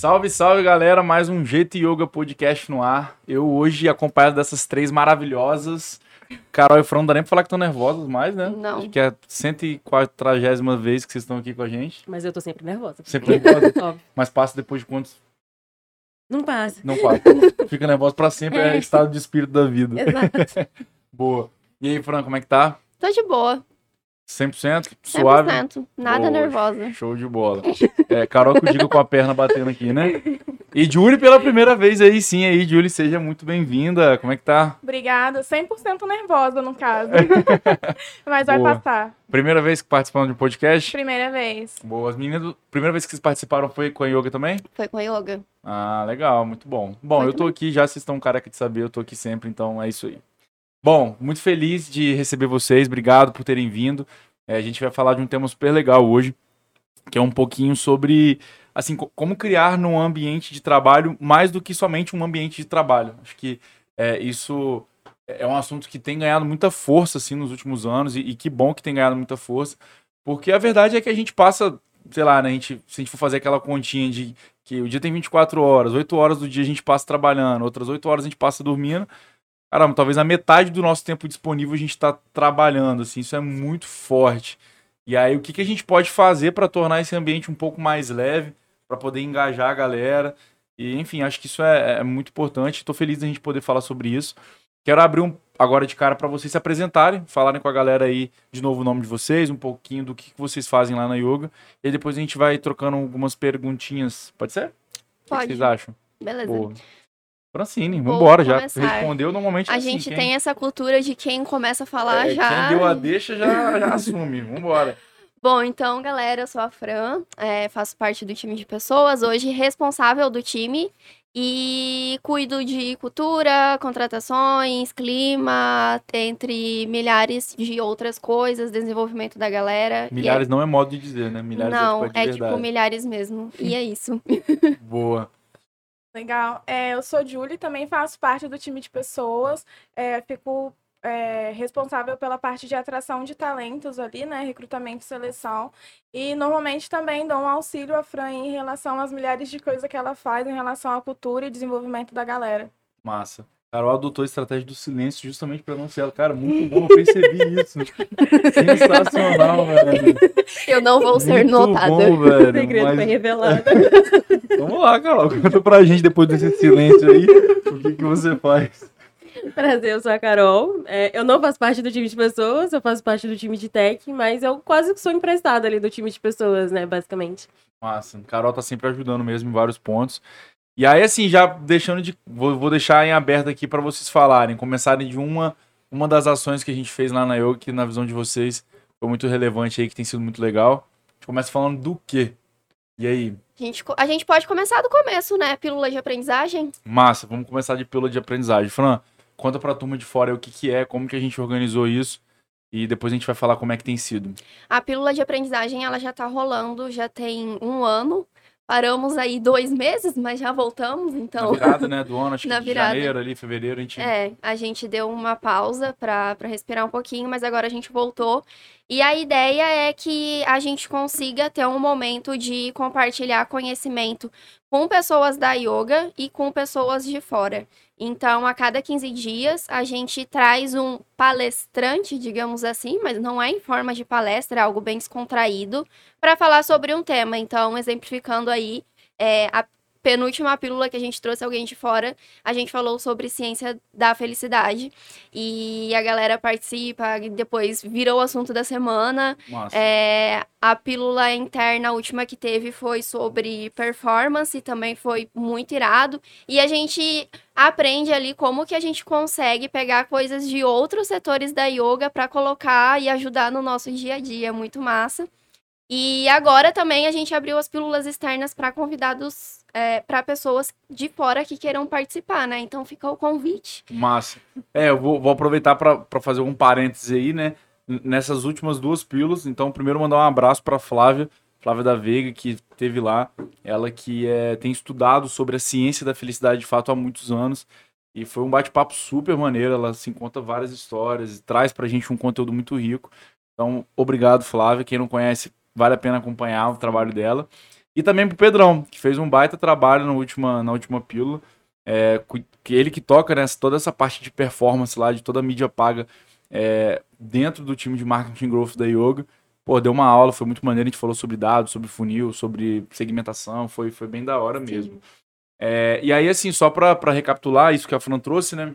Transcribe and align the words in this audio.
Salve, 0.00 0.30
salve 0.30 0.62
galera, 0.62 1.02
mais 1.02 1.28
um 1.28 1.44
Jeito 1.44 1.76
Yoga 1.76 2.06
Podcast 2.06 2.70
no 2.70 2.82
ar. 2.82 3.18
Eu 3.28 3.46
hoje 3.46 3.86
acompanhado 3.86 4.36
dessas 4.36 4.66
três 4.66 4.90
maravilhosas. 4.90 6.00
Carol 6.50 6.78
e 6.78 6.82
Fran, 6.82 7.00
não 7.00 7.06
dá 7.06 7.12
nem 7.12 7.22
pra 7.22 7.28
falar 7.28 7.42
que 7.42 7.48
estão 7.48 7.58
nervosas 7.58 8.08
mais, 8.08 8.34
né? 8.34 8.48
Não. 8.48 8.78
Acho 8.78 8.88
que 8.88 8.98
é 8.98 9.08
a 9.08 9.14
140 9.28 10.76
vez 10.78 11.04
que 11.04 11.12
vocês 11.12 11.22
estão 11.24 11.36
aqui 11.36 11.52
com 11.52 11.60
a 11.60 11.68
gente. 11.68 12.02
Mas 12.08 12.24
eu 12.24 12.32
tô 12.32 12.40
sempre 12.40 12.64
nervosa. 12.64 13.02
Sempre 13.04 13.36
nervosa. 13.44 13.74
Óbvio. 13.78 14.00
Mas 14.16 14.30
passa 14.30 14.56
depois 14.56 14.80
de 14.80 14.86
quantos? 14.86 15.14
Não 16.30 16.40
passa. 16.40 16.80
Não 16.82 16.96
passa. 16.96 17.20
Fica 17.68 17.86
nervosa 17.86 18.14
pra 18.14 18.30
sempre, 18.30 18.58
é 18.58 18.76
É. 18.76 18.78
estado 18.78 19.10
de 19.10 19.18
espírito 19.18 19.52
da 19.52 19.66
vida. 19.66 20.00
Exato. 20.00 20.70
Boa. 21.12 21.50
E 21.78 21.90
aí, 21.90 22.02
Fran, 22.02 22.22
como 22.22 22.36
é 22.36 22.40
que 22.40 22.46
tá? 22.46 22.78
Tô 22.98 23.10
de 23.10 23.22
boa. 23.24 23.62
100%? 24.30 24.92
Suave? 25.02 25.50
100%. 25.50 25.86
Nada 25.96 26.18
Boa, 26.18 26.30
nervosa. 26.30 26.92
Show 26.92 27.16
de 27.16 27.26
bola. 27.26 27.62
É, 28.08 28.26
Carol 28.26 28.54
que 28.54 28.68
eu 28.68 28.72
digo 28.72 28.88
com 28.88 28.98
a 28.98 29.04
perna 29.04 29.34
batendo 29.34 29.68
aqui, 29.68 29.92
né? 29.92 30.22
E 30.72 30.84
Julie 30.84 31.18
pela 31.18 31.40
primeira 31.40 31.74
vez 31.74 32.00
aí, 32.00 32.22
sim, 32.22 32.44
aí, 32.44 32.64
Julie, 32.64 32.88
seja 32.88 33.18
muito 33.18 33.44
bem-vinda. 33.44 34.16
Como 34.18 34.32
é 34.32 34.36
que 34.36 34.44
tá? 34.44 34.76
Obrigada. 34.82 35.40
100% 35.40 36.06
nervosa, 36.06 36.62
no 36.62 36.74
caso. 36.74 37.10
Mas 38.24 38.46
vai 38.46 38.58
Boa. 38.58 38.76
passar. 38.76 39.14
Primeira 39.28 39.60
vez 39.60 39.82
que 39.82 39.88
participando 39.88 40.26
de 40.26 40.32
um 40.32 40.36
podcast? 40.36 40.92
Primeira 40.92 41.30
vez. 41.30 41.76
Boa. 41.82 42.10
As 42.10 42.16
meninas, 42.16 42.54
primeira 42.70 42.92
vez 42.92 43.04
que 43.04 43.10
vocês 43.10 43.20
participaram 43.20 43.68
foi 43.68 43.90
com 43.90 44.04
a 44.04 44.06
Yoga 44.06 44.30
também? 44.30 44.58
Foi 44.74 44.86
com 44.86 44.96
a 44.96 45.02
yoga. 45.02 45.40
Ah, 45.62 46.04
legal, 46.06 46.46
muito 46.46 46.68
bom. 46.68 46.94
Bom, 47.02 47.18
Foi 47.18 47.28
eu 47.28 47.34
tô 47.34 47.46
aqui 47.46 47.70
já, 47.70 47.86
vocês 47.86 47.96
estão 47.96 48.18
careca 48.18 48.48
de 48.48 48.56
saber, 48.56 48.82
eu 48.82 48.90
tô 48.90 49.00
aqui 49.00 49.14
sempre, 49.14 49.48
então 49.48 49.82
é 49.82 49.88
isso 49.88 50.06
aí. 50.06 50.18
Bom, 50.82 51.14
muito 51.20 51.40
feliz 51.40 51.90
de 51.90 52.14
receber 52.14 52.46
vocês, 52.46 52.86
obrigado 52.86 53.32
por 53.32 53.44
terem 53.44 53.68
vindo. 53.68 54.06
É, 54.46 54.56
a 54.56 54.60
gente 54.62 54.80
vai 54.80 54.90
falar 54.90 55.14
de 55.14 55.20
um 55.20 55.26
tema 55.26 55.46
super 55.46 55.70
legal 55.72 56.08
hoje, 56.08 56.34
que 57.10 57.18
é 57.18 57.20
um 57.22 57.30
pouquinho 57.30 57.76
sobre, 57.76 58.40
assim, 58.74 58.96
co- 58.96 59.10
como 59.16 59.36
criar 59.36 59.78
num 59.78 60.00
ambiente 60.00 60.54
de 60.54 60.60
trabalho 60.62 61.16
mais 61.20 61.50
do 61.50 61.60
que 61.62 61.74
somente 61.74 62.16
um 62.16 62.24
ambiente 62.24 62.58
de 62.58 62.66
trabalho. 62.66 63.14
Acho 63.22 63.36
que 63.36 63.60
é, 63.96 64.18
isso 64.20 64.86
é 65.28 65.46
um 65.46 65.56
assunto 65.56 65.88
que 65.88 65.98
tem 65.98 66.18
ganhado 66.18 66.44
muita 66.46 66.70
força, 66.70 67.18
assim, 67.18 67.36
nos 67.36 67.50
últimos 67.52 67.86
anos, 67.86 68.16
e, 68.16 68.20
e 68.20 68.34
que 68.36 68.50
bom 68.50 68.74
que 68.74 68.82
tem 68.82 68.94
ganhado 68.94 69.16
muita 69.16 69.36
força, 69.36 69.76
porque 70.24 70.52
a 70.52 70.58
verdade 70.58 70.96
é 70.96 71.00
que 71.00 71.08
a 71.10 71.14
gente 71.14 71.32
passa, 71.34 71.78
sei 72.10 72.24
lá, 72.24 72.42
né, 72.42 72.50
a 72.50 72.52
gente, 72.52 72.80
se 72.86 73.00
a 73.00 73.04
gente 73.04 73.10
for 73.10 73.18
fazer 73.18 73.38
aquela 73.38 73.60
continha 73.60 74.10
de 74.10 74.34
que 74.64 74.80
o 74.80 74.88
dia 74.88 75.00
tem 75.00 75.12
24 75.12 75.62
horas, 75.62 75.92
8 75.94 76.16
horas 76.16 76.38
do 76.38 76.48
dia 76.48 76.62
a 76.62 76.66
gente 76.66 76.82
passa 76.82 77.06
trabalhando, 77.06 77.62
outras 77.64 77.88
8 77.88 78.08
horas 78.08 78.24
a 78.24 78.28
gente 78.28 78.36
passa 78.36 78.62
dormindo. 78.64 79.06
Caramba, 79.70 79.94
talvez 79.94 80.18
a 80.18 80.24
metade 80.24 80.70
do 80.70 80.82
nosso 80.82 81.04
tempo 81.04 81.28
disponível 81.28 81.74
a 81.74 81.78
gente 81.78 81.90
está 81.90 82.12
trabalhando, 82.32 83.02
assim, 83.02 83.20
isso 83.20 83.36
é 83.36 83.40
muito 83.40 83.86
forte. 83.86 84.58
E 85.06 85.16
aí, 85.16 85.36
o 85.36 85.40
que, 85.40 85.52
que 85.52 85.60
a 85.60 85.64
gente 85.64 85.84
pode 85.84 86.10
fazer 86.10 86.52
para 86.52 86.68
tornar 86.68 87.00
esse 87.00 87.14
ambiente 87.14 87.50
um 87.50 87.54
pouco 87.54 87.80
mais 87.80 88.10
leve, 88.10 88.52
para 88.88 88.96
poder 88.96 89.20
engajar 89.20 89.70
a 89.70 89.74
galera? 89.74 90.34
E, 90.76 90.96
enfim, 90.98 91.22
acho 91.22 91.40
que 91.40 91.46
isso 91.46 91.62
é, 91.62 91.98
é 91.98 92.02
muito 92.02 92.30
importante. 92.30 92.78
Estou 92.78 92.94
feliz 92.94 93.18
da 93.18 93.26
gente 93.26 93.38
poder 93.38 93.60
falar 93.60 93.80
sobre 93.80 94.08
isso. 94.08 94.34
Quero 94.84 95.00
abrir 95.00 95.20
um, 95.20 95.36
agora 95.58 95.86
de 95.86 95.94
cara 95.94 96.16
para 96.16 96.26
vocês 96.26 96.50
se 96.50 96.56
apresentarem, 96.56 97.22
falarem 97.26 97.60
com 97.60 97.68
a 97.68 97.72
galera 97.72 98.06
aí 98.06 98.30
de 98.50 98.62
novo 98.62 98.80
o 98.80 98.84
nome 98.84 99.02
de 99.02 99.06
vocês, 99.06 99.50
um 99.50 99.56
pouquinho 99.56 100.04
do 100.04 100.14
que, 100.14 100.30
que 100.30 100.40
vocês 100.40 100.66
fazem 100.66 100.96
lá 100.96 101.06
na 101.06 101.16
yoga. 101.16 101.50
E 101.84 101.90
depois 101.90 102.16
a 102.16 102.20
gente 102.20 102.38
vai 102.38 102.56
trocando 102.58 102.96
algumas 102.96 103.34
perguntinhas. 103.34 104.32
Pode 104.38 104.52
ser? 104.52 104.66
O 104.66 104.70
que 105.24 105.28
Pode. 105.28 105.46
vocês 105.46 105.60
acham? 105.60 105.94
Beleza. 106.20 106.46
Boa. 106.46 106.72
Francine, 107.52 108.00
Vou 108.00 108.14
vambora 108.14 108.44
já. 108.44 108.58
Respondeu 108.58 109.32
normalmente 109.32 109.70
A 109.70 109.74
assim, 109.74 109.90
gente 109.92 110.08
quem- 110.08 110.18
tem 110.18 110.34
essa 110.34 110.54
cultura 110.54 111.00
de 111.00 111.14
quem 111.14 111.42
começa 111.44 111.82
a 111.84 111.86
falar 111.86 112.28
é, 112.28 112.34
já. 112.34 112.68
Quem 112.68 112.76
deu 112.76 112.86
a 112.86 112.94
deixa 112.94 113.36
já, 113.36 113.78
já 113.78 113.94
assume. 113.94 114.40
Vambora. 114.40 114.96
Bom, 115.42 115.62
então, 115.62 116.02
galera, 116.02 116.42
eu 116.42 116.46
sou 116.46 116.60
a 116.60 116.70
Fran, 116.70 117.22
é, 117.36 117.68
faço 117.70 117.96
parte 117.96 118.24
do 118.26 118.34
time 118.34 118.54
de 118.54 118.66
pessoas, 118.66 119.22
hoje 119.22 119.48
responsável 119.50 120.28
do 120.28 120.42
time 120.42 120.90
e 121.34 122.18
cuido 122.22 122.62
de 122.62 122.94
cultura, 122.96 123.78
contratações, 123.80 124.92
clima, 124.92 126.00
entre 126.12 126.86
milhares 126.86 127.54
de 127.56 127.80
outras 127.80 128.18
coisas, 128.18 128.70
desenvolvimento 128.70 129.38
da 129.38 129.48
galera. 129.48 130.08
E 130.10 130.14
Milhares 130.14 130.46
não 130.46 130.60
é 130.60 130.66
modo 130.66 130.90
de 130.90 130.98
dizer, 130.98 131.30
né? 131.30 131.40
é... 131.40 131.42
Milhares 131.42 131.72
Não, 131.74 132.04
é, 132.04 132.08
tipo, 132.08 132.18
é 132.18 132.26
de 132.26 132.32
tipo 132.32 132.44
verdade. 132.44 132.62
milhares 132.62 133.04
mesmo. 133.06 133.50
E 133.58 133.74
é 133.74 133.82
isso. 133.82 134.20
Boa. 134.82 135.30
Legal. 136.14 136.62
É, 136.66 136.94
eu 136.94 137.02
sou 137.02 137.24
Julie, 137.24 137.56
também 137.56 137.86
faço 137.86 138.18
parte 138.18 138.48
do 138.48 138.58
time 138.58 138.80
de 138.80 138.90
pessoas. 138.90 139.64
É, 139.94 140.20
fico 140.22 140.74
é, 141.02 141.52
responsável 141.52 142.16
pela 142.16 142.36
parte 142.38 142.66
de 142.66 142.74
atração 142.74 143.24
de 143.24 143.34
talentos 143.34 143.98
ali, 143.98 144.26
né? 144.26 144.42
Recrutamento 144.42 145.04
e 145.04 145.06
seleção. 145.06 145.72
E 146.12 146.34
normalmente 146.34 146.90
também 146.90 147.26
dou 147.26 147.38
um 147.38 147.48
auxílio 147.48 147.96
à 147.96 148.02
Fran 148.02 148.30
em 148.30 148.50
relação 148.50 148.98
às 149.00 149.12
milhares 149.12 149.48
de 149.48 149.60
coisas 149.60 149.88
que 149.88 149.96
ela 149.96 150.14
faz 150.14 150.46
em 150.46 150.52
relação 150.52 150.92
à 150.92 151.00
cultura 151.00 151.46
e 151.46 151.50
desenvolvimento 151.50 152.12
da 152.14 152.24
galera. 152.24 152.70
Massa. 153.02 153.46
Carol 153.72 153.92
adotou 153.92 154.22
a 154.22 154.26
estratégia 154.26 154.66
do 154.66 154.74
silêncio 154.74 155.22
justamente 155.28 155.62
pra 155.62 155.76
não 155.76 155.88
ser 155.88 156.00
ela. 156.00 156.10
Cara, 156.10 156.34
muito 156.34 156.68
bom, 156.68 156.88
eu 156.90 156.96
percebi 156.96 157.60
isso. 157.60 157.78
Sensacional, 158.52 159.64
velho. 159.64 160.16
Eu 160.66 160.80
não 160.80 161.00
vou 161.00 161.20
ser 161.20 161.44
Muito 161.44 161.50
notada. 161.52 161.88
bom, 161.88 162.16
velho. 162.18 162.52
segredo 162.52 162.84
Mas 162.86 162.94
foi 162.96 163.04
revelado. 163.04 163.62
Vamos 164.58 164.80
lá, 164.80 165.00
Carol. 165.00 165.28
Conta 165.30 165.60
pra 165.60 165.84
gente 165.84 166.02
depois 166.02 166.28
desse 166.28 166.50
silêncio 166.56 167.08
aí. 167.12 167.24
O 167.66 167.78
que, 167.78 167.92
que 167.92 168.02
você 168.04 168.34
faz? 168.34 168.90
Prazer, 169.54 169.92
eu 169.92 170.00
sou 170.00 170.10
a 170.10 170.18
Carol. 170.18 170.82
É, 170.86 171.16
eu 171.16 171.22
não 171.22 171.40
faço 171.40 171.56
parte 171.56 171.80
do 171.80 171.92
time 171.92 172.08
de 172.08 172.16
pessoas, 172.16 172.72
eu 172.72 172.80
faço 172.80 173.04
parte 173.04 173.28
do 173.28 173.36
time 173.36 173.56
de 173.56 173.68
tech, 173.68 174.12
mas 174.12 174.42
eu 174.42 174.58
quase 174.58 174.92
que 174.92 175.00
sou 175.00 175.12
emprestada 175.12 175.68
ali 175.68 175.78
do 175.78 175.88
time 175.88 176.10
de 176.10 176.18
pessoas, 176.18 176.72
né, 176.72 176.84
basicamente. 176.86 177.46
Massa. 177.80 178.20
Carol 178.26 178.52
tá 178.52 178.60
sempre 178.62 178.88
ajudando 178.88 179.22
mesmo 179.22 179.48
em 179.48 179.52
vários 179.52 179.78
pontos. 179.78 180.20
E 180.80 180.86
aí, 180.86 181.02
assim, 181.02 181.28
já 181.28 181.44
deixando 181.44 182.00
de. 182.00 182.16
Vou, 182.26 182.58
vou 182.58 182.70
deixar 182.70 183.06
em 183.06 183.12
aberto 183.12 183.50
aqui 183.50 183.68
pra 183.68 183.82
vocês 183.82 184.08
falarem, 184.08 184.56
começarem 184.56 185.06
de 185.06 185.18
uma, 185.18 185.54
uma 185.90 186.08
das 186.08 186.26
ações 186.26 186.64
que 186.64 186.70
a 186.70 186.74
gente 186.74 186.90
fez 186.90 187.12
lá 187.12 187.26
na 187.26 187.36
Yoga, 187.36 187.58
que 187.58 187.70
na 187.70 187.84
visão 187.84 188.06
de 188.06 188.14
vocês 188.14 188.64
foi 188.98 189.06
muito 189.06 189.26
relevante 189.26 189.78
aí, 189.82 189.90
que 189.90 189.94
tem 189.94 190.06
sido 190.06 190.22
muito 190.22 190.40
legal. 190.40 190.88
A 191.06 191.12
gente 191.12 191.26
começa 191.26 191.52
falando 191.52 191.78
do 191.78 192.00
quê? 192.06 192.32
E 192.98 193.06
aí? 193.06 193.36
A 193.60 193.62
gente, 193.62 193.84
a 193.94 194.06
gente 194.06 194.24
pode 194.24 194.46
começar 194.46 194.80
do 194.80 194.88
começo, 194.88 195.36
né? 195.36 195.54
Pílula 195.54 195.90
de 195.90 195.98
aprendizagem. 195.98 196.72
Massa, 196.82 197.26
vamos 197.26 197.46
começar 197.46 197.74
de 197.74 197.84
pílula 197.84 198.08
de 198.08 198.18
aprendizagem. 198.18 198.70
Fran, 198.70 199.02
conta 199.36 199.58
pra 199.58 199.74
turma 199.74 199.98
de 199.98 200.06
fora 200.06 200.32
o 200.32 200.38
que, 200.38 200.50
que 200.50 200.70
é, 200.70 200.86
como 200.86 201.06
que 201.06 201.14
a 201.14 201.20
gente 201.20 201.38
organizou 201.38 201.86
isso. 201.86 202.22
E 202.72 202.86
depois 202.86 203.12
a 203.12 203.16
gente 203.16 203.26
vai 203.26 203.36
falar 203.36 203.56
como 203.56 203.70
é 203.70 203.76
que 203.76 203.84
tem 203.84 203.98
sido. 203.98 204.32
A 204.66 204.80
pílula 204.80 205.12
de 205.12 205.20
aprendizagem, 205.20 205.84
ela 205.84 205.98
já 205.98 206.10
tá 206.10 206.24
rolando, 206.24 206.90
já 206.90 207.06
tem 207.06 207.58
um 207.60 207.84
ano. 207.84 208.26
Paramos 208.70 209.18
aí 209.18 209.40
dois 209.40 209.72
meses, 209.72 210.16
mas 210.16 210.38
já 210.38 210.52
voltamos, 210.52 211.12
Na 211.12 211.18
então... 211.18 211.52
virada, 211.54 211.88
né, 211.88 212.04
do 212.04 212.16
ano, 212.16 212.36
acho 212.36 212.42
que 212.46 212.48
Na 212.48 212.60
de 212.60 212.66
virada. 212.66 212.94
janeiro 212.94 213.18
ali, 213.18 213.34
fevereiro, 213.34 213.80
a 213.80 213.82
gente... 213.82 214.00
É, 214.00 214.30
a 214.40 214.54
gente 214.54 214.86
deu 214.86 215.10
uma 215.10 215.34
pausa 215.34 215.92
para 215.98 216.36
respirar 216.44 216.86
um 216.86 216.88
pouquinho, 216.88 217.28
mas 217.28 217.42
agora 217.42 217.66
a 217.66 217.68
gente 217.70 217.90
voltou. 217.90 218.44
E 218.88 219.02
a 219.02 219.12
ideia 219.12 219.88
é 219.88 219.92
que 219.92 220.44
a 220.44 220.60
gente 220.60 220.88
consiga 220.88 221.50
ter 221.50 221.66
um 221.66 221.80
momento 221.80 222.38
de 222.38 222.70
compartilhar 222.70 223.44
conhecimento 223.46 224.30
com 224.70 224.86
pessoas 224.86 225.36
da 225.36 225.52
yoga 225.54 226.12
e 226.16 226.30
com 226.30 226.52
pessoas 226.52 227.04
de 227.04 227.20
fora. 227.20 227.66
Então, 228.02 228.46
a 228.46 228.54
cada 228.54 228.80
15 228.80 229.10
dias, 229.10 229.66
a 229.68 229.84
gente 229.84 230.24
traz 230.24 230.74
um 230.74 231.00
palestrante, 231.18 232.18
digamos 232.18 232.64
assim, 232.64 232.98
mas 233.02 233.20
não 233.20 233.42
é 233.42 233.50
em 233.50 233.60
forma 233.60 233.92
de 233.92 234.06
palestra, 234.06 234.60
é 234.60 234.62
algo 234.62 234.80
bem 234.80 234.96
descontraído, 234.96 235.86
para 236.18 236.34
falar 236.34 236.64
sobre 236.64 236.94
um 236.94 237.02
tema. 237.02 237.36
Então, 237.36 237.76
exemplificando 237.76 238.50
aí, 238.50 238.82
é, 239.18 239.48
a 239.52 239.66
penúltima 240.02 240.56
pílula 240.56 240.88
que 240.88 240.96
a 240.96 241.00
gente 241.00 241.20
trouxe 241.20 241.44
alguém 241.44 241.64
de 241.64 241.74
fora, 241.74 242.16
a 242.42 242.52
gente 242.52 242.70
falou 242.72 242.98
sobre 242.98 243.28
ciência 243.28 243.78
da 243.92 244.14
felicidade. 244.14 244.92
E 245.32 245.94
a 245.94 246.02
galera 246.02 246.38
participa, 246.38 247.18
depois 247.32 247.82
virou 247.82 248.18
o 248.18 248.22
assunto 248.22 248.52
da 248.52 248.64
semana. 248.64 249.36
É, 249.72 250.44
a 250.60 250.74
pílula 250.74 251.32
interna, 251.32 251.90
a 251.90 251.92
última 251.92 252.26
que 252.26 252.36
teve, 252.36 252.72
foi 252.72 253.02
sobre 253.02 253.70
performance, 253.70 254.60
também 254.60 254.94
foi 254.94 255.28
muito 255.34 255.74
irado. 255.74 256.20
E 256.48 256.58
a 256.58 256.66
gente 256.66 257.28
aprende 257.54 258.12
ali 258.12 258.34
como 258.34 258.64
que 258.64 258.74
a 258.74 258.80
gente 258.80 259.04
consegue 259.04 259.68
pegar 259.68 260.04
coisas 260.04 260.48
de 260.48 260.64
outros 260.64 261.08
setores 261.08 261.52
da 261.52 261.66
yoga 261.66 262.08
para 262.08 262.26
colocar 262.26 263.00
e 263.00 263.08
ajudar 263.08 263.52
no 263.52 263.62
nosso 263.62 263.90
dia 263.92 264.14
a 264.14 264.20
dia. 264.20 264.52
Muito 264.52 264.80
massa. 264.80 265.28
E 265.92 266.28
agora 266.28 266.70
também 266.70 267.08
a 267.08 267.10
gente 267.10 267.34
abriu 267.34 267.58
as 267.58 267.68
pílulas 267.68 268.06
externas 268.06 268.54
para 268.54 268.70
convidados, 268.70 269.64
para 270.06 270.22
pessoas 270.22 270.72
de 270.88 271.08
fora 271.08 271.44
que 271.44 271.58
queiram 271.58 271.84
participar, 271.84 272.46
né? 272.46 272.60
Então 272.60 272.84
fica 272.84 273.10
o 273.10 273.16
convite. 273.16 273.84
Massa. 273.90 274.38
É, 274.72 274.90
eu 274.90 274.96
vou, 274.96 275.20
vou 275.20 275.32
aproveitar 275.32 275.74
para 275.74 276.20
fazer 276.20 276.42
um 276.42 276.54
parêntese 276.54 277.16
aí, 277.16 277.32
né? 277.32 277.56
Nessas 277.88 278.44
últimas 278.44 278.78
duas 278.78 279.02
pílulas, 279.02 279.46
então, 279.46 279.72
primeiro 279.72 279.98
mandar 279.98 280.18
um 280.18 280.20
abraço 280.20 280.62
para 280.62 280.78
Flávia, 280.78 281.28
Flávia 281.58 281.82
da 281.82 281.96
Veiga, 281.96 282.30
que 282.32 282.56
teve 282.76 283.00
lá. 283.00 283.28
Ela 283.64 283.90
que 283.90 284.28
é, 284.28 284.54
tem 284.54 284.70
estudado 284.70 285.28
sobre 285.28 285.56
a 285.56 285.58
ciência 285.58 286.06
da 286.06 286.14
felicidade 286.14 286.60
de 286.60 286.66
fato 286.66 286.92
há 286.92 286.94
muitos 286.94 287.32
anos. 287.32 287.66
E 288.14 288.24
foi 288.24 288.44
um 288.44 288.50
bate-papo 288.50 288.94
super 288.94 289.36
maneiro. 289.36 289.74
Ela 289.74 289.92
se 289.92 290.12
conta 290.12 290.40
várias 290.40 290.70
histórias 290.70 291.38
e 291.38 291.42
traz 291.42 291.72
pra 291.72 291.88
gente 291.88 292.12
um 292.12 292.16
conteúdo 292.16 292.52
muito 292.52 292.76
rico. 292.76 293.10
Então, 293.54 293.84
obrigado, 293.96 294.44
Flávia. 294.44 294.84
Quem 294.84 294.98
não 294.98 295.08
conhece, 295.08 295.52
vale 295.74 295.94
a 295.94 295.98
pena 295.98 296.18
acompanhar 296.18 296.70
o 296.70 296.76
trabalho 296.76 297.12
dela. 297.12 297.48
E 297.94 298.02
também 298.02 298.26
pro 298.26 298.36
Pedrão, 298.36 298.82
que 298.82 299.00
fez 299.00 299.18
um 299.18 299.28
baita 299.28 299.56
trabalho 299.56 300.06
na 300.06 300.12
última, 300.12 300.62
na 300.62 300.72
última 300.72 301.00
pílula. 301.00 301.40
É, 301.84 302.22
que 302.62 302.74
ele 302.74 302.90
que 302.90 303.00
toca 303.00 303.34
nessa, 303.34 303.58
toda 303.58 303.76
essa 303.76 303.90
parte 303.90 304.22
de 304.22 304.30
performance 304.30 304.98
lá, 304.98 305.12
de 305.12 305.22
toda 305.22 305.40
a 305.40 305.42
mídia 305.42 305.68
paga 305.68 306.06
é, 306.50 307.02
dentro 307.18 307.64
do 307.64 307.74
time 307.74 307.96
de 307.96 308.04
marketing 308.04 308.48
growth 308.50 308.76
da 308.76 308.86
Yoga. 308.86 309.26
Pô, 309.64 309.80
deu 309.80 309.92
uma 309.92 310.06
aula, 310.06 310.32
foi 310.32 310.46
muito 310.46 310.64
maneiro. 310.64 310.88
A 310.88 310.90
gente 310.90 310.98
falou 310.98 311.14
sobre 311.14 311.36
dados, 311.36 311.72
sobre 311.72 311.88
funil, 311.88 312.32
sobre 312.32 312.86
segmentação. 312.90 313.68
Foi, 313.68 313.90
foi 313.90 314.06
bem 314.06 314.24
da 314.24 314.38
hora 314.38 314.60
mesmo. 314.60 315.00
É, 315.58 316.00
e 316.02 316.12
aí, 316.12 316.28
assim, 316.28 316.50
só 316.52 316.70
pra 316.70 317.12
recapitular 317.12 317.74
isso 317.74 317.86
que 317.86 317.94
a 317.94 318.00
Fran 318.00 318.18
trouxe, 318.18 318.56
né? 318.56 318.74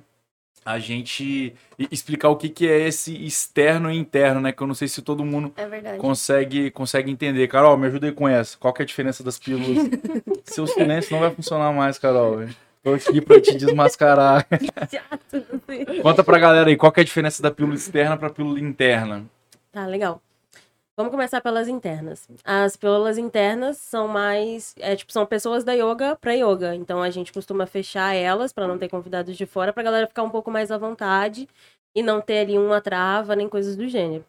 A 0.63 0.79
gente 0.79 1.53
explicar 1.91 2.29
o 2.29 2.35
que, 2.35 2.49
que 2.49 2.67
é 2.67 2.87
esse 2.87 3.13
externo 3.25 3.91
e 3.91 3.97
interno, 3.97 4.41
né? 4.41 4.51
Que 4.51 4.63
eu 4.63 4.67
não 4.67 4.73
sei 4.73 4.87
se 4.87 5.01
todo 5.01 5.23
mundo 5.23 5.53
É 5.57 5.97
consegue, 5.97 6.71
consegue 6.71 7.11
entender. 7.11 7.47
Carol, 7.47 7.77
me 7.77 7.87
ajuda 7.87 8.07
aí 8.07 8.11
com 8.11 8.27
essa. 8.27 8.57
Qual 8.57 8.73
que 8.73 8.81
é 8.81 8.83
a 8.83 8.87
diferença 8.87 9.23
das 9.23 9.37
pílulas? 9.37 9.87
Seu 10.43 10.65
silêncio 10.65 11.11
não 11.13 11.19
vai 11.19 11.31
funcionar 11.31 11.71
mais, 11.71 11.99
Carol. 11.99 12.47
Tô 12.83 12.93
aqui 12.93 13.19
pra 13.21 13.41
te 13.41 13.55
desmascarar. 13.55 14.47
Chato. 14.89 15.45
Conta 16.01 16.23
pra 16.23 16.37
galera 16.39 16.69
aí, 16.69 16.75
qual 16.75 16.91
que 16.91 16.99
é 16.99 17.03
a 17.03 17.05
diferença 17.05 17.41
da 17.41 17.51
pílula 17.51 17.75
externa 17.75 18.15
pra 18.15 18.29
pílula 18.29 18.59
interna? 18.59 19.25
Tá, 19.71 19.85
legal. 19.85 20.21
Vamos 20.97 21.11
começar 21.11 21.41
pelas 21.41 21.67
internas. 21.67 22.25
As 22.43 22.77
pílulas 22.77 23.17
internas 23.17 23.77
são 23.77 24.07
mais, 24.07 24.73
é, 24.79 24.95
tipo, 24.95 25.11
são 25.11 25.25
pessoas 25.25 25.61
da 25.63 25.73
yoga 25.73 26.15
para 26.15 26.33
yoga. 26.33 26.73
Então 26.73 27.01
a 27.01 27.09
gente 27.09 27.33
costuma 27.33 27.65
fechar 27.65 28.13
elas 28.15 28.53
para 28.53 28.65
não 28.65 28.77
ter 28.77 28.87
convidados 28.87 29.35
de 29.35 29.45
fora, 29.45 29.73
pra 29.73 29.83
galera 29.83 30.07
ficar 30.07 30.23
um 30.23 30.29
pouco 30.29 30.49
mais 30.49 30.71
à 30.71 30.77
vontade 30.77 31.49
e 31.93 32.01
não 32.01 32.21
ter 32.21 32.39
ali 32.39 32.57
uma 32.57 32.79
trava 32.79 33.35
nem 33.35 33.49
coisas 33.49 33.75
do 33.75 33.87
gênero. 33.89 34.25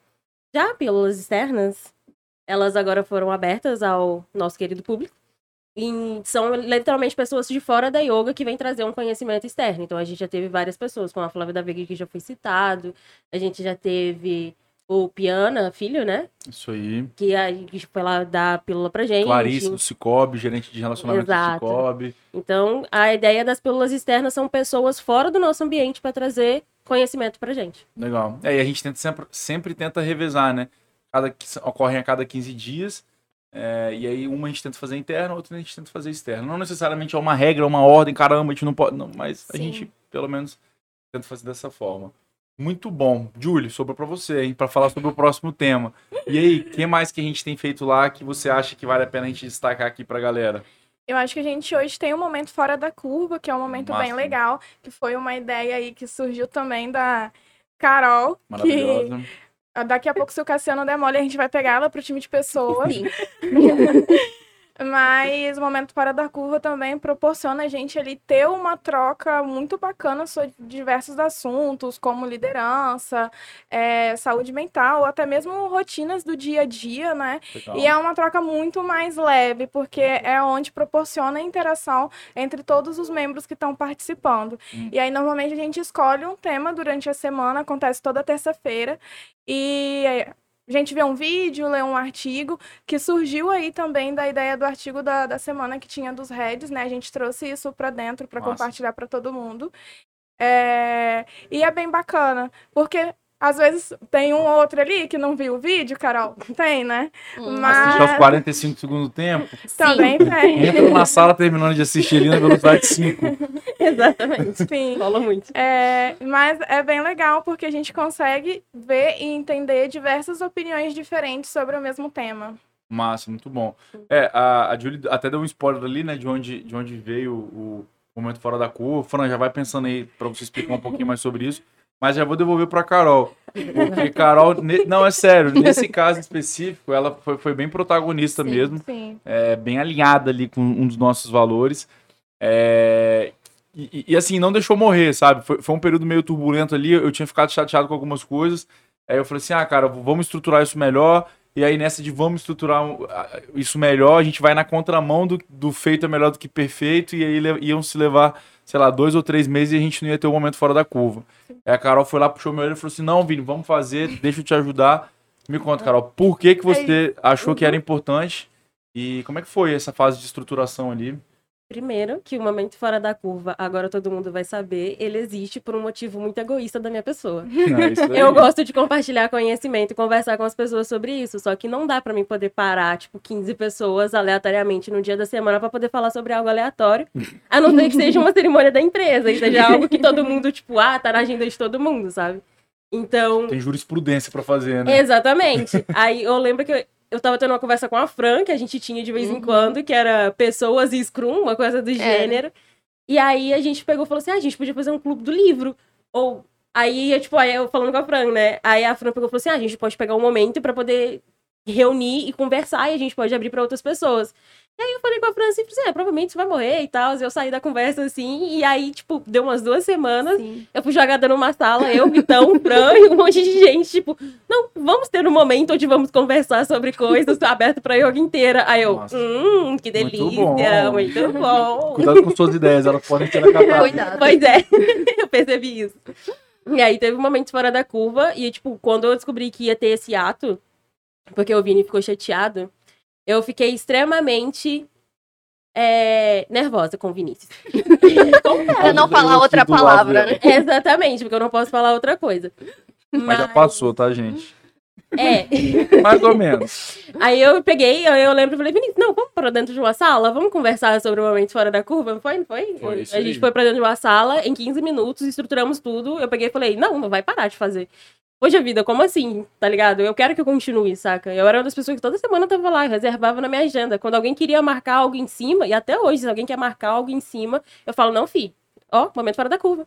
Já 0.55 0.75
pílulas 0.75 1.21
externas, 1.21 1.95
elas 2.49 2.77
agora 2.77 3.05
foram 3.05 3.31
abertas 3.31 3.83
ao 3.83 4.25
nosso 4.35 4.59
querido 4.59 4.83
público. 4.83 5.15
E 5.77 6.23
são 6.25 6.55
literalmente 6.55 7.15
pessoas 7.15 7.47
de 7.49 7.61
fora 7.61 7.91
da 7.91 8.01
yoga 8.01 8.35
que 8.35 8.45
vêm 8.45 8.57
trazer 8.57 8.83
um 8.85 8.93
conhecimento 8.93 9.47
externo. 9.47 9.85
Então 9.85 9.99
a 9.99 10.05
gente 10.05 10.19
já 10.19 10.27
teve 10.29 10.49
várias 10.49 10.77
pessoas, 10.77 11.13
como 11.13 11.27
a 11.27 11.29
Flávia 11.31 11.55
da 11.55 11.63
Veiga, 11.63 11.87
que 11.87 11.95
já 11.95 12.07
foi 12.07 12.19
citado. 12.21 12.95
A 13.33 13.39
gente 13.39 13.63
já 13.63 13.77
teve 13.77 14.57
o 14.89 15.09
Piana, 15.09 15.73
filho, 15.73 16.05
né? 16.05 16.29
Isso 16.49 16.71
aí. 16.71 17.09
Que, 17.17 17.35
a, 17.35 17.53
que 17.53 17.87
foi 17.87 18.03
lá 18.03 18.23
dar 18.23 18.55
a 18.55 18.59
pílula 18.59 18.89
pra 18.89 19.05
gente. 19.05 19.25
Clarice 19.25 19.69
do 19.69 19.79
Cicobi, 19.79 20.39
gerente 20.39 20.71
de 20.73 20.81
relacionamento 20.81 21.27
Exato. 21.27 21.65
do 21.65 21.67
Cicobi. 21.67 22.15
Então, 22.33 22.85
a 22.91 23.13
ideia 23.13 23.45
das 23.45 23.59
pílulas 23.59 23.91
externas 23.91 24.33
são 24.33 24.49
pessoas 24.49 25.01
fora 25.01 25.31
do 25.31 25.41
nosso 25.41 25.65
ambiente 25.65 26.01
para 26.01 26.13
trazer 26.13 26.63
conhecimento 26.85 27.39
pra 27.41 27.53
gente. 27.53 27.87
Legal. 27.97 28.39
É, 28.45 28.57
e 28.57 28.61
a 28.61 28.65
gente 28.65 28.83
tenta 28.83 28.97
sempre, 28.99 29.27
sempre 29.31 29.75
tenta 29.75 30.01
revezar, 30.01 30.55
né? 30.55 30.69
Cada, 31.13 31.35
ocorrem 31.65 31.99
a 31.99 32.03
cada 32.05 32.25
15 32.25 32.53
dias. 32.55 33.05
é, 33.53 33.93
e 33.93 34.07
aí 34.07 34.29
uma 34.29 34.47
a 34.47 34.51
gente 34.51 34.63
tenta 34.63 34.79
fazer 34.79 34.97
interna, 34.97 35.35
outra 35.35 35.57
a 35.57 35.59
gente 35.59 35.75
tenta 35.75 35.91
fazer 35.91 36.11
externa. 36.11 36.47
Não 36.47 36.59
necessariamente 36.59 37.17
é 37.17 37.19
uma 37.19 37.35
regra, 37.35 37.67
uma 37.67 37.81
ordem, 37.81 38.15
caramba, 38.15 38.53
a 38.53 38.55
gente 38.55 38.65
não 38.65 38.75
pode. 38.75 38.97
Não, 38.97 39.11
mas 39.17 39.47
a 39.53 39.57
Sim. 39.57 39.65
gente, 39.65 39.93
pelo 40.11 40.29
menos, 40.29 40.59
tenta 41.11 41.27
fazer 41.27 41.45
dessa 41.45 41.71
forma. 41.71 42.13
Muito 42.59 42.91
bom. 42.91 43.31
Julie, 43.39 43.69
sobrou 43.69 43.95
pra 43.95 44.07
você, 44.07 44.45
hein? 44.45 44.55
Pra 44.55 44.67
falar 44.67 44.89
sobre 44.89 45.11
o 45.11 45.15
próximo 45.15 45.53
tema. 45.53 45.93
E 46.27 46.39
aí, 46.39 46.61
o 46.61 46.71
que 46.71 46.87
mais 46.87 47.13
que 47.13 47.21
a 47.21 47.25
gente 47.25 47.45
tem 47.45 47.57
feito 47.57 47.85
lá 47.85 48.09
que 48.09 48.25
você 48.25 48.49
acha 48.49 48.75
que 48.75 48.87
vale 48.87 49.05
a 49.05 49.07
pena 49.07 49.27
a 49.27 49.29
gente 49.29 49.45
destacar 49.45 49.87
aqui 49.87 50.05
pra 50.05 50.19
galera? 50.19 50.65
Eu 51.07 51.17
acho 51.17 51.35
que 51.35 51.41
a 51.41 51.43
gente 51.43 51.75
hoje 51.75 51.99
tem 51.99 52.13
um 52.15 52.19
momento 52.19 52.51
fora 52.51 52.77
da 52.77 52.91
curva, 52.91 53.39
que 53.39 53.51
é 53.51 53.55
um 53.55 53.61
momento 53.61 53.95
bem 53.95 54.13
legal, 54.13 54.59
que 54.83 54.91
foi 54.91 55.15
uma 55.15 55.37
ideia 55.37 55.77
aí 55.77 55.93
que 55.93 56.07
surgiu 56.07 56.49
também 56.49 56.91
da 56.91 57.31
Carol, 57.79 58.37
que 58.37 58.41
Maravilhosa. 58.49 59.25
daqui 59.87 60.09
a 60.09 60.15
pouco 60.15 60.33
se 60.33 60.41
o 60.41 60.45
Cassiano 60.45 60.85
der 60.85 60.97
mole, 60.97 61.19
a 61.19 61.23
gente 61.23 61.37
vai 61.37 61.49
pegar 61.49 61.75
ela 61.75 61.91
pro 61.91 62.03
time 62.03 62.19
de 62.19 62.29
pessoas. 62.29 62.93
Sim. 62.93 63.05
Mas 64.79 65.57
o 65.57 65.61
momento 65.61 65.93
fora 65.95 66.13
da 66.13 66.29
curva 66.29 66.61
também 66.61 66.99
proporciona 66.99 67.65
a 67.65 67.69
gente 67.69 67.99
ali 67.99 68.17
ter 68.27 68.47
uma 68.49 68.77
troca 68.77 69.43
muito 69.43 69.79
bacana 69.79 70.27
sobre 70.27 70.55
diversos 70.59 71.19
assuntos, 71.19 71.99
como 71.99 72.27
liderança, 72.27 73.31
eh, 73.71 74.15
saúde 74.17 74.53
mental, 74.53 75.05
até 75.05 75.25
mesmo 75.25 75.69
rotinas 75.69 76.25
do 76.25 76.37
dia 76.37 76.63
a 76.63 76.65
dia, 76.65 77.15
né? 77.15 77.41
Legal. 77.55 77.77
E 77.79 77.87
é 77.87 77.97
uma 77.97 78.15
troca 78.15 78.41
muito 78.41 78.83
mais 78.83 79.17
leve, 79.17 79.67
porque 79.67 80.01
é 80.03 80.43
onde 80.43 80.71
proporciona 80.73 81.39
a 81.39 81.43
interação 81.43 82.11
entre 82.35 82.63
todos 82.63 82.99
os 82.99 83.09
membros 83.09 83.47
que 83.47 83.55
estão 83.55 83.75
participando. 83.75 84.59
Hum. 84.75 84.91
E 84.93 84.99
aí, 84.99 85.11
normalmente, 85.11 85.55
a 85.55 85.57
gente 85.57 85.81
escolhe 85.81 86.27
um 86.27 86.37
tema 86.37 86.73
durante 86.73 87.09
a 87.09 87.15
semana, 87.15 87.61
acontece 87.61 88.03
toda 88.03 88.23
terça-feira, 88.23 88.99
e 89.47 90.27
a 90.69 90.73
gente 90.73 90.95
vê 90.95 91.03
um 91.05 91.15
vídeo, 91.15 91.69
lê 91.69 91.83
um 91.83 91.97
artigo, 91.97 92.59
que 92.87 92.99
surgiu 92.99 93.51
aí 93.51 93.73
também 93.73 94.15
da 94.15 94.27
ideia 94.29 94.57
do 94.57 94.65
artigo 94.65 95.03
da, 95.03 95.27
da 95.27 95.39
semana 95.39 95.79
que 95.79 95.87
tinha 95.89 96.13
dos 96.13 96.29
heads, 96.31 96.71
né? 96.71 96.83
A 96.83 96.89
gente 96.89 97.13
trouxe 97.13 97.49
isso 97.51 97.73
para 97.73 97.91
dentro 97.91 98.27
para 98.29 98.41
compartilhar 98.43 98.93
para 98.93 99.07
todo 99.07 99.33
mundo. 99.33 99.73
É, 100.39 101.25
E 101.51 101.63
é 101.65 101.71
bem 101.71 101.91
bacana, 101.91 102.51
porque 102.73 103.15
às 103.39 103.59
vezes 103.59 103.93
tem 104.11 104.33
um 104.33 104.39
ou 104.39 104.61
outro 104.61 104.81
ali 104.81 105.07
que 105.09 105.19
não 105.19 105.37
viu 105.37 105.55
o 105.57 105.59
vídeo, 105.59 105.99
Carol. 105.99 106.35
Tem, 106.57 106.85
né? 106.85 107.11
Hum. 107.39 107.59
Mas- 107.61 107.77
Assistir 107.77 108.03
aos 108.03 108.13
45 108.17 108.75
do 108.75 108.81
segundo 108.81 109.09
tempo. 109.11 109.49
Também 109.77 110.19
tem. 110.19 110.67
Entra 110.67 110.91
na 110.91 111.05
sala 111.05 111.35
terminando 111.35 111.75
de 111.75 111.83
assistir 111.83 112.17
ali 112.17 112.29
na 112.31 112.39
velocidade 112.39 112.87
5. 112.87 113.23
Exatamente. 113.79 114.67
Sim. 114.67 114.97
Rola 114.99 115.21
muito. 115.21 115.51
É, 115.55 116.17
mas 116.21 116.59
é 116.69 116.83
bem 116.83 117.01
legal 117.03 117.43
porque 117.43 117.67
a 117.67 117.71
gente 117.71 117.93
consegue 117.93 118.63
ver 118.75 119.17
e 119.21 119.25
entender 119.25 119.89
diversas 119.89 120.41
opiniões 120.41 120.95
diferentes 120.95 121.51
sobre 121.51 121.77
o 121.77 121.81
mesmo 121.81 122.11
tema. 122.11 122.55
Massa, 122.89 123.31
muito 123.31 123.51
bom. 123.51 123.75
É, 124.09 124.31
a, 124.33 124.71
a 124.71 124.79
Julie 124.79 125.01
até 125.11 125.29
deu 125.29 125.41
um 125.41 125.45
spoiler 125.45 125.83
ali, 125.83 126.05
né, 126.05 126.17
de 126.17 126.27
onde, 126.27 126.63
de 126.63 126.75
onde 126.75 126.97
veio 126.97 127.33
o, 127.35 127.87
o 128.15 128.21
momento 128.21 128.39
fora 128.41 128.57
da 128.57 128.69
curva. 128.69 129.03
Fran, 129.09 129.29
já 129.29 129.37
vai 129.37 129.51
pensando 129.51 129.87
aí 129.87 130.05
pra 130.19 130.29
você 130.29 130.45
explicar 130.45 130.75
um 130.75 130.81
pouquinho 130.81 131.07
mais 131.07 131.21
sobre 131.21 131.47
isso. 131.47 131.63
Mas 132.01 132.17
já 132.17 132.25
vou 132.25 132.37
devolver 132.37 132.67
pra 132.67 132.85
Carol. 132.85 133.35
Porque 133.53 134.11
Carol, 134.11 134.55
ne- 134.63 134.85
não, 134.85 135.07
é 135.07 135.11
sério, 135.11 135.51
nesse 135.53 135.89
caso 135.89 136.21
específico, 136.21 136.93
ela 136.93 137.13
foi, 137.25 137.39
foi 137.39 137.55
bem 137.55 137.69
protagonista 137.69 138.43
Sim. 138.45 138.51
mesmo. 138.51 138.79
Sim. 138.85 139.19
é, 139.25 139.57
bem 139.57 139.79
alinhada 139.79 140.31
ali 140.31 140.47
com 140.49 140.61
um 140.61 140.87
dos 140.87 140.97
nossos 140.99 141.31
valores. 141.31 141.89
É, 142.39 143.33
e, 143.75 143.85
e- 143.93 144.05
e, 144.13 144.17
assim, 144.17 144.39
não 144.39 144.53
deixou 144.53 144.77
morrer, 144.77 145.15
sabe? 145.15 145.45
Foi, 145.45 145.61
foi 145.63 145.75
um 145.75 145.79
período 145.81 146.05
meio 146.05 146.23
turbulento 146.23 146.75
ali, 146.75 146.93
eu 146.93 147.11
tinha 147.11 147.27
ficado 147.27 147.51
chateado 147.51 147.89
com 147.89 147.95
algumas 147.95 148.23
coisas. 148.23 148.67
Aí 149.09 149.17
eu 149.17 149.25
falei 149.25 149.39
assim, 149.39 149.55
ah, 149.55 149.65
cara, 149.65 149.87
vamos 149.89 150.27
estruturar 150.27 150.63
isso 150.63 150.79
melhor. 150.79 151.27
E 151.57 151.65
aí 151.65 151.79
nessa 151.79 152.03
de 152.03 152.11
vamos 152.11 152.43
estruturar 152.43 152.85
isso 153.55 153.79
melhor, 153.79 154.19
a 154.19 154.23
gente 154.23 154.43
vai 154.43 154.53
na 154.53 154.63
contramão 154.63 155.27
do, 155.27 155.39
do 155.49 155.73
feito 155.73 156.05
é 156.05 156.09
melhor 156.09 156.31
do 156.31 156.39
que 156.39 156.47
perfeito. 156.47 157.17
E 157.17 157.25
aí 157.25 157.43
iam 157.63 157.83
se 157.83 157.97
levar, 157.97 158.39
sei 158.63 158.79
lá, 158.79 158.91
dois 158.91 159.15
ou 159.15 159.23
três 159.23 159.47
meses 159.49 159.73
e 159.73 159.77
a 159.79 159.81
gente 159.81 160.05
não 160.05 160.11
ia 160.11 160.19
ter 160.19 160.27
um 160.27 160.33
momento 160.33 160.57
fora 160.57 160.75
da 160.75 160.85
curva. 160.85 161.25
Aí 161.65 161.73
a 161.73 161.79
Carol 161.79 162.05
foi 162.05 162.21
lá, 162.21 162.29
puxou 162.29 162.53
meu 162.53 162.63
olho 162.63 162.75
e 162.75 162.77
falou 162.77 162.93
assim, 162.93 163.03
não, 163.03 163.27
Vini, 163.27 163.41
vamos 163.41 163.67
fazer, 163.67 164.07
deixa 164.21 164.41
eu 164.41 164.45
te 164.45 164.53
ajudar. 164.53 165.11
Me 165.49 165.59
conta, 165.59 165.83
Carol, 165.83 166.03
por 166.03 166.39
que, 166.39 166.57
que 166.57 166.65
você 166.65 167.15
achou 167.23 167.55
que 167.55 167.65
era 167.65 167.75
importante 167.75 168.51
e 168.95 169.23
como 169.25 169.39
é 169.39 169.43
que 169.43 169.49
foi 169.49 169.73
essa 169.73 169.93
fase 169.93 170.19
de 170.19 170.27
estruturação 170.27 170.91
ali? 170.91 171.19
Primeiro, 171.69 172.21
que 172.23 172.39
o 172.39 172.43
momento 172.43 172.77
fora 172.77 173.01
da 173.01 173.13
curva, 173.13 173.57
agora 173.59 173.89
todo 173.89 174.09
mundo 174.09 174.31
vai 174.31 174.45
saber, 174.45 174.97
ele 175.01 175.19
existe 175.19 175.59
por 175.59 175.75
um 175.75 175.81
motivo 175.81 176.21
muito 176.21 176.39
egoísta 176.39 176.79
da 176.79 176.89
minha 176.89 177.03
pessoa. 177.03 177.45
Eu 178.15 178.33
gosto 178.33 178.63
de 178.63 178.73
compartilhar 178.73 179.29
conhecimento 179.29 179.91
e 179.91 179.95
conversar 179.95 180.37
com 180.37 180.45
as 180.45 180.55
pessoas 180.55 180.87
sobre 180.87 181.11
isso, 181.11 181.41
só 181.41 181.57
que 181.57 181.67
não 181.67 181.85
dá 181.85 182.01
pra 182.01 182.15
mim 182.15 182.25
poder 182.25 182.51
parar, 182.51 182.97
tipo, 182.97 183.19
15 183.19 183.53
pessoas 183.55 184.15
aleatoriamente 184.15 184.93
no 184.93 185.03
dia 185.03 185.17
da 185.17 185.27
semana 185.27 185.59
pra 185.59 185.69
poder 185.69 185.91
falar 185.91 186.11
sobre 186.11 186.33
algo 186.33 186.49
aleatório, 186.49 187.09
a 187.51 187.61
não 187.61 187.75
ser 187.75 187.91
que 187.91 187.97
seja 187.97 188.21
uma 188.21 188.31
cerimônia 188.33 188.71
da 188.71 188.81
empresa 188.81 189.29
e 189.29 189.37
seja 189.37 189.67
algo 189.67 189.89
que 189.89 189.99
todo 189.99 190.25
mundo, 190.25 190.53
tipo, 190.53 190.79
ah, 190.79 191.01
tá 191.01 191.13
na 191.13 191.19
agenda 191.19 191.45
de 191.45 191.59
todo 191.59 191.81
mundo, 191.81 192.13
sabe? 192.13 192.41
Então, 192.93 193.49
Tem 193.49 193.61
jurisprudência 193.61 194.31
pra 194.31 194.43
fazer, 194.43 194.85
né? 194.85 194.99
Exatamente. 195.01 195.85
Aí 195.93 196.23
eu 196.23 196.39
lembro 196.39 196.65
que 196.65 196.73
eu, 196.73 196.85
eu 197.11 197.21
tava 197.21 197.39
tendo 197.39 197.51
uma 197.53 197.59
conversa 197.59 197.89
com 197.89 197.97
a 197.97 198.07
Fran, 198.07 198.45
que 198.45 198.53
a 198.53 198.57
gente 198.57 198.79
tinha 198.81 199.03
de 199.03 199.13
vez 199.13 199.29
em 199.29 199.35
Uhum. 199.35 199.41
quando, 199.41 199.83
que 199.85 199.93
era 199.93 200.33
pessoas 200.33 200.93
e 200.93 201.03
Scrum, 201.05 201.41
uma 201.43 201.57
coisa 201.57 201.81
do 201.83 201.93
gênero. 201.93 202.53
E 203.09 203.19
aí 203.19 203.53
a 203.55 203.61
gente 203.61 203.85
pegou 203.85 204.05
e 204.05 204.09
falou 204.09 204.19
assim: 204.19 204.31
ah, 204.33 204.35
a 204.35 204.41
gente 204.41 204.57
podia 204.57 204.75
fazer 204.75 204.91
um 204.91 204.99
clube 204.99 205.23
do 205.23 205.31
livro. 205.33 205.77
Ou. 206.13 206.45
Aí, 206.75 207.19
tipo, 207.21 207.37
aí 207.39 207.55
eu 207.55 207.69
falando 207.69 207.91
com 207.93 207.99
a 207.99 208.05
Fran, 208.05 208.33
né? 208.33 208.59
Aí 208.63 208.85
a 208.85 208.95
Fran 208.95 209.13
pegou 209.13 209.29
e 209.29 209.31
falou 209.31 209.39
assim: 209.39 209.49
ah, 209.49 209.55
a 209.55 209.59
gente 209.59 209.77
pode 209.79 209.97
pegar 209.97 210.15
um 210.17 210.21
momento 210.21 210.61
pra 210.61 210.73
poder 210.73 211.23
reunir 211.67 212.29
e 212.29 212.33
conversar 212.33 212.91
e 212.91 212.95
a 212.95 212.99
gente 212.99 213.15
pode 213.15 213.35
abrir 213.35 213.51
pra 213.51 213.63
outras 213.63 213.83
pessoas. 213.83 214.35
E 214.79 214.83
aí 214.83 214.93
eu 214.93 215.01
falei 215.01 215.19
com 215.19 215.27
a 215.27 215.33
Fran 215.33 215.49
assim, 215.49 215.63
assim, 215.63 215.89
é, 215.89 215.93
provavelmente 215.93 216.33
você 216.33 216.39
vai 216.39 216.47
morrer 216.47 216.83
e 216.83 216.89
tal. 216.89 217.15
Eu 217.15 217.31
saí 217.31 217.51
da 217.51 217.59
conversa 217.59 218.05
assim, 218.05 218.59
e 218.59 218.63
aí, 218.63 218.91
tipo, 218.91 219.23
deu 219.27 219.43
umas 219.43 219.63
duas 219.63 219.85
semanas. 219.85 220.37
Sim. 220.37 220.67
Eu 220.75 220.83
fui 220.83 220.93
jogada 220.93 221.27
numa 221.27 221.51
sala, 221.55 221.91
eu, 221.95 222.11
Vitão, 222.11 222.61
Fran 222.61 222.93
e 222.99 223.09
um 223.09 223.15
monte 223.17 223.43
de 223.43 223.59
gente, 223.59 223.89
tipo, 223.89 224.19
não, 224.47 224.69
vamos 224.75 225.09
ter 225.09 225.27
um 225.27 225.31
momento 225.31 225.73
onde 225.73 225.87
vamos 225.87 226.11
conversar 226.11 226.67
sobre 226.67 226.93
coisas 226.93 227.41
aberto 227.43 227.81
pra 227.81 227.95
yoga 227.95 228.19
inteira. 228.19 228.65
Aí 228.67 228.83
eu, 228.83 228.97
Nossa. 228.97 229.17
hum, 229.17 229.79
que 229.79 229.91
Muito 229.91 230.11
delícia, 230.11 230.45
bom. 230.85 230.93
muito 230.93 231.33
bom. 231.33 231.93
Cuidado 231.97 232.23
com 232.23 232.37
suas 232.37 232.55
ideias, 232.55 232.85
elas 232.85 233.07
podem 233.07 233.31
ser 233.31 233.39
acabadas. 233.49 233.79
Cuidado. 233.81 234.19
Pois 234.19 234.43
é, 234.43 234.67
eu 235.17 235.27
percebi 235.27 235.81
isso. 235.81 235.97
E 236.71 236.83
aí 236.83 236.99
teve 236.99 237.17
um 237.17 237.21
momento 237.21 237.51
fora 237.51 237.73
da 237.73 237.83
curva, 237.83 238.35
e 238.37 238.51
tipo, 238.51 238.79
quando 238.83 239.05
eu 239.07 239.15
descobri 239.15 239.51
que 239.51 239.65
ia 239.65 239.77
ter 239.77 239.89
esse 239.89 240.15
ato, 240.15 240.59
porque 241.35 241.55
o 241.55 241.63
Vini 241.63 241.83
ficou 241.83 242.03
chateado, 242.03 242.71
eu 243.27 243.43
fiquei 243.43 243.71
extremamente 243.71 244.87
é, 245.75 246.47
nervosa 246.49 246.97
com 246.97 247.11
o 247.11 247.13
Vinícius. 247.13 247.51
Pra 248.81 248.93
não 248.93 249.09
falar 249.09 249.39
outra 249.39 249.67
palavra, 249.67 250.27
né? 250.27 250.39
Exatamente, 250.43 251.25
porque 251.25 251.35
eu 251.35 251.41
não 251.41 251.51
posso 251.51 251.71
falar 251.71 251.93
outra 251.93 252.17
coisa. 252.17 252.53
Mas 253.13 253.39
já 253.39 253.49
passou, 253.49 253.93
tá, 253.93 254.11
gente? 254.13 254.55
É. 255.17 255.47
Mais 256.03 256.23
ou 256.23 256.37
menos. 256.37 256.99
Aí 257.21 257.41
eu 257.41 257.63
peguei, 257.63 258.07
aí 258.07 258.25
eu 258.25 258.33
lembro 258.33 258.55
e 258.55 258.59
falei, 258.59 258.73
Vinícius, 258.73 258.97
não, 258.99 259.15
vamos 259.15 259.31
pra 259.35 259.51
dentro 259.51 259.73
de 259.73 259.81
uma 259.81 259.93
sala, 259.93 260.33
vamos 260.33 260.51
conversar 260.51 261.01
sobre 261.01 261.21
o 261.21 261.25
momento 261.25 261.53
fora 261.53 261.71
da 261.71 261.83
curva, 261.83 262.15
não 262.15 262.21
foi? 262.21 262.39
Não 262.39 262.45
foi? 262.45 262.77
Foi 262.79 262.95
a 262.95 263.05
gente 263.05 263.15
aí. 263.15 263.35
foi 263.35 263.53
pra 263.53 263.63
dentro 263.63 263.77
de 263.77 263.83
uma 263.83 263.97
sala, 263.97 264.47
em 264.47 264.53
15 264.53 264.83
minutos, 264.83 265.27
estruturamos 265.27 265.79
tudo, 265.79 266.19
eu 266.19 266.29
peguei 266.29 266.49
e 266.49 266.51
falei, 266.51 266.77
não, 266.77 266.99
não 266.99 267.09
vai 267.09 267.23
parar 267.23 267.49
de 267.49 267.57
fazer. 267.57 267.89
Poxa 268.39 268.61
vida, 268.61 268.85
como 268.85 269.03
assim? 269.03 269.47
Tá 269.59 269.69
ligado? 269.69 270.01
Eu 270.03 270.15
quero 270.15 270.35
que 270.35 270.41
eu 270.41 270.45
continue, 270.45 270.95
saca? 270.95 271.33
Eu 271.33 271.49
era 271.49 271.59
uma 271.59 271.65
das 271.65 271.75
pessoas 271.75 271.95
que 271.97 272.03
toda 272.03 272.19
semana 272.19 272.47
tava 272.47 272.69
lá, 272.69 272.83
reservava 272.83 273.41
na 273.41 273.49
minha 273.49 273.63
agenda. 273.63 273.99
Quando 273.99 274.15
alguém 274.15 274.35
queria 274.35 274.61
marcar 274.61 274.97
algo 274.97 275.17
em 275.17 275.27
cima, 275.27 275.67
e 275.67 275.73
até 275.73 275.99
hoje, 275.99 276.19
se 276.23 276.29
alguém 276.29 276.45
quer 276.45 276.59
marcar 276.59 276.91
algo 276.91 277.11
em 277.11 277.21
cima, 277.21 277.63
eu 277.87 277.95
falo, 277.95 278.13
não, 278.13 278.27
fi, 278.27 278.55
ó, 278.93 279.11
momento 279.17 279.37
fora 279.37 279.49
da 279.49 279.59
curva. 279.59 279.87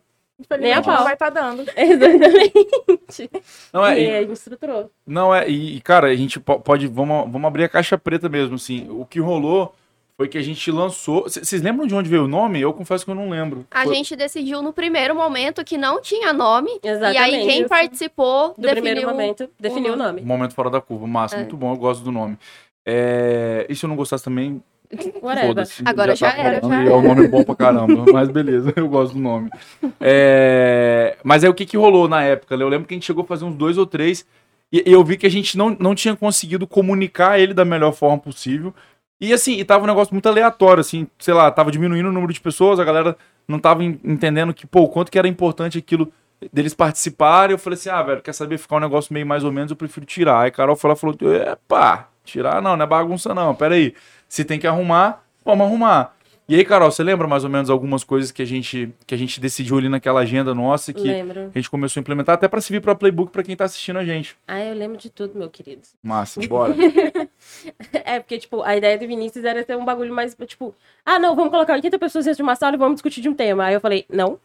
Nem 0.58 0.72
a 0.72 0.80
pau. 0.82 0.96
não 0.96 1.04
vai 1.04 1.12
estar 1.12 1.28
dando. 1.30 1.64
Exatamente. 1.76 3.30
Não 3.72 3.84
é, 3.86 4.00
e 4.00 4.04
e- 4.06 4.10
a 4.16 4.20
gente 4.22 4.32
estruturou. 4.32 4.90
Não, 5.06 5.34
é, 5.34 5.48
e, 5.48 5.80
cara, 5.82 6.08
a 6.08 6.16
gente 6.16 6.40
po- 6.40 6.58
pode. 6.60 6.86
Vamos, 6.86 7.30
vamos 7.30 7.46
abrir 7.46 7.64
a 7.64 7.68
caixa 7.68 7.98
preta 7.98 8.28
mesmo, 8.28 8.54
assim. 8.54 8.88
O 8.90 9.04
que 9.04 9.20
rolou 9.20 9.74
foi 10.20 10.28
que 10.28 10.36
a 10.36 10.42
gente 10.42 10.70
lançou. 10.70 11.22
Vocês 11.22 11.62
lembram 11.62 11.86
de 11.86 11.94
onde 11.94 12.06
veio 12.10 12.24
o 12.24 12.28
nome? 12.28 12.60
Eu 12.60 12.74
confesso 12.74 13.06
que 13.06 13.10
eu 13.10 13.14
não 13.14 13.30
lembro. 13.30 13.64
A 13.70 13.84
Foi- 13.84 13.94
gente 13.94 14.14
decidiu 14.14 14.60
no 14.60 14.70
primeiro 14.70 15.14
momento 15.14 15.64
que 15.64 15.78
não 15.78 15.98
tinha 16.02 16.30
nome. 16.30 16.70
Exatamente. 16.82 17.16
E 17.16 17.18
aí 17.18 17.46
quem 17.46 17.66
participou 17.66 18.48
Do 18.48 18.60
definiu... 18.60 18.82
primeiro 18.82 19.08
momento, 19.08 19.48
definiu 19.58 19.94
o 19.94 19.96
nome. 19.96 20.20
Momento 20.20 20.52
fora 20.54 20.68
da 20.68 20.78
curva. 20.78 21.06
Massa, 21.06 21.36
É. 21.36 21.38
muito 21.38 21.56
bom, 21.56 21.72
eu 21.72 21.76
gosto 21.78 22.04
do 22.04 22.12
nome. 22.12 22.36
É, 22.84 23.64
E 23.66 23.74
se 23.74 23.82
eu 23.86 23.88
não 23.88 23.96
gostasse 23.96 24.22
também, 24.22 24.62
Whatever. 25.22 25.46
foda-se. 25.48 25.82
Agora 25.86 26.14
já 26.14 26.30
tá 26.32 26.36
era, 26.38 26.60
já 26.68 26.84
e 26.84 26.88
É 26.88 26.94
um 26.94 27.00
nome 27.02 27.26
bom 27.26 27.42
pra 27.42 27.54
caramba, 27.54 28.04
mas 28.12 28.28
beleza, 28.28 28.74
eu 28.76 28.88
gosto 28.90 29.14
do 29.14 29.20
nome. 29.20 29.48
É, 29.98 31.16
Mas 31.24 31.44
aí 31.44 31.48
o 31.48 31.54
que 31.54 31.64
que 31.64 31.78
rolou 31.78 32.06
na 32.08 32.22
época? 32.22 32.54
Eu 32.56 32.68
lembro 32.68 32.86
que 32.86 32.92
a 32.92 32.96
gente 32.96 33.06
chegou 33.06 33.24
a 33.24 33.26
fazer 33.26 33.46
uns 33.46 33.54
dois 33.54 33.78
ou 33.78 33.86
três 33.86 34.26
e 34.70 34.82
e 34.86 34.92
eu 34.92 35.02
vi 35.02 35.16
que 35.16 35.26
a 35.26 35.30
gente 35.30 35.56
não, 35.56 35.74
não 35.80 35.94
tinha 35.94 36.14
conseguido 36.14 36.66
comunicar 36.66 37.40
ele 37.40 37.54
da 37.54 37.64
melhor 37.64 37.92
forma 37.92 38.18
possível. 38.18 38.74
E 39.20 39.32
assim, 39.32 39.54
e 39.54 39.64
tava 39.64 39.84
um 39.84 39.86
negócio 39.86 40.14
muito 40.14 40.28
aleatório, 40.28 40.80
assim, 40.80 41.06
sei 41.18 41.34
lá, 41.34 41.50
tava 41.50 41.70
diminuindo 41.70 42.08
o 42.08 42.12
número 42.12 42.32
de 42.32 42.40
pessoas, 42.40 42.80
a 42.80 42.84
galera 42.84 43.16
não 43.46 43.58
tava 43.58 43.84
en- 43.84 44.00
entendendo 44.02 44.54
que, 44.54 44.66
pô, 44.66 44.88
quanto 44.88 45.10
que 45.12 45.18
era 45.18 45.28
importante 45.28 45.76
aquilo 45.78 46.10
deles 46.52 46.72
participarem. 46.72 47.52
Eu 47.52 47.58
falei 47.58 47.78
assim, 47.78 47.90
ah, 47.90 48.02
velho, 48.02 48.22
quer 48.22 48.32
saber 48.32 48.56
ficar 48.58 48.76
um 48.76 48.80
negócio 48.80 49.12
meio 49.12 49.26
mais 49.26 49.44
ou 49.44 49.52
menos, 49.52 49.70
eu 49.70 49.76
prefiro 49.76 50.06
tirar. 50.06 50.40
Aí 50.42 50.50
Carol 50.50 50.74
e 50.74 50.78
falou, 50.78 50.96
epa, 51.34 52.08
tirar 52.24 52.62
não, 52.62 52.76
não 52.76 52.84
é 52.84 52.86
bagunça 52.88 53.34
não, 53.34 53.54
peraí. 53.54 53.94
Se 54.28 54.44
tem 54.44 54.58
que 54.58 54.66
arrumar, 54.66 55.22
vamos 55.44 55.66
arrumar. 55.66 56.14
E 56.50 56.56
aí, 56.56 56.64
Carol, 56.64 56.90
você 56.90 57.04
lembra 57.04 57.28
mais 57.28 57.44
ou 57.44 57.48
menos 57.48 57.70
algumas 57.70 58.02
coisas 58.02 58.32
que 58.32 58.42
a 58.42 58.44
gente, 58.44 58.92
que 59.06 59.14
a 59.14 59.16
gente 59.16 59.38
decidiu 59.38 59.78
ali 59.78 59.88
naquela 59.88 60.18
agenda 60.18 60.52
nossa 60.52 60.92
que 60.92 61.00
Lembro. 61.00 61.42
a 61.42 61.56
gente 61.56 61.70
começou 61.70 62.00
a 62.00 62.02
implementar 62.02 62.34
até 62.34 62.48
pra 62.48 62.60
servir 62.60 62.80
pra 62.80 62.92
Playbook 62.92 63.30
pra 63.30 63.44
quem 63.44 63.54
tá 63.54 63.66
assistindo 63.66 64.00
a 64.00 64.04
gente. 64.04 64.36
Ah, 64.48 64.58
eu 64.58 64.74
lembro 64.74 64.98
de 64.98 65.10
tudo, 65.10 65.38
meu 65.38 65.48
querido. 65.48 65.82
Massa, 66.02 66.40
bora. 66.48 66.74
É, 68.04 68.18
porque, 68.18 68.36
tipo, 68.36 68.62
a 68.62 68.76
ideia 68.76 68.98
do 68.98 69.06
Vinícius 69.06 69.44
era 69.44 69.62
ter 69.62 69.76
um 69.76 69.84
bagulho 69.84 70.12
mais, 70.12 70.36
tipo, 70.44 70.74
ah, 71.06 71.20
não, 71.20 71.36
vamos 71.36 71.52
colocar 71.52 71.74
80 71.74 71.96
pessoas 72.00 72.24
dentro 72.24 72.38
de 72.38 72.42
uma 72.42 72.56
sala 72.56 72.74
e 72.74 72.78
vamos 72.80 72.96
discutir 72.96 73.20
de 73.20 73.28
um 73.28 73.34
tema. 73.34 73.66
Aí 73.66 73.74
eu 73.74 73.80
falei, 73.80 74.04
não, 74.10 74.36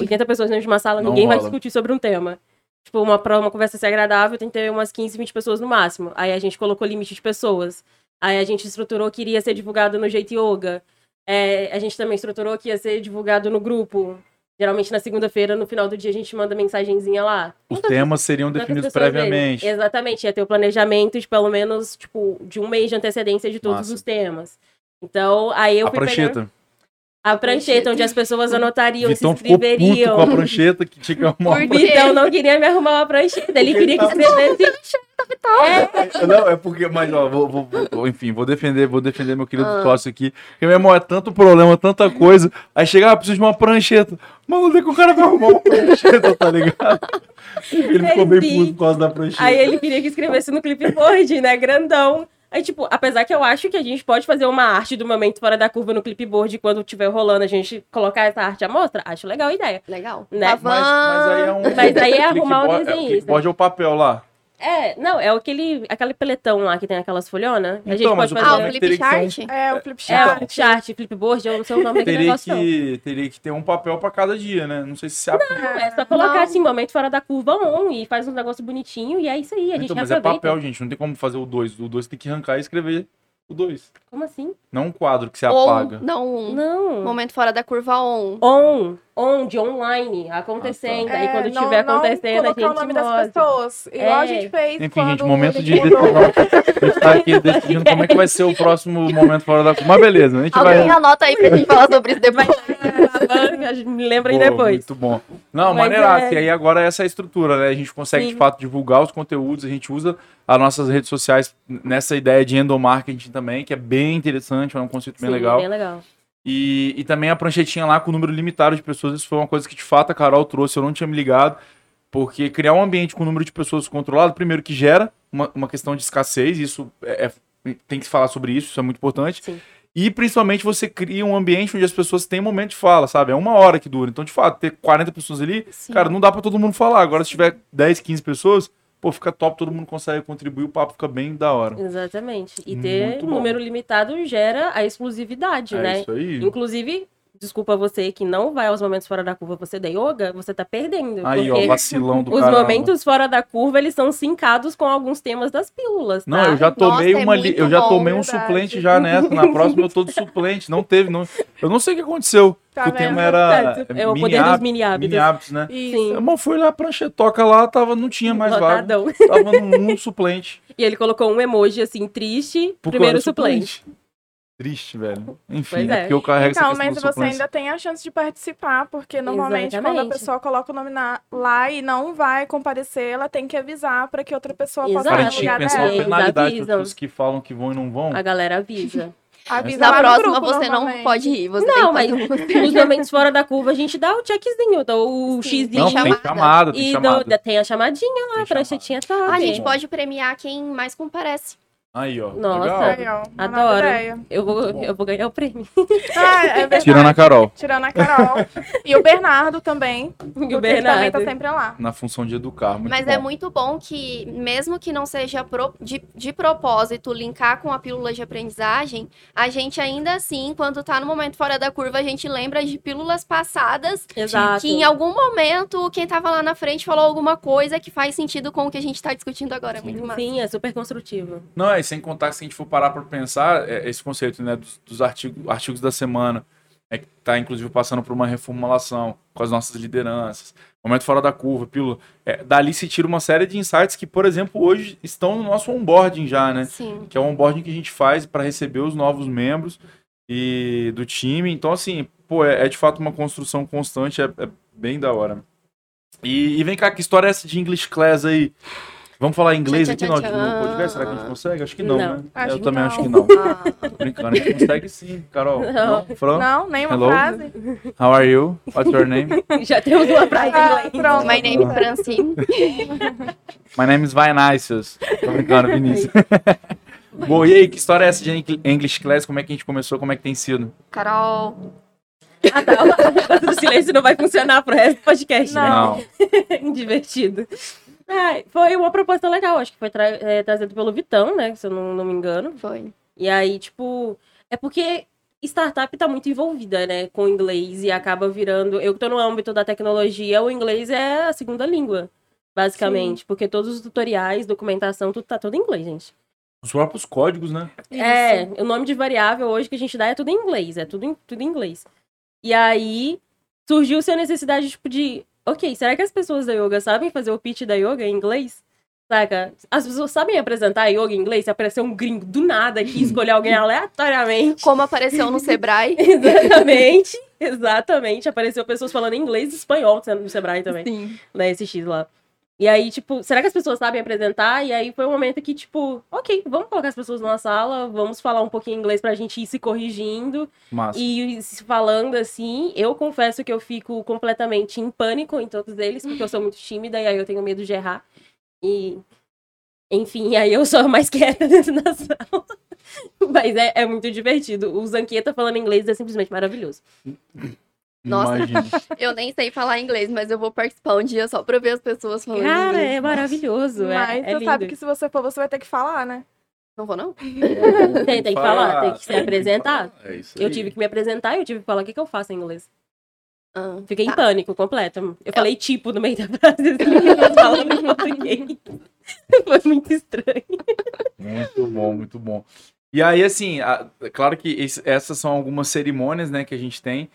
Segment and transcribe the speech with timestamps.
[0.00, 2.38] 80 pessoas dentro de uma sala, Não ninguém vai discutir sobre um tema.
[2.82, 5.66] Tipo, uma, pra uma conversa ser agradável, tem que ter umas 15, 20 pessoas no
[5.66, 6.12] máximo.
[6.14, 7.84] Aí a gente colocou limite de pessoas.
[8.18, 10.82] Aí a gente estruturou que iria ser divulgado no Jeito Yoga.
[11.26, 14.18] É, a gente também estruturou que ia ser divulgado no grupo.
[14.60, 17.54] Geralmente na segunda-feira, no final do dia, a gente manda mensagenzinha lá.
[17.68, 19.28] Os temas seriam Quantas definidos pessoas verem?
[19.30, 19.66] previamente.
[19.66, 23.58] Exatamente, ia ter o planejamento de pelo menos, tipo, de um mês de antecedência de
[23.58, 24.58] todos os temas.
[25.02, 26.34] Então, aí eu A fui prancheta.
[26.40, 26.50] pegar
[27.24, 30.16] a prancheta, onde as pessoas anotariam, Vitão se ficou puto inscreveriam.
[30.16, 31.68] com a prancheta que tinha que arrumar.
[31.68, 31.86] Quê?
[31.92, 34.62] Então não queria me arrumar uma prancheta, ele queria que escrevesse.
[35.44, 39.46] É, Não, é porque, mas ó, vou, vou- vou- enfim, vou defender, vou defender meu
[39.46, 39.94] querido Ah.
[39.94, 40.30] aqui.
[40.32, 42.50] Porque, meu irmão, é tanto problema, tanta coisa.
[42.74, 44.18] Aí chega, ah, preciso de uma prancheta.
[44.46, 47.00] Mano, onde é que o cara vai arrumar uma prancheta, tá ligado?
[47.72, 49.44] Ele ficou bem puto por causa da prancheta.
[49.44, 52.26] Aí ele queria que escrevesse no clipboard, né, grandão.
[52.52, 55.40] Aí, tipo, apesar que eu acho que a gente pode fazer uma arte do momento
[55.40, 59.02] fora da curva no clipboard quando estiver rolando, a gente colocar essa arte à mostra,
[59.06, 59.82] acho legal a ideia.
[59.88, 60.26] Legal.
[60.30, 60.46] Né?
[60.46, 61.62] Mas, mas aí é um.
[61.74, 64.22] Mas aí é arrumar o desenho, É, o clickboard é o papel lá.
[64.62, 67.80] É, não, é aquele, aquele peletão lá que tem aquelas folhonas.
[67.84, 68.62] A gente Então, pode o Ah, o fazer.
[68.70, 69.50] flip teria que ser um- chart?
[69.50, 70.42] É, o flip É, chart.
[70.42, 72.54] o chart, flipboard, eu não sei o nome daquele Teria negócio.
[72.54, 72.62] não.
[72.62, 74.84] que, teria que ter um papel pra cada dia, né?
[74.86, 75.54] Não sei se se aplica.
[75.54, 76.42] É só colocar Não.
[76.42, 79.70] assim, momento fora da curva on e faz um negócio bonitinho e é isso aí,
[79.72, 80.40] a gente Então, mas é reaproveita.
[80.48, 80.80] papel, gente.
[80.80, 81.78] Não tem como fazer o 2.
[81.80, 83.06] O 2 tem que arrancar e escrever
[83.48, 83.92] o 2.
[84.10, 84.54] Como assim?
[84.70, 85.98] Não um quadro que você Ou, apaga.
[86.00, 86.52] não, um.
[86.54, 87.02] Não.
[87.02, 88.38] Momento fora da curva on.
[88.40, 91.10] On, on, de online, acontecendo.
[91.10, 93.26] Ah, Aí É, quando não- estiver não acontecendo, a colocar gente o nome das mostra.
[93.28, 93.88] pessoas.
[93.92, 94.26] Igual a É.
[94.26, 95.72] gente fez Enfim, quando gente, momento de.
[95.80, 95.84] A
[96.86, 99.74] gente tá aqui decidindo como é que vai ser o próximo momento fora da.
[99.86, 100.76] Mas beleza, a gente vai.
[100.78, 102.48] Alguém anota aí pra gente falar sobre isso depois.
[103.86, 104.76] Me lembrem depois.
[104.76, 105.20] Muito bom.
[105.52, 106.26] Não, Mas maneiraço.
[106.26, 107.68] é- E aí agora essa é a estrutura, né?
[107.68, 108.38] A gente consegue, de Sim.
[108.38, 110.16] fato, divulgar os conteúdos, a gente usa
[110.46, 114.88] as nossas redes sociais nessa ideia de endomarketing também, que é bem interessante, é um
[114.88, 115.58] conceito bem Sim, legal.
[115.58, 116.02] Bem legal.
[116.44, 119.46] E, e também a pranchetinha lá com o número limitado de pessoas, isso foi uma
[119.46, 121.56] coisa que de fato a Carol trouxe, eu não tinha me ligado,
[122.10, 125.68] porque criar um ambiente com o número de pessoas controlado, primeiro que gera uma, uma
[125.68, 127.32] questão de escassez, isso é, é-
[127.86, 129.42] tem que se falar sobre isso, isso é muito importante.
[129.42, 129.60] Sim.
[129.94, 133.30] E principalmente você cria um ambiente onde as pessoas têm momento de fala, sabe?
[133.30, 134.10] É uma hora que dura.
[134.10, 135.92] Então, de fato, ter 40 pessoas ali, Sim.
[135.92, 137.02] cara, não dá pra todo mundo falar.
[137.02, 138.70] Agora, se tiver 10, 15 pessoas,
[139.02, 141.78] pô, fica top, todo mundo consegue contribuir, o papo fica bem da hora.
[141.78, 142.62] Exatamente.
[142.64, 146.00] E ter número limitado gera a exclusividade, É né?
[146.00, 146.36] isso aí.
[146.40, 147.08] Inclusive,
[147.42, 150.64] desculpa você que não vai aos momentos fora da curva, você da yoga, você tá
[150.64, 151.26] perdendo.
[151.26, 152.60] Aí, ó, porque vacilão do os caramba.
[152.60, 156.30] momentos fora da curva, eles são sincados com alguns temas das pílulas, tá?
[156.30, 158.46] Não, eu já tomei Nossa, é uma muito eu já bom, tomei um verdade.
[158.46, 159.28] suplente já nessa.
[159.28, 160.70] Na próxima eu tô de suplente.
[160.70, 161.26] Não teve, não.
[161.60, 162.56] Eu não sei o que aconteceu.
[162.72, 165.08] Tá porque o tema era É o mini poder dos mini hábitos.
[165.10, 165.66] mini hábitos, né?
[165.68, 165.96] Isso.
[165.96, 166.12] Sim.
[166.12, 168.96] Irmão, foi lá, a pranchetoca lá, tava, não tinha mais vaga.
[169.26, 170.62] Tava num, num suplente.
[170.78, 173.84] E ele colocou um emoji assim, triste, Por primeiro do suplente.
[174.62, 175.38] Triste, velho.
[175.50, 175.92] Enfim, é.
[175.94, 176.00] é.
[176.02, 179.20] porque eu carrego Então, essa questão mas você ainda tem a chance de participar, porque
[179.20, 180.12] normalmente quando a Exatamente.
[180.12, 184.22] pessoa coloca o nome na- lá e não vai comparecer, ela tem que avisar para
[184.22, 185.08] que outra pessoa possa Exato.
[185.08, 185.94] Cara, a ir no gente lugar pensar uma dela.
[185.94, 188.14] Eles penalidade para pessoas que falam que vão e não vão.
[188.14, 189.12] A galera avisa.
[189.50, 191.48] Avisa Na próxima grupo, você não pode ir.
[191.48, 192.28] Você Não, tem mas
[192.62, 195.66] nos momentos fora da curva a gente dá o checkzinho, dá o Sim.
[195.66, 195.82] xzinho.
[195.82, 196.14] Não, chamada.
[196.14, 197.38] tem chamada, tem E chamada.
[197.38, 198.64] tem a chamadinha lá Tem pra chamada.
[198.64, 199.00] chatinha
[199.32, 201.56] A gente pode premiar quem mais comparece.
[201.94, 202.32] Aí, ó.
[202.32, 202.86] Nossa.
[202.86, 203.22] Legal.
[203.36, 203.86] Adoro.
[204.30, 205.66] Eu vou, eu vou ganhar o prêmio.
[206.16, 206.84] Ah, é verdade.
[206.84, 208.46] Tirando a Carol, Tirando a Carol.
[208.84, 210.14] e o Bernardo também.
[210.20, 211.12] E porque o ele também Bernardo.
[211.12, 211.74] tá sempre lá.
[211.78, 212.78] na função de educar.
[212.78, 213.10] Muito Mas bom.
[213.12, 217.78] é muito bom que, mesmo que não seja pro- de, de propósito linkar com a
[217.78, 222.02] pílula de aprendizagem, a gente ainda assim, quando tá no momento fora da curva, a
[222.02, 224.60] gente lembra de pílulas passadas Exato.
[224.62, 228.50] que em algum momento quem tava lá na frente falou alguma coisa que faz sentido
[228.52, 229.78] com o que a gente tá discutindo agora.
[229.78, 230.20] É muito massa.
[230.20, 231.42] Sim, é super construtivo.
[231.54, 234.42] Não, é sem contar que se a gente for parar para pensar, é, esse conceito
[234.42, 236.44] né, dos, dos artigos, artigos da semana,
[236.90, 241.32] é que está inclusive passando por uma reformulação com as nossas lideranças, momento fora da
[241.32, 241.98] curva, pílula.
[242.26, 245.70] É, dali se tira uma série de insights que, por exemplo, hoje estão no nosso
[245.70, 246.64] onboarding já, né?
[246.64, 247.06] Sim.
[247.08, 249.78] Que é o onboarding que a gente faz para receber os novos membros
[250.28, 251.52] e do time.
[251.52, 255.44] Então, assim, pô, é, é de fato uma construção constante, é, é bem da hora.
[256.22, 258.52] E, e vem cá, que história é essa de English Class aí?
[259.22, 260.92] Vamos falar inglês aqui no, podcast?
[260.94, 261.62] Será que a gente consegue?
[261.62, 262.16] Acho que não, Não.
[262.16, 262.22] né?
[262.34, 262.88] Acho Eu também não.
[262.88, 263.26] acho que não.
[263.38, 265.60] Ah, Tô brincando, a gente consegue sim, Carol.
[265.72, 266.04] Não.
[266.16, 266.38] Fran?
[266.38, 267.06] Não, nenhuma Hello?
[267.08, 267.52] frase.
[268.00, 268.58] How are you?
[268.74, 269.28] What's your name?
[269.62, 270.90] Já temos uma frase em Ah, inglês.
[270.90, 271.24] pronto.
[271.24, 272.34] my name is Francine.
[273.78, 274.98] My name is Vinicius.
[275.20, 276.10] Tô brincando, Vinícius.
[277.12, 279.24] Bom, e aí, que história é essa de Eng- English Class?
[279.24, 280.00] Como é que a gente começou?
[280.00, 280.72] Como é que tem sido?
[280.90, 281.72] Carol.
[282.52, 283.48] Ah, tá.
[283.48, 285.60] O silêncio não vai funcionar pro resto do podcast, né?
[285.68, 286.72] Não.
[286.72, 287.46] Divertido.
[288.12, 291.54] Ah, foi uma proposta legal, acho que foi tra é, trazido pelo Vitão, né?
[291.54, 292.52] Se eu não, não me engano.
[292.58, 292.92] Foi.
[293.16, 294.18] E aí, tipo,
[294.50, 295.06] é porque
[295.42, 298.80] startup tá muito envolvida, né, com inglês e acaba virando.
[298.80, 302.10] Eu que tô no âmbito da tecnologia, o inglês é a segunda língua,
[302.54, 303.24] basicamente.
[303.24, 306.14] Porque todos os tutoriais, documentação, tudo tá tudo em inglês, gente.
[306.62, 307.70] Os próprios códigos, né?
[307.90, 310.84] É, o nome de variável hoje que a gente dá é tudo em inglês, é
[310.84, 311.84] tudo em, tudo em inglês.
[312.42, 313.20] E aí
[313.68, 315.26] surgiu-se a necessidade, tipo, de.
[315.44, 318.62] Ok, será que as pessoas da yoga sabem fazer o pitch da yoga em inglês?
[319.08, 319.52] Saca?
[319.70, 321.44] As pessoas sabem apresentar yoga em inglês?
[321.44, 324.62] Se aparecer um gringo do nada aqui, escolher alguém aleatoriamente.
[324.62, 325.96] Como apareceu no Sebrae.
[325.98, 328.28] Exatamente, exatamente.
[328.28, 331.18] Apareceu pessoas falando inglês e espanhol no Sebrae também Sim.
[331.34, 332.06] na SX lá.
[332.58, 334.64] E aí, tipo, será que as pessoas sabem apresentar?
[334.64, 338.20] E aí foi um momento que, tipo, ok, vamos colocar as pessoas numa sala, vamos
[338.20, 340.98] falar um pouquinho inglês pra gente ir se corrigindo Massa.
[340.98, 342.72] e se falando assim.
[342.76, 346.56] Eu confesso que eu fico completamente em pânico em todos eles, porque eu sou muito
[346.56, 348.04] tímida e aí eu tenho medo de errar.
[348.62, 348.98] E.
[349.90, 352.46] Enfim, aí eu sou a mais quieta dentro da sala.
[353.30, 354.72] Mas é, é muito divertido.
[354.72, 356.82] O Zanqueta falando inglês é simplesmente maravilhoso.
[358.04, 358.36] Nossa.
[358.36, 358.64] Imagina.
[358.98, 361.80] Eu nem sei falar inglês, mas eu vou participar um dia só pra ver as
[361.80, 362.90] pessoas falando Cara, inglês.
[362.90, 363.84] é maravilhoso.
[363.84, 364.44] é- Mas é, tu lindo.
[364.44, 366.24] sabe que se você for, você vai ter que falar, né?
[366.76, 367.12] Não vou, não?
[368.06, 369.92] Tem, tem que falar, tem que se apresentar.
[370.04, 372.00] É isso Eu tive que me apresentar e eu tive que falar o que, que
[372.00, 372.68] eu faço em inglês.
[373.54, 374.12] Ah, Fiquei tá.
[374.12, 375.16] em pânico completo.
[375.24, 376.78] Eu falei tipo no meio da frase, assim,
[377.28, 378.58] eu falando em português.
[379.46, 380.42] Foi muito estranho.
[381.18, 382.44] Muito bom, muito bom.
[382.92, 386.58] E aí, assim, a- é claro que esse- essas são algumas cerimônias, né, que a
[386.58, 387.10] gente tem,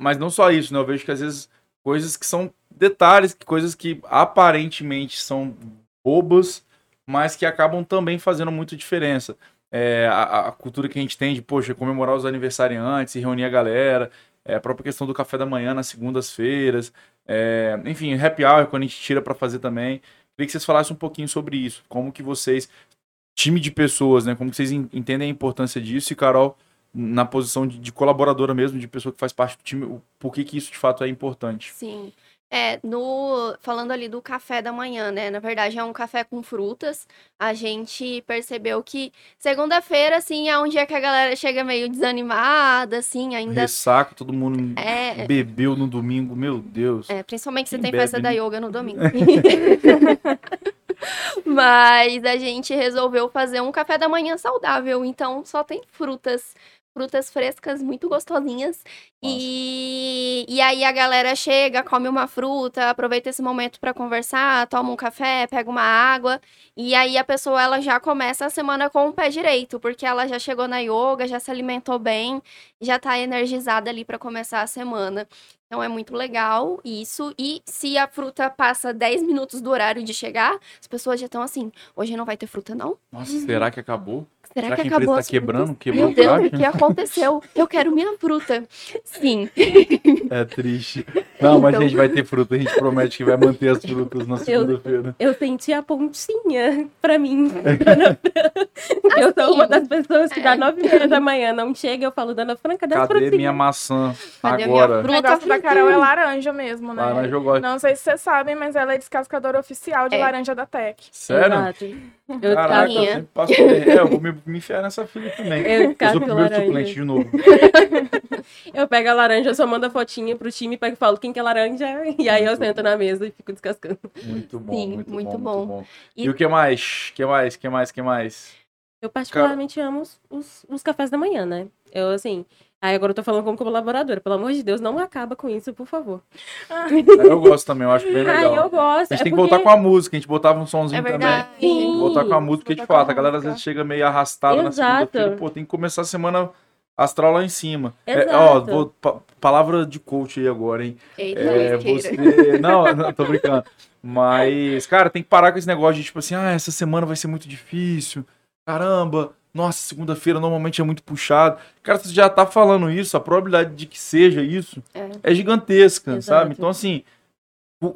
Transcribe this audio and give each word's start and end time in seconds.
mas 0.00 0.18
não 0.18 0.30
só 0.30 0.50
isso, 0.50 0.72
né? 0.72 0.78
Eu 0.78 0.86
vejo 0.86 1.04
que 1.04 1.10
às 1.10 1.20
vezes 1.20 1.48
coisas 1.82 2.16
que 2.16 2.26
são 2.26 2.52
detalhes, 2.70 3.36
coisas 3.44 3.74
que 3.74 4.00
aparentemente 4.04 5.20
são 5.20 5.56
bobas, 6.04 6.64
mas 7.06 7.36
que 7.36 7.46
acabam 7.46 7.84
também 7.84 8.18
fazendo 8.18 8.52
muita 8.52 8.76
diferença. 8.76 9.36
É, 9.72 10.08
a, 10.10 10.48
a 10.48 10.52
cultura 10.52 10.88
que 10.88 10.98
a 10.98 11.02
gente 11.02 11.16
tem 11.16 11.34
de, 11.34 11.42
poxa, 11.42 11.74
comemorar 11.74 12.14
os 12.16 12.26
aniversariantes 12.26 13.14
reunir 13.20 13.44
a 13.44 13.48
galera, 13.48 14.10
é, 14.44 14.54
a 14.54 14.60
própria 14.60 14.84
questão 14.84 15.06
do 15.06 15.14
café 15.14 15.38
da 15.38 15.46
manhã 15.46 15.74
nas 15.74 15.86
segundas-feiras, 15.88 16.92
é, 17.26 17.78
enfim, 17.84 18.14
happy 18.14 18.44
hour 18.44 18.66
quando 18.66 18.82
a 18.82 18.86
gente 18.86 19.00
tira 19.00 19.22
para 19.22 19.34
fazer 19.34 19.58
também. 19.58 19.98
Queria 20.36 20.46
que 20.46 20.52
vocês 20.52 20.64
falassem 20.64 20.94
um 20.94 20.98
pouquinho 20.98 21.28
sobre 21.28 21.56
isso, 21.56 21.82
como 21.88 22.12
que 22.12 22.22
vocês 22.22 22.68
time 23.36 23.60
de 23.60 23.70
pessoas, 23.70 24.26
né? 24.26 24.34
Como 24.34 24.50
que 24.50 24.56
vocês 24.56 24.72
en- 24.72 24.88
entendem 24.92 25.28
a 25.28 25.30
importância 25.30 25.80
disso 25.80 26.12
e 26.12 26.16
Carol 26.16 26.56
na 26.94 27.24
posição 27.24 27.66
de, 27.66 27.78
de 27.78 27.92
colaboradora 27.92 28.54
mesmo, 28.54 28.78
de 28.78 28.88
pessoa 28.88 29.12
que 29.12 29.18
faz 29.20 29.32
parte 29.32 29.56
do 29.56 29.62
time, 29.62 29.84
o- 29.84 30.02
por 30.18 30.32
que 30.32 30.44
que 30.44 30.56
isso 30.56 30.70
de 30.72 30.78
fato 30.78 31.04
é 31.04 31.08
importante? 31.08 31.72
Sim. 31.72 32.12
É, 32.52 32.80
no, 32.82 33.54
falando 33.60 33.92
ali 33.92 34.08
do 34.08 34.20
café 34.20 34.60
da 34.60 34.72
manhã, 34.72 35.12
né? 35.12 35.30
Na 35.30 35.38
verdade, 35.38 35.78
é 35.78 35.84
um 35.84 35.92
café 35.92 36.24
com 36.24 36.42
frutas. 36.42 37.06
A 37.38 37.54
gente 37.54 38.22
percebeu 38.26 38.82
que 38.82 39.12
segunda-feira, 39.38 40.16
assim, 40.16 40.48
é 40.48 40.58
um 40.58 40.66
dia 40.66 40.84
que 40.84 40.92
a 40.92 40.98
galera 40.98 41.36
chega 41.36 41.62
meio 41.62 41.88
desanimada, 41.88 42.98
assim, 42.98 43.36
ainda. 43.36 43.60
Ressaca, 43.60 44.16
todo 44.16 44.32
mundo 44.32 44.74
É, 44.80 45.24
bebeu 45.28 45.76
no 45.76 45.86
domingo, 45.86 46.34
meu 46.34 46.58
Deus. 46.58 47.08
é, 47.08 47.22
principalmente 47.22 47.68
se 47.70 47.78
tem 47.78 47.92
bebe, 47.92 48.02
festa 48.02 48.18
da 48.18 48.30
né? 48.30 48.38
yoga 48.38 48.60
no 48.60 48.68
domingo. 48.72 48.98
Mas 51.46 52.24
a 52.24 52.36
gente 52.36 52.74
resolveu 52.74 53.28
fazer 53.28 53.60
um 53.60 53.72
café 53.72 53.96
da 53.96 54.08
manhã 54.08 54.36
saudável, 54.36 55.04
então 55.04 55.44
só 55.44 55.62
tem 55.64 55.82
frutas. 55.92 56.54
Frutas 56.92 57.30
frescas, 57.30 57.80
muito 57.80 58.08
gostosinhas. 58.08 58.82
E, 59.22 60.44
e 60.48 60.60
aí 60.60 60.82
a 60.82 60.90
galera 60.90 61.36
chega, 61.36 61.84
come 61.84 62.08
uma 62.08 62.26
fruta, 62.26 62.90
aproveita 62.90 63.30
esse 63.30 63.40
momento 63.40 63.78
para 63.78 63.94
conversar, 63.94 64.66
toma 64.66 64.90
um 64.90 64.96
café, 64.96 65.46
pega 65.46 65.70
uma 65.70 65.82
água. 65.82 66.40
E 66.76 66.94
aí 66.94 67.16
a 67.16 67.24
pessoa 67.24 67.62
ela 67.62 67.80
já 67.80 68.00
começa 68.00 68.44
a 68.46 68.50
semana 68.50 68.90
com 68.90 69.08
o 69.08 69.12
pé 69.12 69.28
direito, 69.28 69.78
porque 69.78 70.04
ela 70.04 70.26
já 70.26 70.38
chegou 70.38 70.66
na 70.66 70.78
yoga, 70.80 71.28
já 71.28 71.38
se 71.38 71.50
alimentou 71.50 71.96
bem, 71.98 72.42
já 72.80 72.98
tá 72.98 73.16
energizada 73.18 73.88
ali 73.88 74.04
para 74.04 74.18
começar 74.18 74.60
a 74.62 74.66
semana. 74.66 75.28
Então 75.70 75.80
é 75.80 75.86
muito 75.86 76.16
legal 76.16 76.80
isso. 76.84 77.32
E 77.38 77.62
se 77.64 77.96
a 77.96 78.08
fruta 78.08 78.50
passa 78.50 78.92
10 78.92 79.22
minutos 79.22 79.60
do 79.60 79.70
horário 79.70 80.02
de 80.02 80.12
chegar, 80.12 80.58
as 80.80 80.88
pessoas 80.88 81.20
já 81.20 81.26
estão 81.26 81.40
assim: 81.42 81.70
hoje 81.94 82.16
não 82.16 82.24
vai 82.24 82.36
ter 82.36 82.48
fruta, 82.48 82.74
não? 82.74 82.96
Nossa, 83.12 83.38
será 83.38 83.70
que 83.70 83.78
acabou? 83.78 84.26
Será, 84.52 84.66
Será 84.66 84.76
que, 84.76 84.82
que 84.82 84.88
a 84.88 84.90
acabou 84.96 85.04
empresa 85.14 85.20
as 85.20 85.26
tá 85.26 85.30
quebrando? 85.30 85.74
Quebrou 85.76 86.06
Meu 86.06 86.14
Deus, 86.16 86.40
o 86.42 86.46
o 86.46 86.50
que 86.58 86.64
aconteceu? 86.64 87.40
Eu 87.54 87.68
quero 87.68 87.92
minha 87.94 88.18
fruta. 88.18 88.64
Sim. 89.04 89.48
É 90.30 90.44
triste. 90.44 91.04
Não, 91.40 91.58
mas 91.60 91.74
Então- 91.74 91.80
a 91.84 91.88
gente 91.88 91.96
vai 91.96 92.08
ter 92.08 92.24
fruta. 92.24 92.54
A 92.54 92.58
gente 92.58 92.72
promete 92.76 93.16
que 93.16 93.24
vai 93.24 93.36
manter 93.36 93.68
as 93.70 93.84
frutas 93.84 94.28
na 94.28 94.36
Eu- 94.36 94.38
segunda-feira. 94.44 95.16
Eu 95.18 95.34
senti 95.34 95.72
a 95.72 95.82
pontinha 95.82 96.88
pra 97.02 97.18
mim. 97.18 97.50
Eu 99.18 99.32
sou 99.36 99.54
uma 99.54 99.66
das 99.66 99.88
pessoas 99.88 100.32
que 100.32 100.40
dá 100.40 100.52
é. 100.52 100.56
nove 100.56 100.82
e 100.82 100.88
meia 100.88 101.08
da 101.08 101.18
manhã, 101.20 101.52
não 101.52 101.74
chega, 101.74 102.04
eu 102.06 102.12
falo, 102.12 102.32
Dona 102.32 102.56
Franca, 102.56 102.86
dá 102.86 102.96
Cadê 102.96 103.08
frutinhas. 103.08 103.34
minha 103.36 103.52
maçã? 103.52 104.14
Cadê 104.40 104.62
a 104.62 104.66
minha 104.68 104.84
Agora. 104.84 105.00
O 105.00 105.02
fruta? 105.02 105.28
Da 105.62 105.68
Carol 105.68 105.90
é 105.90 105.96
laranja 105.96 106.52
mesmo, 106.52 106.92
né? 106.94 107.02
Laranja 107.02 107.34
eu 107.34 107.42
gosto. 107.42 107.62
Não 107.62 107.78
sei 107.78 107.96
se 107.96 108.02
vocês 108.02 108.20
sabem, 108.20 108.54
mas 108.54 108.74
ela 108.76 108.94
é 108.94 108.98
descascadora 108.98 109.58
oficial 109.58 110.08
de 110.08 110.16
É. 110.16 110.18
laranja 110.18 110.54
da 110.54 110.66
Tec. 110.66 110.98
Sério? 111.12 111.54
Exato. 111.54 111.84
Eu 112.42 112.54
Caraca, 112.54 112.92
eu 112.92 113.04
sempre 113.06 113.28
passo. 113.34 113.52
É, 113.54 113.98
eu 113.98 114.06
vou 114.06 114.20
me, 114.20 114.32
me 114.46 114.58
enfiar 114.58 114.82
nessa 114.82 115.04
fila 115.06 115.28
também. 115.30 115.62
Eu 115.62 115.90
Eu 115.90 115.96
sou 116.10 116.16
o 116.16 116.20
primeiro 116.20 116.34
laranja. 116.36 116.64
suplente 116.66 116.94
de 116.94 117.00
novo. 117.02 117.30
Eu 118.72 118.88
pego 118.88 119.08
a 119.08 119.14
laranja, 119.14 119.50
eu 119.50 119.54
só 119.54 119.66
mando 119.66 119.86
a 119.86 119.90
fotinha 119.90 120.34
pro 120.36 120.50
time, 120.50 120.76
pego 120.76 120.94
e 120.94 120.96
falo 120.96 121.18
quem 121.18 121.32
que 121.32 121.38
é 121.38 121.42
laranja, 121.42 121.86
e 122.18 122.28
aí 122.28 122.44
eu 122.44 122.56
sento 122.56 122.82
na 122.82 122.96
mesa 122.96 123.26
e 123.26 123.30
fico 123.30 123.52
descascando. 123.52 123.98
Muito 124.24 124.58
bom, 124.58 124.72
Sim, 124.72 124.92
muito, 124.94 125.10
muito 125.10 125.30
bom, 125.38 125.38
bom. 125.38 125.56
muito 125.66 125.68
bom. 125.68 125.84
E- 126.16 126.24
E... 126.24 126.30
o 126.30 126.34
que 126.34 126.46
mais? 126.46 127.12
que 127.14 127.24
mais? 127.26 127.56
que 127.56 127.68
mais? 127.68 127.90
que 127.92 128.02
mais? 128.02 128.52
Eu 129.02 129.08
particularmente 129.10 129.80
amo 129.80 130.00
os, 130.02 130.20
os, 130.30 130.66
os 130.68 130.82
cafés 130.82 131.10
da 131.10 131.18
manhã, 131.18 131.44
né? 131.46 131.66
Eu, 131.92 132.10
assim... 132.10 132.44
Aí 132.82 132.94
agora 132.94 133.10
eu 133.10 133.14
tô 133.14 133.22
falando 133.22 133.44
como 133.44 133.58
colaboradora. 133.58 134.20
Pelo 134.20 134.36
amor 134.36 134.52
de 134.52 134.62
Deus, 134.62 134.80
não 134.80 134.98
acaba 134.98 135.36
com 135.36 135.48
isso, 135.48 135.72
por 135.74 135.86
favor. 135.86 136.22
Eu 137.28 137.40
gosto 137.40 137.66
também, 137.66 137.86
eu 137.86 137.92
acho 137.92 138.06
bem 138.10 138.16
Ai, 138.26 138.48
legal. 138.48 138.64
eu 138.64 138.70
gosto. 138.70 139.12
A 139.12 139.16
gente 139.16 139.20
é 139.20 139.24
tem 139.24 139.32
que 139.32 139.36
porque- 139.36 139.36
voltar 139.36 139.58
com 139.60 139.68
a 139.68 139.76
música, 139.76 140.16
a 140.16 140.18
gente 140.18 140.28
botava 140.28 140.58
um 140.60 140.66
somzinho 140.66 141.06
É 141.06 141.12
também. 141.12 141.44
Sim. 141.60 141.98
Voltar 141.98 142.24
com 142.24 142.34
a 142.34 142.40
música, 142.40 142.64
porque 142.64 142.80
de 142.80 142.86
fato, 142.86 143.10
a 143.10 143.14
galera 143.14 143.36
às 143.38 143.44
vezes 143.44 143.60
chega 143.60 143.84
meio 143.84 144.06
arrastada 144.06 144.62
na 144.62 144.68
Exato. 144.70 144.90
segunda-feira. 145.12 145.36
Pô, 145.36 145.50
tem 145.50 145.62
que 145.64 145.70
começar 145.70 146.02
a 146.02 146.04
semana 146.06 146.48
astral 146.96 147.32
lá 147.32 147.44
em 147.44 147.48
cima. 147.50 147.92
É, 148.06 148.22
Exato. 148.22 148.34
ó, 148.36 148.60
vou, 148.60 148.86
pa- 149.00 149.16
palavra 149.40 149.84
de 149.84 149.98
coach 149.98 150.40
aí 150.40 150.48
agora, 150.48 150.84
hein? 150.84 150.96
Eita, 151.18 151.40
É, 151.40 151.76
você... 151.76 152.58
Não, 152.58 152.84
não, 152.96 153.12
tô 153.12 153.24
brincando. 153.26 153.64
Mas, 154.02 154.86
cara, 154.86 155.10
tem 155.10 155.22
que 155.22 155.28
parar 155.28 155.52
com 155.52 155.58
esse 155.58 155.66
negócio 155.66 155.96
de 155.96 156.04
tipo 156.04 156.18
assim, 156.18 156.34
ah, 156.34 156.50
essa 156.52 156.70
semana 156.70 157.06
vai 157.06 157.16
ser 157.16 157.26
muito 157.26 157.46
difícil. 157.46 158.24
Caramba, 158.66 159.32
nossa, 159.52 159.78
segunda-feira 159.78 160.38
normalmente 160.40 160.80
é 160.80 160.84
muito 160.84 161.02
puxado. 161.02 161.58
Cara, 161.82 161.98
você 161.98 162.12
já 162.12 162.28
tá 162.28 162.46
falando 162.46 162.90
isso, 162.90 163.16
a 163.16 163.20
probabilidade 163.20 163.74
de 163.74 163.86
que 163.86 163.98
seja 163.98 164.42
isso 164.42 164.82
É. 164.94 165.08
é, 165.22 165.34
gigantesca, 165.34 166.12
Exato. 166.16 166.22
sabe? 166.24 166.54
Então, 166.56 166.68
assim, 166.68 167.02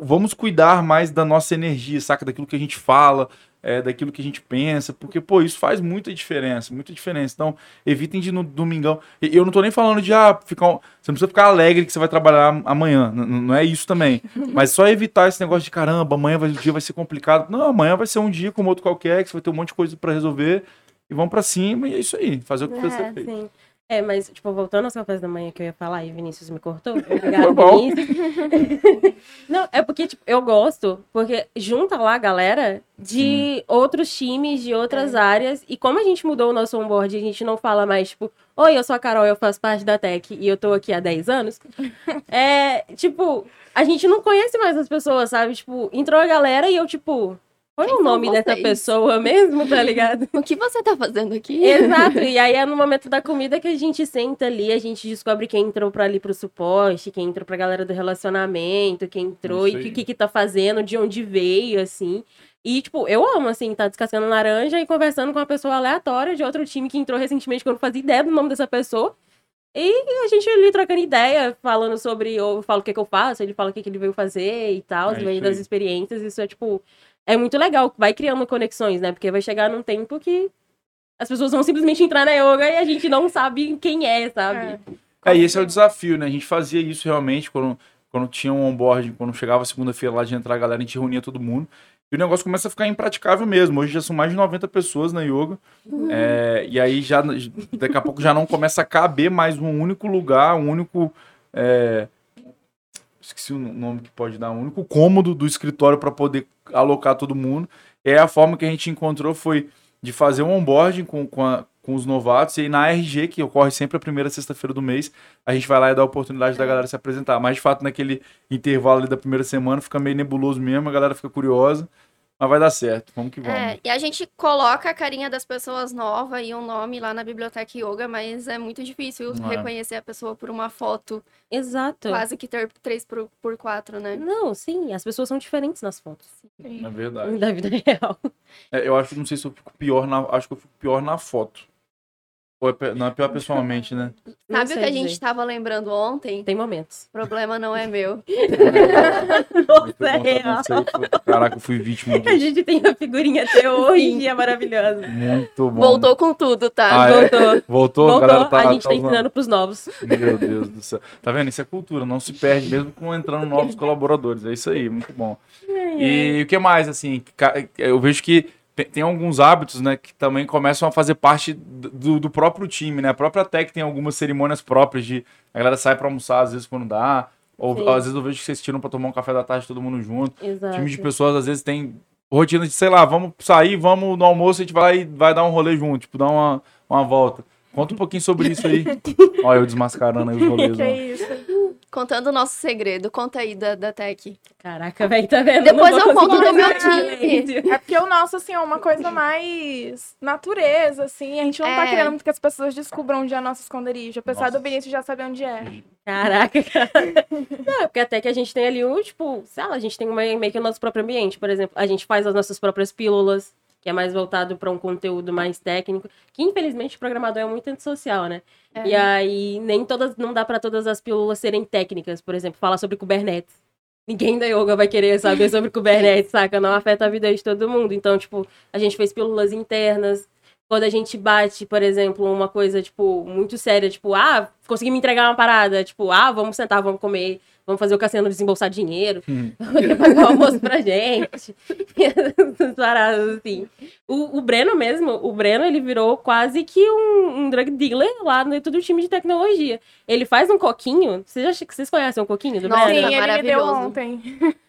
vamos 0.00 0.32
cuidar 0.34 0.82
mais 0.82 1.10
da 1.10 1.24
nossa 1.24 1.54
energia, 1.54 2.00
saca? 2.00 2.24
Daquilo 2.24 2.46
que 2.46 2.56
a 2.56 2.58
gente 2.58 2.76
fala, 2.76 3.28
é, 3.62 3.80
daquilo 3.82 4.10
que 4.12 4.20
a 4.20 4.24
gente 4.24 4.40
pensa, 4.40 4.92
porque, 4.92 5.20
pô, 5.20 5.42
isso 5.42 5.58
faz 5.58 5.80
muita 5.80 6.12
diferença, 6.12 6.72
muita 6.74 6.92
diferença. 6.92 7.34
Então, 7.34 7.56
evitem 7.84 8.20
de 8.20 8.32
no 8.32 8.42
domingão. 8.42 9.00
Eu 9.22 9.44
não 9.44 9.52
tô 9.52 9.60
nem 9.62 9.70
falando 9.70 10.00
de, 10.02 10.12
ah, 10.12 10.38
ficar. 10.44 10.68
um- 10.68 10.78
Você 11.00 11.10
não 11.10 11.14
precisa 11.14 11.28
ficar 11.28 11.44
alegre 11.46 11.84
que 11.84 11.92
você 11.92 11.98
vai 11.98 12.08
trabalhar 12.08 12.60
amanhã. 12.64 13.12
N- 13.14 13.22
n- 13.26 13.40
não 13.42 13.54
é 13.54 13.62
isso 13.64 13.86
também. 13.86 14.22
Mas 14.54 14.70
só 14.70 14.86
evitar 14.88 15.28
esse 15.28 15.40
negócio 15.40 15.64
de 15.64 15.70
caramba, 15.70 16.14
amanhã 16.14 16.38
vai, 16.38 16.48
o 16.50 16.52
dia 16.52 16.72
vai 16.72 16.80
ser 16.80 16.94
complicado. 16.94 17.50
Não, 17.50 17.62
amanhã 17.68 17.94
vai 17.96 18.06
ser 18.06 18.18
um 18.18 18.30
dia 18.30 18.50
como 18.52 18.68
outro 18.70 18.82
qualquer, 18.82 19.22
que 19.22 19.28
você 19.30 19.34
vai 19.34 19.42
ter 19.42 19.50
um 19.50 19.54
monte 19.54 19.68
de 19.68 19.74
coisa 19.74 19.96
pra 19.96 20.12
resolver. 20.12 20.64
E 21.10 21.14
vamos 21.14 21.30
pra 21.30 21.42
cima, 21.42 21.88
e 21.88 21.94
é 21.94 21.98
isso 21.98 22.16
aí. 22.16 22.40
Fazer 22.40 22.64
o 22.64 22.68
que 22.68 22.78
precisa 22.80 23.02
É, 23.02 23.06
ser 23.08 23.14
feito. 23.14 23.30
sim. 23.30 23.50
É, 23.86 24.00
mas, 24.00 24.30
tipo, 24.32 24.50
voltando 24.50 24.86
aos 24.86 24.94
cafés 24.94 25.20
da 25.20 25.28
manhã 25.28 25.50
que 25.50 25.60
eu 25.60 25.66
ia 25.66 25.72
falar 25.74 26.02
e 26.06 26.10
o 26.10 26.14
Vinícius 26.14 26.48
me 26.48 26.58
cortou. 26.58 26.94
Obrigada, 26.96 27.44
Foi 27.44 27.52
bom. 27.52 27.90
Vinícius. 27.90 28.16
Não, 29.46 29.68
é 29.70 29.82
porque, 29.82 30.06
tipo, 30.06 30.22
eu 30.26 30.40
gosto, 30.40 31.04
porque 31.12 31.46
junta 31.54 31.98
lá 31.98 32.14
a 32.14 32.18
galera 32.18 32.80
de 32.98 33.62
outros 33.68 34.10
times, 34.16 34.62
de 34.62 34.72
outras 34.74 35.14
áreas. 35.14 35.62
E 35.68 35.76
como 35.76 35.98
a 35.98 36.02
gente 36.02 36.26
mudou 36.26 36.48
o 36.48 36.52
nosso 36.54 36.80
onboard, 36.80 37.14
a 37.14 37.20
gente 37.20 37.44
não 37.44 37.58
fala 37.58 37.84
mais, 37.84 38.08
tipo, 38.08 38.32
oi, 38.56 38.76
eu 38.78 38.82
sou 38.82 38.96
a 38.96 38.98
Carol, 38.98 39.26
eu 39.26 39.36
faço 39.36 39.60
parte 39.60 39.84
da 39.84 39.98
Tech 39.98 40.32
e 40.34 40.48
eu 40.48 40.56
tô 40.56 40.72
aqui 40.72 40.90
há 40.90 40.98
10 41.00 41.28
anos. 41.28 41.60
É, 42.26 42.84
tipo, 42.96 43.46
a 43.74 43.84
gente 43.84 44.08
não 44.08 44.22
conhece 44.22 44.56
mais 44.58 44.76
as 44.78 44.88
pessoas, 44.88 45.28
sabe? 45.30 45.54
Tipo, 45.54 45.90
entrou 45.92 46.18
a 46.18 46.26
galera 46.26 46.68
e 46.70 46.76
eu, 46.76 46.86
tipo, 46.86 47.38
qual 47.76 47.88
é 47.88 47.92
o 47.92 48.02
nome 48.02 48.30
dessa 48.30 48.56
pessoa 48.56 49.20
mesmo, 49.20 49.68
tá 49.68 49.82
ligado? 49.82 50.28
O 50.34 50.42
que 50.42 50.54
você 50.56 50.82
tá 50.82 50.96
fazendo 50.96 51.34
aqui? 51.34 51.64
Exato, 51.64 52.18
e 52.22 52.38
aí 52.38 52.54
é 52.54 52.64
no 52.64 52.76
momento 52.76 53.08
da 53.08 53.20
comida 53.20 53.58
que 53.58 53.68
a 53.68 53.76
gente 53.76 54.06
senta 54.06 54.46
ali, 54.46 54.72
a 54.72 54.78
gente 54.78 55.08
descobre 55.08 55.46
quem 55.46 55.66
entrou 55.66 55.90
pra 55.90 56.04
ali 56.04 56.20
pro 56.20 56.32
suporte, 56.32 57.10
quem 57.10 57.28
entrou 57.28 57.44
pra 57.44 57.56
galera 57.56 57.84
do 57.84 57.92
relacionamento, 57.92 59.08
quem 59.08 59.26
entrou 59.26 59.66
Isso 59.66 59.78
e 59.78 59.90
o 59.90 59.92
que, 59.92 60.04
que 60.04 60.14
tá 60.14 60.28
fazendo, 60.28 60.82
de 60.82 60.96
onde 60.96 61.22
veio, 61.24 61.80
assim. 61.80 62.22
E, 62.64 62.80
tipo, 62.80 63.06
eu 63.08 63.26
amo, 63.36 63.48
assim, 63.48 63.74
tá 63.74 63.88
descascando 63.88 64.26
laranja 64.26 64.80
e 64.80 64.86
conversando 64.86 65.32
com 65.32 65.38
uma 65.38 65.46
pessoa 65.46 65.74
aleatória 65.74 66.34
de 66.34 66.42
outro 66.42 66.64
time 66.64 66.88
que 66.88 66.96
entrou 66.96 67.18
recentemente, 67.18 67.62
que 67.62 67.68
eu 67.68 67.74
não 67.74 67.80
fazia 67.80 68.00
ideia 68.00 68.24
do 68.24 68.30
nome 68.30 68.48
dessa 68.48 68.66
pessoa. 68.66 69.14
E 69.76 70.24
a 70.24 70.28
gente 70.28 70.48
ali 70.48 70.70
trocando 70.70 71.00
ideia, 71.00 71.56
falando 71.60 71.98
sobre, 71.98 72.32
eu 72.34 72.62
falo 72.62 72.80
o 72.80 72.82
que, 72.82 72.94
que 72.94 72.98
eu 72.98 73.04
faço, 73.04 73.42
ele 73.42 73.52
fala 73.52 73.70
o 73.70 73.72
que, 73.72 73.82
que 73.82 73.88
ele 73.88 73.98
veio 73.98 74.12
fazer 74.12 74.72
e 74.72 74.80
tal, 74.80 75.10
É 75.10 75.40
das 75.40 75.58
experiências. 75.58 76.22
Isso 76.22 76.40
é, 76.40 76.46
tipo, 76.46 76.80
é 77.26 77.36
muito 77.36 77.56
legal, 77.56 77.94
vai 77.96 78.12
criando 78.12 78.46
conexões, 78.46 79.00
né? 79.00 79.12
Porque 79.12 79.30
vai 79.30 79.40
chegar 79.40 79.70
num 79.70 79.82
tempo 79.82 80.20
que 80.20 80.50
as 81.18 81.28
pessoas 81.28 81.52
vão 81.52 81.62
simplesmente 81.62 82.02
entrar 82.02 82.24
na 82.24 82.32
yoga 82.32 82.68
e 82.68 82.76
a 82.76 82.84
gente 82.84 83.08
não 83.08 83.28
sabe 83.28 83.76
quem 83.80 84.06
é, 84.06 84.28
sabe? 84.30 84.78
É, 85.24 85.36
e 85.36 85.42
esse 85.42 85.56
é 85.56 85.60
o 85.60 85.66
desafio, 85.66 86.18
né? 86.18 86.26
A 86.26 86.30
gente 86.30 86.44
fazia 86.44 86.80
isso 86.80 87.08
realmente 87.08 87.50
quando, 87.50 87.78
quando 88.10 88.28
tinha 88.28 88.52
um 88.52 88.64
onboard, 88.64 89.12
quando 89.12 89.32
chegava 89.34 89.64
segunda-feira 89.64 90.14
lá 90.14 90.24
de 90.24 90.34
entrar 90.34 90.54
a 90.54 90.58
galera, 90.58 90.78
a 90.78 90.84
gente 90.84 90.98
reunia 90.98 91.22
todo 91.22 91.40
mundo. 91.40 91.66
E 92.12 92.16
o 92.16 92.18
negócio 92.18 92.44
começa 92.44 92.68
a 92.68 92.70
ficar 92.70 92.86
impraticável 92.86 93.46
mesmo. 93.46 93.80
Hoje 93.80 93.92
já 93.92 94.02
são 94.02 94.14
mais 94.14 94.30
de 94.30 94.36
90 94.36 94.68
pessoas 94.68 95.12
na 95.12 95.22
yoga. 95.22 95.58
É, 96.10 96.66
e 96.68 96.78
aí 96.78 97.00
já 97.00 97.22
daqui 97.72 97.96
a 97.96 98.02
pouco 98.02 98.20
já 98.20 98.34
não 98.34 98.44
começa 98.44 98.82
a 98.82 98.84
caber 98.84 99.30
mais 99.30 99.58
um 99.58 99.80
único 99.80 100.06
lugar, 100.06 100.54
um 100.56 100.68
único. 100.68 101.12
é, 101.52 102.06
esqueci 103.26 103.52
o 103.52 103.58
nome 103.58 104.00
que 104.00 104.10
pode 104.10 104.38
dar, 104.38 104.50
um 104.50 104.60
único 104.60 104.84
cômodo 104.84 105.34
do 105.34 105.46
escritório 105.46 105.98
para 105.98 106.10
poder 106.10 106.46
alocar 106.72 107.14
todo 107.16 107.34
mundo. 107.34 107.68
Aí 108.04 108.16
a 108.16 108.28
forma 108.28 108.56
que 108.56 108.64
a 108.64 108.70
gente 108.70 108.90
encontrou 108.90 109.34
foi 109.34 109.68
de 110.02 110.12
fazer 110.12 110.42
um 110.42 110.52
onboarding 110.52 111.04
com, 111.04 111.26
com, 111.26 111.44
a- 111.44 111.64
com 111.82 111.94
os 111.94 112.04
novatos, 112.04 112.56
e 112.58 112.62
aí 112.62 112.68
na 112.68 112.88
RG, 112.90 113.28
que 113.28 113.42
ocorre 113.42 113.70
sempre 113.70 113.96
a 113.96 114.00
primeira 114.00 114.28
sexta-feira 114.28 114.72
do 114.74 114.82
mês, 114.82 115.10
a 115.46 115.54
gente 115.54 115.66
vai 115.66 115.80
lá 115.80 115.90
e 115.90 115.94
dá 115.94 116.02
a 116.02 116.04
oportunidade 116.04 116.56
da 116.58 116.66
galera 116.66 116.86
se 116.86 116.94
apresentar. 116.96 117.38
Mas 117.40 117.56
de 117.56 117.60
fato, 117.62 117.82
naquele 117.82 118.20
intervalo 118.50 119.00
ali 119.00 119.08
da 119.08 119.16
primeira 119.16 119.44
semana, 119.44 119.80
fica 119.80 119.98
meio 119.98 120.16
nebuloso 120.16 120.60
mesmo, 120.60 120.88
a 120.88 120.92
galera 120.92 121.14
fica 121.14 121.28
curiosa, 121.30 121.88
mas 122.38 122.50
vai 122.50 122.58
dar 122.58 122.70
certo. 122.70 123.12
Vamos 123.14 123.32
que 123.32 123.40
vamos. 123.40 123.56
É, 123.56 123.78
e 123.84 123.88
a 123.88 123.98
gente 123.98 124.28
coloca 124.36 124.90
a 124.90 124.94
carinha 124.94 125.30
das 125.30 125.44
pessoas 125.44 125.92
novas 125.92 126.46
e 126.46 126.54
um 126.54 126.64
nome 126.64 126.98
lá 126.98 127.14
na 127.14 127.22
biblioteca 127.22 127.70
yoga, 127.78 128.08
mas 128.08 128.48
é 128.48 128.58
muito 128.58 128.82
difícil 128.82 129.34
Não 129.34 129.52
é. 129.52 129.56
reconhecer 129.56 129.94
a 129.94 130.02
pessoa 130.02 130.34
por 130.34 130.50
uma 130.50 130.68
foto 130.68 131.22
Exato. 131.50 132.08
quase 132.08 132.36
que 132.36 132.48
ter 132.48 132.70
3 132.82 133.04
por, 133.04 133.28
por 133.40 133.56
4, 133.56 134.00
né? 134.00 134.16
Não, 134.16 134.52
sim, 134.54 134.92
as 134.92 135.04
pessoas 135.04 135.28
são 135.28 135.38
diferentes 135.38 135.80
nas 135.82 136.00
fotos. 136.00 136.28
É 136.62 136.90
verdade. 136.90 137.38
Da 137.38 137.52
vida 137.52 137.68
real. 137.68 138.18
É, 138.70 138.86
eu 138.86 138.96
acho, 138.96 139.16
não 139.16 139.26
sei 139.26 139.36
se 139.36 139.46
eu 139.46 139.52
fico 139.52 139.72
pior 139.78 140.06
na, 140.06 140.20
acho 140.30 140.48
que 140.48 140.54
eu 140.54 140.58
fico 140.58 140.72
pior 140.78 141.00
na 141.00 141.16
foto. 141.18 141.73
Ou 142.64 142.70
é, 142.70 142.94
não 142.94 143.06
é 143.06 143.10
pior 143.10 143.28
pessoalmente, 143.28 143.94
né? 143.94 144.10
Sabe 144.50 144.72
o 144.72 144.78
que 144.78 144.84
a 144.84 144.90
gente 144.90 145.08
dizer. 145.08 145.20
tava 145.20 145.44
lembrando 145.44 145.90
ontem? 145.92 146.42
Tem 146.42 146.54
momentos. 146.54 147.08
O 147.10 147.12
problema 147.12 147.58
não 147.58 147.76
é 147.76 147.86
meu. 147.86 148.22
Nossa, 149.68 150.08
é 150.08 150.16
real. 150.16 150.62
Caraca, 151.26 151.56
eu 151.56 151.60
fui 151.60 151.78
vítima 151.78 152.16
A 152.16 152.18
disso. 152.20 152.38
gente 152.38 152.64
tem 152.64 152.80
a 152.86 152.94
figurinha 152.94 153.44
até 153.44 153.70
hoje 153.70 154.02
e 154.20 154.26
é 154.26 154.32
maravilhosa. 154.32 155.06
Muito 155.06 155.70
bom. 155.70 155.78
Voltou 155.78 156.16
com 156.16 156.32
tudo, 156.32 156.70
tá? 156.70 157.04
Ah, 157.04 157.10
é? 157.10 157.12
Voltou. 157.12 157.40
Voltou, 157.68 158.08
Voltou, 158.08 158.20
galera 158.20 158.44
tá, 158.46 158.58
a 158.60 158.72
gente 158.72 158.82
tá 158.84 158.88
tá 158.88 158.94
ensinando 158.94 159.28
pros 159.28 159.46
novos. 159.46 159.90
Meu 160.00 160.38
Deus 160.38 160.68
do 160.70 160.82
céu. 160.82 161.02
Tá 161.20 161.32
vendo? 161.32 161.48
Isso 161.48 161.60
é 161.60 161.64
cultura, 161.64 162.06
não 162.06 162.18
se 162.18 162.32
perde, 162.32 162.70
mesmo 162.70 162.92
com 162.92 163.14
entrando 163.14 163.44
novos 163.44 163.74
colaboradores. 163.74 164.46
É 164.46 164.54
isso 164.54 164.70
aí, 164.70 164.88
muito 164.88 165.12
bom. 165.12 165.36
E 165.68 166.40
o 166.44 166.46
que 166.46 166.58
mais, 166.58 166.88
assim, 166.88 167.22
eu 167.76 168.00
vejo 168.00 168.22
que 168.22 168.46
tem, 168.74 169.02
alguns 169.02 169.38
hábitos, 169.38 169.80
né, 169.80 169.96
que 169.96 170.12
também 170.14 170.44
começam 170.44 170.88
a 170.88 170.92
fazer 170.92 171.14
parte 171.14 171.52
do, 171.52 172.18
do 172.18 172.28
próprio 172.28 172.66
time, 172.66 173.00
né? 173.00 173.10
A 173.10 173.14
própria 173.14 173.44
Tech 173.44 173.72
tem 173.72 173.82
algumas 173.82 174.16
cerimônias 174.16 174.60
próprias 174.60 175.06
de 175.06 175.24
a 175.52 175.58
galera 175.58 175.76
sai 175.76 175.96
pra 175.96 176.08
almoçar 176.08 176.40
às 176.40 176.52
vezes 176.52 176.66
quando 176.66 176.86
dá, 176.86 177.28
ou 177.56 177.76
Sim. 177.76 177.88
às 177.88 178.04
vezes 178.04 178.14
eu 178.14 178.22
vejo 178.22 178.38
que 178.38 178.44
vocês 178.44 178.60
tiram 178.60 178.80
pra 178.80 178.90
tomar 178.90 179.08
um 179.08 179.12
café 179.12 179.32
da 179.32 179.44
tarde 179.44 179.66
todo 179.66 179.80
mundo 179.80 180.02
junto. 180.02 180.44
Exato. 180.44 180.74
Time 180.74 180.90
de 180.90 180.98
pessoas 180.98 181.36
às 181.36 181.46
vezes 181.46 181.62
tem 181.62 181.94
rotina 182.32 182.66
de, 182.66 182.72
sei 182.72 182.88
lá, 182.88 183.04
vamos 183.04 183.32
sair, 183.38 183.76
vamos 183.76 184.18
no 184.18 184.24
almoço, 184.24 184.60
a 184.60 184.64
gente 184.64 184.74
vai, 184.74 185.04
vai 185.04 185.32
dar 185.32 185.44
um 185.44 185.50
rolê 185.50 185.76
junto, 185.76 186.00
tipo, 186.00 186.18
dar 186.18 186.28
uma, 186.28 186.62
uma 186.90 187.04
volta. 187.04 187.44
Conta 187.72 187.94
um 187.94 187.96
pouquinho 187.96 188.22
sobre 188.22 188.48
isso 188.48 188.66
aí. 188.66 188.84
Olha, 189.44 189.58
eu 189.58 189.66
desmascarando 189.66 190.30
aí 190.30 190.36
os 190.36 190.48
rolês. 190.48 190.76
Que 190.76 190.82
ó. 190.82 190.86
isso. 190.86 191.53
Contando 191.94 192.26
o 192.26 192.32
nosso 192.32 192.54
segredo. 192.54 193.08
Conta 193.08 193.38
aí 193.38 193.54
da, 193.54 193.76
da 193.76 193.92
Tech. 193.92 194.36
Caraca, 194.58 195.06
velho, 195.06 195.28
tá 195.28 195.44
vendo? 195.44 195.62
Depois 195.62 195.96
eu 195.96 196.12
conto 196.12 196.40
do 196.40 196.52
meu 196.52 196.68
time. 196.76 197.70
É 197.70 197.78
porque 197.78 197.96
o 197.96 198.04
nosso, 198.06 198.34
assim, 198.36 198.52
é 198.52 198.58
uma 198.58 198.80
coisa 198.80 199.12
mais 199.12 200.16
natureza, 200.20 201.04
assim. 201.04 201.38
A 201.38 201.44
gente 201.44 201.60
não 201.60 201.68
tá 201.68 201.86
É. 201.86 201.90
querendo 201.90 202.10
muito 202.10 202.24
que 202.24 202.30
as 202.30 202.38
pessoas 202.40 202.74
descubram 202.74 203.20
onde 203.20 203.32
é 203.32 203.40
nosso 203.40 203.62
esconderijo. 203.62 204.18
Apesar 204.18 204.46
Nossa. 204.46 204.58
do 204.58 204.62
Vinícius 204.62 204.90
já 204.90 205.02
saber 205.02 205.22
onde 205.22 205.44
é. 205.44 205.62
Caraca, 206.04 206.60
cara. 206.68 206.90
Não, 207.64 207.82
é 207.82 207.86
porque 207.86 208.00
até 208.00 208.20
que 208.20 208.26
a 208.26 208.32
gente 208.32 208.52
tem 208.52 208.66
ali 208.66 208.84
o, 208.84 209.00
tipo, 209.00 209.44
sei 209.46 209.64
lá, 209.64 209.76
a 209.76 209.78
gente 209.78 209.96
tem 209.96 210.08
uma- 210.08 210.16
meio 210.36 210.50
que 210.50 210.58
o 210.58 210.62
nosso 210.62 210.80
próprio 210.80 211.04
ambiente. 211.04 211.38
Por 211.38 211.48
exemplo, 211.48 211.74
a 211.78 211.86
gente 211.86 212.04
faz 212.06 212.26
as 212.26 212.34
nossas 212.34 212.58
próprias 212.58 212.90
pílulas, 212.90 213.54
que 213.84 213.90
é 213.90 213.92
mais 213.92 214.14
voltado 214.14 214.56
para 214.56 214.70
um 214.70 214.78
conteúdo 214.78 215.30
mais 215.30 215.58
técnico, 215.58 216.08
que 216.32 216.42
infelizmente 216.42 216.96
o 216.96 216.98
programador 216.98 217.42
é 217.42 217.44
muito 217.44 217.68
antissocial, 217.68 218.24
né? 218.24 218.40
É. 218.74 218.88
E 218.88 218.94
aí, 218.94 219.60
nem 219.60 219.84
todas, 219.84 220.16
não 220.16 220.32
dá 220.32 220.42
para 220.42 220.58
todas 220.58 220.86
as 220.86 221.02
pílulas 221.02 221.38
serem 221.38 221.62
técnicas. 221.66 222.22
Por 222.22 222.34
exemplo, 222.34 222.58
falar 222.58 222.78
sobre 222.78 222.96
Kubernetes. 222.96 223.62
Ninguém 224.08 224.38
da 224.38 224.46
yoga 224.46 224.74
vai 224.74 224.88
querer 224.88 225.20
saber 225.20 225.50
sobre 225.50 225.68
Kubernetes, 225.70 226.30
saca? 226.30 226.58
Não 226.58 226.72
afeta 226.72 227.04
a 227.04 227.10
vida 227.10 227.32
de 227.32 227.44
todo 227.44 227.68
mundo. 227.68 227.92
Então, 227.92 228.16
tipo, 228.16 228.46
a 228.72 228.78
gente 228.78 228.96
fez 228.96 229.12
pílulas 229.12 229.52
internas. 229.52 230.26
Quando 230.68 230.84
a 230.84 230.88
gente 230.88 231.16
bate, 231.18 231.66
por 231.66 231.82
exemplo, 231.82 232.24
uma 232.32 232.48
coisa, 232.48 232.80
tipo, 232.82 233.24
muito 233.26 233.58
séria, 233.58 233.88
tipo, 233.90 234.14
ah, 234.14 234.48
consegui 234.66 234.90
me 234.90 234.98
entregar 234.98 235.28
uma 235.28 235.34
parada, 235.36 235.84
tipo, 235.84 236.10
ah, 236.10 236.32
vamos 236.32 236.56
sentar, 236.56 236.82
vamos 236.82 236.98
comer, 237.00 237.38
vamos 237.66 237.78
fazer 237.78 237.94
o 237.94 237.98
Cassiano 237.98 238.28
desembolsar 238.30 238.70
dinheiro, 238.70 239.22
Hum. 239.28 239.52
vamos 239.60 239.98
pagar 239.98 240.24
o 240.24 240.28
almoço 240.28 240.58
pra 240.58 240.80
gente. 240.80 241.54
Essas 242.00 242.74
paradas, 242.74 243.36
assim. 243.38 243.68
O, 244.08 244.38
o 244.38 244.40
Breno 244.40 244.74
mesmo, 244.74 245.12
o 245.22 245.32
Breno, 245.34 245.64
ele 245.64 245.80
virou 245.82 246.16
quase 246.16 246.64
que 246.64 246.80
um, 246.90 247.40
um 247.44 247.50
drug 247.50 247.70
dealer 247.72 248.10
lá 248.22 248.42
dentro 248.42 248.72
do 248.72 248.80
time 248.80 249.02
de 249.02 249.08
tecnologia. 249.08 249.78
Ele 250.08 250.24
faz 250.24 250.48
um 250.48 250.58
coquinho, 250.58 251.22
vocês, 251.26 251.46
acham 251.46 251.66
que 251.68 251.74
vocês 251.74 251.90
conhecem 251.90 252.22
o 252.22 252.26
coquinho 252.26 252.60
do 252.60 252.68
Nossa, 252.70 252.86
Sim, 252.88 253.02
Breno? 253.02 253.12
ele 253.22 253.36
me 253.36 253.42
deu 253.42 253.64
ontem. 253.64 254.22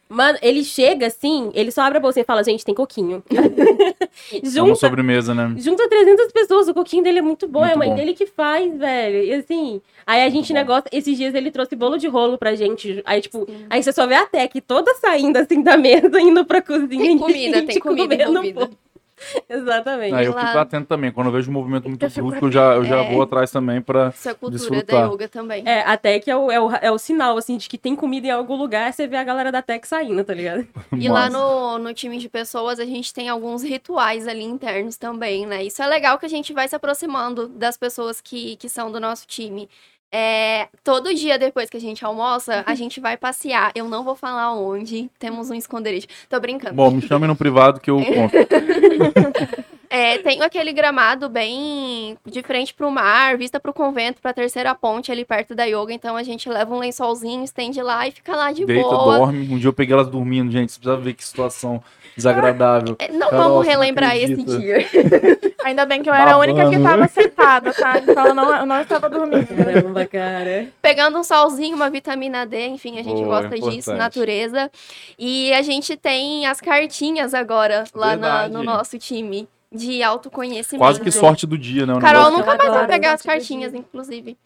Mano, 0.07 0.37
ele 0.41 0.63
chega 0.63 1.07
assim, 1.07 1.49
ele 1.55 1.71
só 1.71 1.81
abre 1.81 1.97
a 1.97 2.01
bolsa 2.01 2.19
e 2.19 2.23
fala, 2.23 2.43
gente, 2.43 2.63
tem 2.63 2.75
coquinho. 2.75 3.23
É 4.31 4.37
uma 4.39 4.49
junta, 4.49 4.75
sobremesa, 4.75 5.35
né? 5.35 5.53
junta 5.57 5.89
300 5.89 6.31
pessoas, 6.31 6.67
o 6.69 6.73
coquinho 6.73 7.03
dele 7.03 7.19
é 7.19 7.21
muito 7.21 7.47
bom, 7.47 7.59
é 7.65 7.73
a 7.73 7.75
Muito 7.75 7.79
mãe 7.79 7.89
bom. 7.89 7.95
dele 7.95 8.13
que 8.13 8.25
faz, 8.25 8.73
velho. 8.77 9.23
E 9.23 9.33
assim, 9.33 9.81
aí 10.05 10.21
a 10.23 10.29
gente 10.29 10.53
bom. 10.53 10.59
negocia, 10.59 10.89
esses 10.91 11.17
dias 11.17 11.35
ele 11.35 11.51
trouxe 11.51 11.75
bolo 11.75 11.97
de 11.97 12.07
rolo 12.07 12.37
pra 12.37 12.55
gente, 12.55 13.01
aí 13.05 13.19
tipo, 13.19 13.45
aí 13.69 13.83
você 13.83 13.91
só 13.91 14.07
vê 14.07 14.15
a 14.15 14.25
Tec 14.25 14.53
toda 14.65 14.93
saindo 14.95 15.35
assim 15.37 15.61
da 15.61 15.75
mesa, 15.75 16.19
indo 16.21 16.45
pra 16.45 16.61
cozinha. 16.61 17.03
Tem 17.03 17.17
comida, 17.17 17.61
tem 17.63 17.79
comida 17.79 18.17
pão. 18.53 18.69
Exatamente. 19.49 20.13
Aí 20.13 20.25
eu 20.25 20.33
Claro. 20.33 20.47
fico 20.47 20.59
atento 20.59 20.87
também. 20.87 21.11
Quando 21.11 21.27
eu 21.27 21.33
vejo 21.33 21.49
um 21.49 21.53
movimento 21.53 21.87
muito 21.87 21.99
brusco, 22.09 22.45
eu 22.45 22.51
já, 22.51 22.73
eu 22.75 22.83
já 22.85 22.97
É. 23.03 23.11
vou 23.13 23.21
atrás 23.21 23.49
também 23.51 23.81
pra. 23.81 24.09
Isso 24.09 24.29
é 24.29 24.33
cultura 24.33 24.57
Desfrutar. 24.59 25.07
da 25.07 25.13
yoga 25.13 25.27
também. 25.29 25.63
É, 25.65 25.81
a 25.81 25.95
Tec 25.97 26.27
é 26.27 26.35
o, 26.35 26.51
é, 26.51 26.59
o, 26.59 26.71
é 26.71 26.91
o 26.91 26.97
sinal, 26.97 27.37
assim, 27.37 27.57
de 27.57 27.69
que 27.69 27.77
tem 27.77 27.95
comida 27.95 28.27
em 28.27 28.31
algum 28.31 28.55
lugar, 28.55 28.91
você 28.91 29.07
vê 29.07 29.15
a 29.17 29.23
galera 29.23 29.51
da 29.51 29.61
Tec 29.61 29.85
saindo, 29.85 30.23
tá 30.23 30.33
ligado? 30.33 30.67
E 30.99 31.07
lá 31.09 31.29
no, 31.29 31.77
no 31.77 31.93
time 31.93 32.17
de 32.17 32.27
pessoas, 32.29 32.79
a 32.79 32.85
gente 32.85 33.13
tem 33.13 33.29
alguns 33.29 33.63
rituais 33.63 34.27
ali 34.27 34.43
internos 34.43 34.97
também, 34.97 35.45
né? 35.45 35.63
Isso 35.63 35.81
é 35.81 35.87
legal 35.87 36.17
que 36.17 36.25
a 36.25 36.29
gente 36.29 36.51
vai 36.53 36.67
se 36.67 36.75
aproximando 36.75 37.47
das 37.47 37.77
pessoas 37.77 38.19
que, 38.21 38.55
que 38.57 38.67
são 38.69 38.91
do 38.91 38.99
nosso 38.99 39.25
time. 39.27 39.69
É, 40.17 40.69
todo 40.81 41.13
dia 41.13 41.37
depois 41.37 41.69
que 41.69 41.75
a 41.75 41.79
gente 41.81 42.05
almoça, 42.05 42.63
a 42.65 42.73
gente 42.73 43.01
vai 43.01 43.17
passear. 43.17 43.73
Eu 43.75 43.89
não 43.89 44.01
vou 44.01 44.15
falar 44.15 44.53
onde, 44.53 45.09
temos 45.19 45.49
um 45.49 45.53
esconderijo. 45.53 46.07
Tô 46.29 46.39
brincando. 46.39 46.73
Bom, 46.73 46.89
me 46.89 47.01
chame 47.01 47.27
no 47.27 47.35
privado 47.35 47.81
que 47.81 47.91
eu 47.91 47.97
conto. 47.99 48.33
É, 49.95 50.17
tem 50.17 50.41
aquele 50.41 50.73
gramado 50.73 51.29
bem 51.29 52.17
de 52.25 52.41
frente 52.43 52.73
pro 52.73 52.91
mar, 52.91 53.37
vista 53.37 53.59
pro 53.59 53.73
convento, 53.73 54.21
pra 54.21 54.33
terceira 54.33 54.75
ponte 54.75 55.11
ali 55.11 55.23
perto 55.23 55.55
da 55.55 55.63
yoga. 55.63 55.93
Então 55.93 56.17
a 56.17 56.23
gente 56.23 56.49
leva 56.49 56.73
um 56.75 56.79
lençolzinho, 56.79 57.43
estende 57.43 57.81
lá 57.81 58.05
e 58.07 58.11
fica 58.11 58.35
lá 58.35 58.51
de 58.51 58.65
Deita, 58.65 58.89
boa. 58.89 59.17
dorme. 59.19 59.47
Um 59.53 59.57
dia 59.57 59.69
eu 59.69 59.73
peguei 59.73 59.93
elas 59.93 60.07
dormindo, 60.07 60.51
gente. 60.51 60.71
Você 60.73 60.79
precisa 60.79 60.97
ver 61.01 61.13
que 61.13 61.23
situação 61.23 61.81
desagradável. 62.15 62.95
É, 62.99 63.09
Não 63.11 63.29
Carol, 63.29 63.49
vamos 63.49 63.67
relembrar 63.67 64.15
esse 64.17 64.35
dia. 64.43 64.77
Ainda 65.63 65.85
bem 65.85 66.01
que 66.03 66.09
eu 66.09 66.13
era 66.13 66.33
a 66.33 66.37
única 66.37 66.69
que 66.69 66.77
Babando. 66.77 66.83
tava 66.83 67.07
sentada, 67.07 67.73
tá? 67.73 67.97
Então 67.99 68.27
eu 68.27 68.33
não, 68.33 68.55
eu 68.55 68.65
não 68.65 68.81
estava 68.81 69.09
dormindo. 69.09 69.47
Caramba, 69.47 70.05
cara. 70.05 70.67
Pegando 70.81 71.17
um 71.17 71.23
solzinho, 71.23 71.75
uma 71.75 71.89
vitamina 71.89 72.45
D, 72.45 72.67
enfim, 72.67 72.99
a 72.99 73.03
gente 73.03 73.23
Boa, 73.23 73.41
gosta 73.41 73.55
disso, 73.55 73.67
importante. 73.91 73.97
natureza. 73.97 74.71
E 75.17 75.51
a 75.53 75.61
gente 75.61 75.95
tem 75.97 76.45
as 76.45 76.59
cartinhas 76.61 77.33
agora 77.33 77.85
lá 77.93 78.15
na- 78.15 78.47
no 78.47 78.61
nosso 78.63 78.97
time 78.99 79.47
de 79.71 80.03
autoconhecimento. 80.03 80.79
Quase 80.79 81.01
que 81.01 81.11
sorte 81.11 81.45
do 81.45 81.57
dia, 81.57 81.85
né? 81.85 81.93
O 81.93 81.99
Carol 81.99 82.31
nunca 82.31 82.55
mais 82.55 82.69
vai 82.71 82.87
pegar 82.87 83.13
as 83.13 83.21
cartinhas, 83.21 83.73
inclusive. 83.73 84.37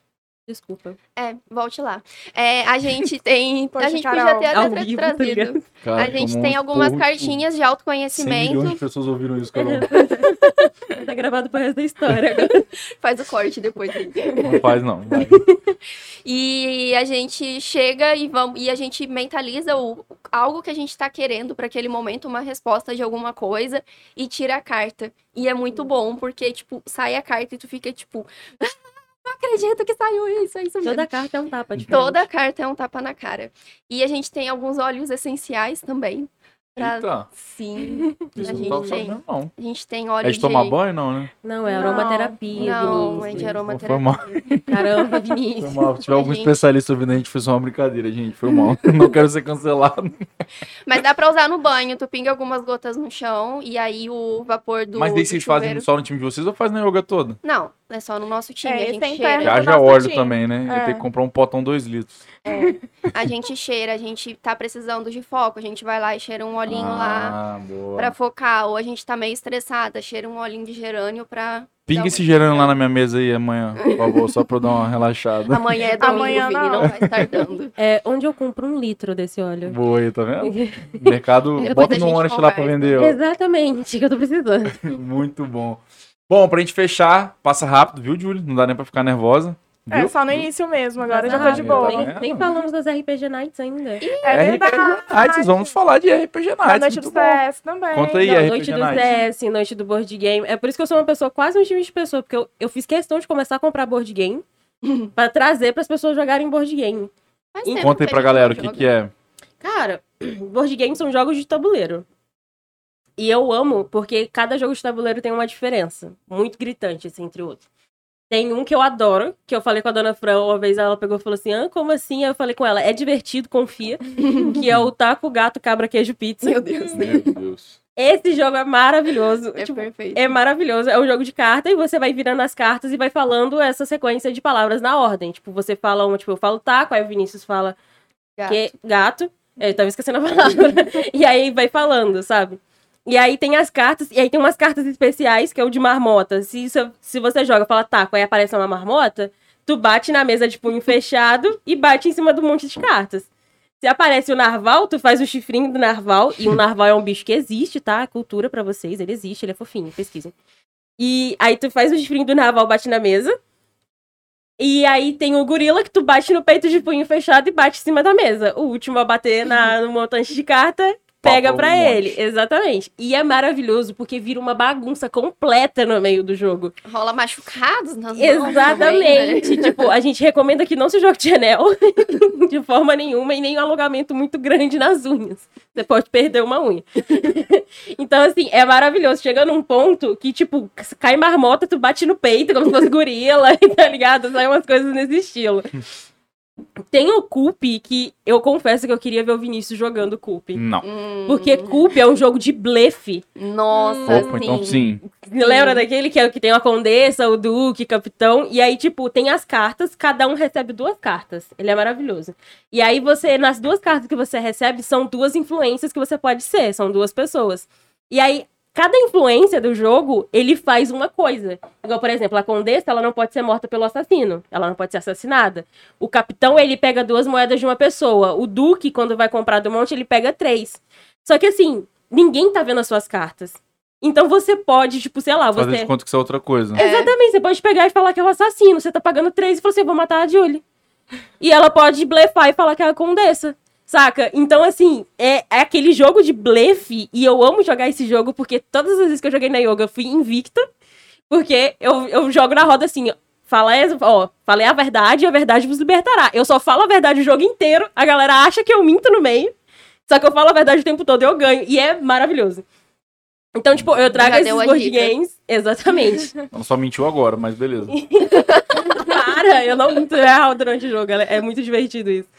Desculpa. 0.50 0.98
É, 1.16 1.36
volte 1.48 1.80
lá. 1.80 2.02
É, 2.34 2.64
a 2.64 2.80
gente 2.80 3.20
tem. 3.22 3.66
a 3.66 3.68
Poxa, 3.70 3.90
gente 3.92 4.02
Carol, 4.02 4.34
podia 4.34 4.40
ter 4.40 4.46
até 4.58 4.70
tra- 4.72 4.84
vivo, 4.84 5.00
tá 5.02 5.14
trazido. 5.14 5.64
Cara, 5.84 6.02
a 6.02 6.10
gente 6.10 6.42
tem 6.42 6.56
algumas 6.56 6.88
porros, 6.90 7.04
cartinhas 7.04 7.54
de 7.54 7.60
100 7.60 7.62
milhões 7.62 7.70
autoconhecimento. 7.70 8.68
de 8.70 8.76
pessoas 8.76 9.08
ouviram 9.08 9.38
isso, 9.38 9.54
Carol. 9.54 9.74
Tá 11.06 11.14
gravado 11.14 11.50
pro 11.50 11.60
resto 11.60 11.76
da 11.76 11.84
história. 11.84 12.36
Faz 13.00 13.20
o 13.20 13.26
corte 13.26 13.62
depois. 13.62 13.92
Não 13.94 14.60
faz, 14.60 14.84
não. 14.84 15.02
Vai. 15.02 15.28
E 16.26 16.94
a 16.96 17.04
gente 17.04 17.62
chega 17.62 18.16
e 18.16 18.28
vamos 18.28 18.60
e 18.62 18.70
a 18.70 18.76
gente 18.76 19.06
mentaliza 19.08 19.76
o, 19.78 20.06
algo 20.32 20.62
que 20.62 20.70
a 20.70 20.74
gente 20.74 20.96
tá 20.98 21.10
querendo 21.10 21.56
para 21.56 21.66
aquele 21.68 21.88
momento, 21.88 22.28
uma 22.28 22.40
resposta 22.42 22.96
de 22.96 23.02
alguma 23.02 23.34
coisa 23.34 23.84
e 24.16 24.28
tira 24.28 24.56
a 24.56 24.62
carta. 24.62 25.12
E 25.36 25.48
é 25.48 25.54
muito 25.54 25.84
bom 25.84 26.16
porque 26.16 26.52
tipo, 26.52 26.82
sai 26.86 27.16
a 27.16 27.22
carta 27.22 27.56
e 27.56 27.58
tu 27.58 27.68
fica 27.68 27.92
tipo, 27.92 28.26
"Ah, 28.60 28.66
não 28.66 28.99
acredito 29.41 29.86
que 29.86 29.95
saiu 29.95 30.43
isso, 30.43 30.58
é 30.58 30.63
isso 30.63 30.78
mesmo. 30.78 30.91
Toda 30.91 31.08
carta 31.08 31.38
é 31.38 31.41
um 31.41 31.49
tapa 31.49 31.78
diferente. 31.78 32.02
Toda 32.04 32.28
carta 32.28 32.63
é 32.63 32.67
um 32.67 32.75
tapa 32.75 33.02
na 33.02 33.13
cara. 33.13 33.52
E 33.89 34.04
a 34.04 34.08
gente 34.08 34.32
tem 34.32 34.49
alguns 34.49 34.78
óleos 34.78 35.10
essenciais 35.10 35.82
também. 35.82 36.28
Pra... 36.75 36.95
Eita, 36.95 37.28
Sim, 37.34 38.15
isso 38.38 38.52
a 38.52 38.54
gente 38.54 38.69
tem. 38.69 38.86
sabendo, 38.88 39.23
não. 39.28 39.52
A 39.58 39.62
gente 39.62 39.88
tem 39.88 40.08
É 40.08 40.12
óleo 40.12 40.32
de 40.32 40.39
tomar 40.39 40.63
banho, 40.65 40.93
não, 40.93 41.12
né? 41.19 41.30
Não, 41.43 41.67
é 41.67 41.75
aromaterapia, 41.75 42.84
Não, 42.84 43.25
é 43.25 43.32
de 43.34 43.39
Foi 43.39 43.47
aromaterapia. 43.49 43.99
mal. 43.99 44.15
Caramba, 44.65 45.19
Foi 45.25 45.36
Vinícius. 45.36 45.73
mal. 45.73 45.95
Se 45.97 46.04
tiver 46.04 46.15
algum 46.15 46.30
Gente. 46.34 46.39
especialista 46.39 46.93
ouvindo, 46.93 47.12
a 47.12 47.15
gente 47.15 47.30
fez 47.30 47.47
uma 47.47 47.60
brincadeira, 47.60 48.10
gente. 48.12 48.36
Foi 48.36 48.52
mal. 48.52 48.78
Não 48.93 49.10
quero 49.10 49.28
ser 49.28 49.41
cancelado. 49.41 50.13
Mas 50.86 51.02
dá 51.02 51.13
pra 51.13 51.30
usar 51.30 51.49
no 51.49 51.58
banho. 51.58 51.97
Tu 51.97 52.08
pinga 52.08 52.30
algumas 52.32 52.62
gotas 52.63 52.95
no 52.95 53.10
chão 53.12 53.60
e 53.62 53.78
aí 53.78 54.10
o 54.10 54.43
vapor 54.45 54.86
do. 54.86 54.99
Mas 54.99 55.12
daí 55.13 55.23
do 55.23 55.28
vocês 55.28 55.43
chuveiro- 55.43 55.65
fazem 55.65 55.80
só 55.82 55.97
no 55.97 56.04
time 56.04 56.19
de 56.19 56.23
vocês 56.25 56.45
ou 56.47 56.54
faz 56.54 56.71
na 56.71 56.86
yoga 56.86 57.04
toda? 57.04 57.38
Não, 57.43 57.71
é 57.89 57.99
só 57.99 58.19
no 58.19 58.28
nosso 58.28 58.54
time. 58.54 58.73
É, 58.73 58.89
a 58.89 58.93
gente 58.93 59.17
cheira. 59.17 59.43
no 59.43 59.49
haja 59.52 59.71
nosso 59.71 59.84
óleo 59.84 60.02
time. 60.04 60.15
também, 60.15 60.47
né? 60.47 60.65
Eu 60.67 60.73
É. 60.73 60.80
tenho 60.86 60.95
que 60.97 61.02
comprar 61.02 61.23
um 61.23 61.30
potão 61.30 61.63
2 61.63 61.86
litros. 61.86 62.23
A 63.13 63.25
gente 63.25 63.56
cheira, 63.56 63.93
a 63.93 63.97
gente 63.97 64.36
tá 64.36 64.56
precisando 64.56 65.10
de 65.12 65.21
foco. 65.21 65.60
A 65.60 65.62
gente 65.62 65.84
vai 65.84 65.99
lá 65.99 66.15
e 66.15 66.19
cheira 66.19 66.45
um 66.45 66.56
olhinho 66.56 66.82
lá 66.88 67.56
Ah, 67.56 67.60
boa. 67.60 67.97
pra 67.97 68.12
focar. 68.12 68.67
Ou 68.67 68.75
a 68.78 68.82
gente 68.82 69.06
tá 69.06 69.15
meio 69.17 69.34
estressada, 69.34 70.02
cheira 70.02 70.28
um 70.28 70.38
olhinho 70.39 70.65
de 70.65 70.73
gerânio 70.73 71.25
pra. 71.25 71.63
Pinga 71.86 72.08
esse 72.08 72.23
gerando 72.23 72.56
lá 72.56 72.67
na 72.67 72.75
minha 72.75 72.88
mesa 72.88 73.17
aí 73.17 73.34
amanhã, 73.34 73.73
por 73.82 73.97
favor, 73.97 74.30
só 74.30 74.43
pra 74.43 74.58
eu 74.58 74.62
dar 74.62 74.69
uma 74.69 74.88
relaxada. 74.89 75.56
Amanhã 75.56 75.88
é 75.88 75.97
domingo, 75.97 76.15
Amanhã 76.17 76.47
Vini, 76.47 76.60
não. 76.60 76.69
não 76.69 76.88
vai 76.88 76.99
estar 77.02 77.25
dando. 77.28 77.71
É, 77.75 77.99
onde 78.06 78.28
eu 78.28 78.34
compro 78.34 78.67
um 78.67 78.80
litro 78.80 79.15
desse 79.15 79.41
óleo? 79.41 79.71
Boa 79.71 79.99
aí, 79.99 80.12
tá 80.12 80.23
vendo? 80.23 80.69
Mercado, 81.02 81.60
bota 81.73 81.97
no 81.97 82.08
Honest 82.10 82.39
lá 82.39 82.52
pra 82.52 82.63
vender. 82.63 82.99
ó. 82.99 83.08
Exatamente, 83.08 83.97
que 83.97 84.06
eu 84.06 84.10
tô 84.10 84.17
precisando. 84.17 84.71
Muito 84.84 85.43
bom. 85.45 85.80
Bom, 86.30 86.48
pra 86.48 86.60
gente 86.60 86.74
fechar, 86.74 87.36
passa 87.42 87.65
rápido, 87.65 88.02
viu, 88.02 88.20
Júlio? 88.20 88.44
Não 88.46 88.54
dá 88.56 88.68
nem 88.68 88.76
pra 88.76 88.86
ficar 88.86 89.04
nervosa. 89.04 89.58
É, 89.89 90.02
Viu? 90.02 90.10
só 90.10 90.24
no 90.24 90.32
início 90.32 90.68
mesmo, 90.68 91.02
agora 91.02 91.26
eu 91.26 91.32
já 91.32 91.39
tô 91.39 91.52
de 91.52 91.63
boa. 91.63 91.89
tá 91.92 91.98
Nem, 91.98 92.20
nem 92.22 92.38
falamos 92.38 92.72
das 92.72 92.86
RPG 92.86 93.28
Nights 93.28 93.60
ainda. 93.60 93.94
É 94.24 94.46
verdade. 94.52 94.76
RPG 94.76 95.13
Nights, 95.15 95.46
vamos 95.48 95.72
falar 95.72 95.98
de 95.98 96.13
RPG 96.13 96.52
A 96.52 96.56
Nights. 96.68 96.80
noite 96.82 97.00
do 97.00 97.12
bom. 97.12 97.20
CS 97.20 97.60
também. 97.62 97.96
Conta 97.96 98.20
aí, 98.20 98.28
Não, 98.28 98.36
RPG 98.36 98.50
noite 98.50 98.72
do 98.72 98.78
Nights. 98.78 99.38
CS, 99.38 99.52
noite 99.52 99.76
do 99.76 99.86
board 99.86 100.18
game. 100.18 100.46
É 100.48 100.56
por 100.56 100.70
isso 100.70 100.78
que 100.78 100.84
eu 100.84 100.88
sou 100.88 100.98
uma 100.98 101.04
pessoa, 101.06 101.32
quase 101.32 101.58
um 101.58 101.63
time 101.63 101.82
de 101.82 101.92
pessoa, 101.92 102.22
porque 102.22 102.36
eu, 102.36 102.48
eu 102.60 102.70
fiz 102.70 102.86
questão 102.86 103.18
de 103.18 103.28
começar 103.28 103.56
a 103.56 103.60
comprar 103.60 103.88
board 103.88 104.13
game 104.13 104.44
pra 105.15 105.28
trazer 105.28 105.74
pras 105.74 105.88
pessoas 105.88 106.15
jogarem 106.15 106.48
board 106.48 106.76
game. 106.76 107.10
Faz 107.52 107.82
Conta 107.82 108.04
aí 108.04 108.10
pra 108.10 108.20
a 108.20 108.24
galera 108.24 108.54
o 108.54 108.56
que, 108.56 108.70
que 108.70 108.86
é. 108.86 109.10
Cara, 109.58 110.02
board 110.52 110.76
games 110.76 111.00
são 111.00 111.12
jogos 111.12 111.36
de 111.36 111.48
tabuleiro. 111.48 112.06
E 113.20 113.30
eu 113.30 113.52
amo 113.52 113.84
porque 113.84 114.28
cada 114.32 114.58
jogo 114.58 114.74
de 114.74 114.82
tabuleiro 114.82 115.22
tem 115.22 115.32
uma 115.32 115.46
diferença 115.46 116.14
muito 116.30 116.58
gritante 116.58 117.08
assim, 117.08 117.24
entre 117.24 117.42
outros. 117.42 117.70
Tem 118.32 118.54
um 118.54 118.64
que 118.64 118.76
eu 118.76 118.82
adoro, 118.82 119.36
que 119.48 119.56
eu 119.56 119.62
falei 119.62 119.82
com 119.82 119.90
a 119.90 119.92
dona 119.92 120.14
Fran 120.14 120.40
uma 120.40 120.58
vez, 120.60 120.78
ela 120.78 120.96
pegou 120.96 121.18
e 121.18 121.20
falou 121.20 121.34
assim: 121.34 121.52
ah, 121.52 121.68
como 121.68 121.92
assim? 121.92 122.24
Aí 122.24 122.30
eu 122.30 122.36
falei 122.36 122.54
com 122.54 122.66
ela: 122.66 122.80
é 122.80 122.94
divertido, 122.94 123.50
confia. 123.50 123.98
que 124.54 124.70
é 124.70 124.78
o 124.78 124.92
Taco, 124.92 125.30
Gato, 125.32 125.60
Cabra, 125.60 125.88
Queijo, 125.88 126.14
Pizza. 126.14 126.50
Meu 126.50 126.62
Deus. 126.62 126.94
Meu 126.94 127.22
Deus. 127.22 127.82
Esse 127.98 128.34
jogo 128.34 128.56
é 128.56 128.64
maravilhoso. 128.64 129.52
É 129.56 129.64
Tipo, 129.66 129.76
perfeito. 129.82 130.18
é 130.18 130.28
maravilhoso. 130.28 130.90
É 130.90 130.98
um 130.98 131.06
jogo 131.06 131.24
de 131.24 131.34
carta 131.34 131.70
e 131.70 131.76
você 131.76 132.00
vai 132.00 132.14
virando 132.14 132.42
as 132.42 132.56
cartas 132.56 132.94
e 132.94 132.98
vai 132.98 133.10
falando 133.10 133.60
essa 133.60 133.86
sequência 133.86 134.32
de 134.32 134.40
palavras 134.40 134.80
na 134.82 134.98
ordem. 134.98 135.32
Tipo, 135.34 135.52
você 135.52 135.76
fala 135.76 136.06
uma, 136.06 136.18
tipo, 136.18 136.32
eu 136.32 136.38
falo 136.38 136.60
taco, 136.60 136.94
aí 136.94 137.04
o 137.04 137.08
Vinícius 137.08 137.44
fala 137.44 137.76
Gato. 138.38 138.52
que 138.54 138.72
gato. 138.82 139.30
Eu 139.60 139.74
tava 139.74 139.90
esquecendo 139.90 140.20
a 140.20 140.22
palavra. 140.22 140.72
e 141.14 141.26
aí 141.26 141.52
vai 141.52 141.68
falando, 141.68 142.24
sabe? 142.24 142.58
E 143.10 143.17
aí 143.17 143.38
tem 143.38 143.56
as 143.56 143.69
cartas, 143.72 144.12
e 144.12 144.19
aí 144.19 144.30
tem 144.30 144.39
umas 144.39 144.56
cartas 144.56 144.86
especiais, 144.86 145.52
que 145.52 145.60
é 145.60 145.63
o 145.63 145.69
de 145.69 145.80
marmota. 145.80 146.43
Se, 146.43 146.63
isso- 146.65 146.91
se 147.02 147.19
você 147.19 147.43
joga, 147.43 147.65
fala 147.65 147.84
taco, 147.84 148.15
aí 148.15 148.22
aparece 148.22 148.56
uma 148.56 148.67
marmota, 148.67 149.32
tu 149.65 149.76
bate 149.76 150.12
na 150.12 150.24
mesa 150.24 150.48
de 150.48 150.60
punho 150.60 150.80
fechado 150.82 151.60
e 151.65 151.76
bate 151.76 152.08
em 152.08 152.12
cima 152.12 152.32
do 152.34 152.41
monte 152.43 152.67
de 152.67 152.80
cartas. 152.80 153.28
Se 153.80 153.88
aparece 153.88 154.32
o 154.32 154.36
narval, 154.36 154.88
tu 154.88 155.00
faz 155.00 155.22
o 155.22 155.26
chifrinho 155.26 155.72
do 155.72 155.80
narval. 155.80 156.34
E 156.38 156.48
o 156.48 156.54
narval 156.54 156.88
é 156.88 156.93
um 156.93 157.02
bicho 157.02 157.26
que 157.26 157.32
existe, 157.34 157.80
tá? 157.80 158.06
Cultura 158.06 158.50
pra 158.50 158.62
vocês, 158.62 159.00
ele 159.00 159.12
existe, 159.13 159.43
ele 159.45 159.54
é 159.54 159.56
fofinho, 159.56 159.91
pesquisem. 159.91 160.32
E 161.00 161.36
aí 161.39 161.56
tu 161.58 161.72
faz 161.72 161.91
o 161.91 161.98
chifrinho 161.98 162.26
do 162.26 162.36
narval, 162.36 162.67
bate 162.67 162.89
na 162.89 163.00
mesa. 163.00 163.36
E 164.60 164.86
aí 164.86 165.13
tem 165.13 165.36
o 165.36 165.45
gorila 165.45 165.82
que 165.84 165.89
tu 165.89 166.02
bate 166.04 166.34
no 166.34 166.43
peito 166.43 166.69
de 166.69 166.82
punho 166.82 167.06
fechado 167.06 167.48
e 167.48 167.52
bate 167.52 167.80
em 167.80 167.84
cima 167.84 168.04
da 168.04 168.13
mesa. 168.13 168.54
O 168.58 168.63
último 168.63 169.00
a 169.00 169.06
bater 169.06 169.45
na, 169.45 169.82
no 169.82 169.91
montante 169.91 170.36
de 170.36 170.43
carta 170.43 170.98
pega 171.22 171.50
Papo 171.50 171.58
pra 171.58 171.68
um 171.68 171.78
monte. 171.78 171.92
ele. 171.92 172.16
Exatamente. 172.18 172.92
E 172.98 173.14
é 173.14 173.24
maravilhoso 173.24 173.94
porque 173.94 174.20
vira 174.20 174.40
uma 174.40 174.54
bagunça 174.54 175.10
completa 175.10 175.86
no 175.86 176.00
meio 176.00 176.24
do 176.24 176.34
jogo. 176.36 176.74
Rola 176.92 177.14
machucados 177.14 177.96
nas 177.96 178.18
mãos 178.18 178.54
também, 178.54 179.00
né? 179.00 179.40
Exatamente. 179.40 179.58
tipo, 179.58 179.90
a 179.90 180.00
gente 180.00 180.24
recomenda 180.24 180.66
que 180.66 180.76
não 180.76 180.90
se 180.90 181.00
jogue 181.00 181.18
de 181.18 181.34
anel 181.34 181.66
de 182.50 182.62
forma 182.64 182.96
nenhuma 182.96 183.34
e 183.34 183.42
nem 183.42 183.58
um 183.58 183.62
alongamento 183.62 184.16
muito 184.16 184.38
grande 184.38 184.78
nas 184.78 185.06
unhas. 185.06 185.48
Você 185.74 185.84
pode 185.84 186.10
perder 186.10 186.44
uma 186.44 186.62
unha. 186.62 186.84
então, 187.98 188.22
assim, 188.24 188.50
é 188.52 188.64
maravilhoso. 188.66 189.22
Chega 189.22 189.46
num 189.46 189.62
ponto 189.62 190.16
que, 190.16 190.32
tipo, 190.32 190.70
cai 191.00 191.18
marmota, 191.18 191.68
tu 191.68 191.78
bate 191.78 192.06
no 192.06 192.16
peito 192.16 192.54
como 192.54 192.66
se 192.68 192.72
fosse 192.72 192.90
gorila, 192.90 193.50
tá 193.76 193.88
ligado? 193.88 194.32
Sai 194.32 194.48
umas 194.48 194.66
coisas 194.66 194.94
nesse 194.94 195.18
estilo. 195.18 195.64
Tem 196.89 197.12
o 197.12 197.22
Coop 197.22 197.80
que 197.80 198.13
eu 198.26 198.39
confesso 198.41 198.86
que 198.86 198.93
eu 198.93 198.98
queria 198.98 199.24
ver 199.24 199.32
o 199.32 199.38
Vinícius 199.38 199.78
jogando 199.78 200.17
Coop. 200.17 200.56
Não. 200.56 200.80
Hum, 200.80 201.26
Porque 201.28 201.58
Coop 201.58 202.00
é 202.00 202.08
um 202.08 202.15
jogo 202.15 202.39
de 202.39 202.52
blefe. 202.52 203.24
Nossa, 203.36 204.17
Opa, 204.17 204.38
então 204.38 204.63
sim. 204.63 205.00
Você 205.28 205.45
Lembra 205.45 205.76
daquele 205.76 206.10
que, 206.10 206.19
é, 206.19 206.26
o 206.26 206.32
que 206.32 206.39
tem 206.39 206.52
a 206.52 206.60
condessa, 206.60 207.30
o 207.30 207.38
duque, 207.38 207.86
capitão? 207.86 208.48
E 208.50 208.62
aí, 208.62 208.78
tipo, 208.78 209.10
tem 209.10 209.30
as 209.30 209.45
cartas, 209.45 209.95
cada 209.95 210.28
um 210.28 210.34
recebe 210.34 210.74
duas 210.74 210.98
cartas. 210.98 211.48
Ele 211.58 211.69
é 211.69 211.76
maravilhoso. 211.76 212.36
E 212.72 212.82
aí 212.82 213.00
você, 213.00 213.38
nas 213.38 213.60
duas 213.60 213.80
cartas 213.80 214.08
que 214.08 214.15
você 214.15 214.39
recebe, 214.39 214.82
são 214.84 215.06
duas 215.06 215.36
influências 215.36 215.93
que 215.93 216.00
você 216.00 216.17
pode 216.17 216.43
ser, 216.43 216.74
são 216.74 216.91
duas 216.91 217.13
pessoas. 217.13 217.67
E 218.12 218.19
aí, 218.19 218.45
cada 218.74 218.98
influência 218.98 219.60
do 219.60 219.74
jogo, 219.76 220.28
ele 220.32 220.56
faz 220.56 220.92
uma 220.92 221.10
coisa. 221.10 221.60
Igual, 221.84 222.00
por 222.00 222.10
exemplo, 222.10 222.38
a 222.38 222.44
condessa, 222.44 222.92
ela 222.92 223.02
não 223.02 223.12
pode 223.12 223.34
ser 223.34 223.42
morta 223.42 223.68
pelo 223.68 223.84
assassino. 223.84 224.44
Ela 224.50 224.68
não 224.68 224.76
pode 224.76 224.92
ser 224.92 225.00
assassinada. 225.00 225.66
O 226.00 226.08
capitão, 226.08 226.58
ele 226.58 226.78
pega 226.78 227.04
duas 227.04 227.28
moedas 227.28 227.60
de 227.60 227.66
uma 227.66 227.76
pessoa. 227.76 228.34
O 228.34 228.48
duque, 228.48 228.92
quando 228.92 229.18
vai 229.18 229.28
comprar 229.28 229.60
do 229.60 229.72
monte, 229.72 229.94
ele 229.94 230.06
pega 230.06 230.32
três. 230.32 230.82
Só 231.24 231.38
que 231.38 231.48
assim, 231.48 231.86
ninguém 232.10 232.52
tá 232.52 232.64
vendo 232.64 232.80
as 232.80 232.88
suas 232.88 233.08
cartas. 233.08 233.54
Então 234.02 234.30
você 234.30 234.56
pode, 234.56 235.02
tipo, 235.02 235.20
sei 235.20 235.36
lá, 235.36 235.52
Fazer 235.52 235.72
você. 235.72 235.78
de 235.80 235.86
conta 235.86 236.04
que 236.06 236.10
isso 236.10 236.16
é 236.16 236.20
outra 236.20 236.40
coisa. 236.40 236.74
É. 236.80 236.88
Exatamente, 236.88 237.32
você 237.32 237.40
pode 237.42 237.62
pegar 237.62 237.86
e 237.86 237.90
falar 237.90 238.14
que 238.14 238.20
é 238.20 238.24
o 238.24 238.28
assassino. 238.28 238.80
Você 238.80 238.92
tá 238.92 239.02
pagando 239.02 239.30
três 239.30 239.60
e 239.60 239.62
falar 239.62 239.72
assim, 239.72 239.82
eu 239.82 239.86
vou 239.86 239.96
matar 239.96 240.22
a 240.22 240.28
Julie. 240.28 240.64
E 241.42 241.52
ela 241.52 241.70
pode 241.70 242.06
blefar 242.06 242.50
e 242.50 242.54
falar 242.54 242.76
que 242.76 242.84
é 242.84 242.88
a 242.88 242.94
condessa. 242.94 243.58
Saca? 243.89 244.30
Então, 244.36 244.63
assim, 244.63 245.04
é, 245.17 245.38
é 245.49 245.62
aquele 245.62 245.93
jogo 245.93 246.21
de 246.21 246.32
blefe. 246.32 247.10
E 247.12 247.25
eu 247.25 247.43
amo 247.43 247.63
jogar 247.63 247.89
esse 247.89 248.06
jogo 248.06 248.32
porque 248.32 248.60
todas 248.60 248.91
as 248.91 248.99
vezes 248.99 249.19
que 249.19 249.25
eu 249.25 249.32
joguei 249.32 249.49
na 249.49 249.58
yoga 249.58 249.86
eu 249.86 249.88
fui 249.88 250.06
invicta. 250.06 250.62
Porque 251.28 251.73
eu, 251.80 252.08
eu 252.08 252.32
jogo 252.32 252.54
na 252.54 252.62
roda 252.65 252.86
assim, 252.86 253.10
ó, 253.10 253.15
fala, 253.41 253.71
ó, 253.99 254.30
falei 254.45 254.67
a 254.67 254.73
verdade 254.73 255.25
e 255.25 255.28
a 255.28 255.32
verdade 255.32 255.65
vos 255.65 255.80
libertará. 255.80 256.30
Eu 256.36 256.45
só 256.45 256.60
falo 256.60 256.84
a 256.84 256.86
verdade 256.86 257.21
o 257.21 257.23
jogo 257.23 257.41
inteiro. 257.41 257.89
A 257.95 258.06
galera 258.06 258.43
acha 258.43 258.63
que 258.63 258.71
eu 258.71 258.84
minto 258.84 259.12
no 259.12 259.23
meio. 259.23 259.52
Só 260.08 260.19
que 260.19 260.28
eu 260.28 260.32
falo 260.32 260.49
a 260.52 260.54
verdade 260.54 260.82
o 260.82 260.86
tempo 260.86 261.04
todo 261.04 261.23
e 261.23 261.25
eu 261.25 261.36
ganho. 261.36 261.65
E 261.67 261.80
é 261.80 261.99
maravilhoso. 261.99 262.63
Então, 263.58 263.75
tipo, 263.75 263.95
eu 263.95 264.12
trago 264.12 264.36
Já 264.36 264.41
esses 264.41 264.54
a 264.54 264.65
board 264.65 264.89
games. 264.91 265.36
Exatamente. 265.47 266.32
Ela 266.54 266.63
só 266.63 266.78
mentiu 266.78 267.08
agora, 267.08 267.36
mas 267.36 267.56
beleza. 267.56 267.88
Para, 269.08 269.65
eu 269.65 269.75
não 269.75 269.95
minto 269.95 270.13
real 270.13 270.54
durante 270.54 270.86
o 270.86 270.89
jogo. 270.91 271.12
É 271.12 271.41
muito 271.41 271.63
divertido 271.63 272.12
isso. 272.12 272.30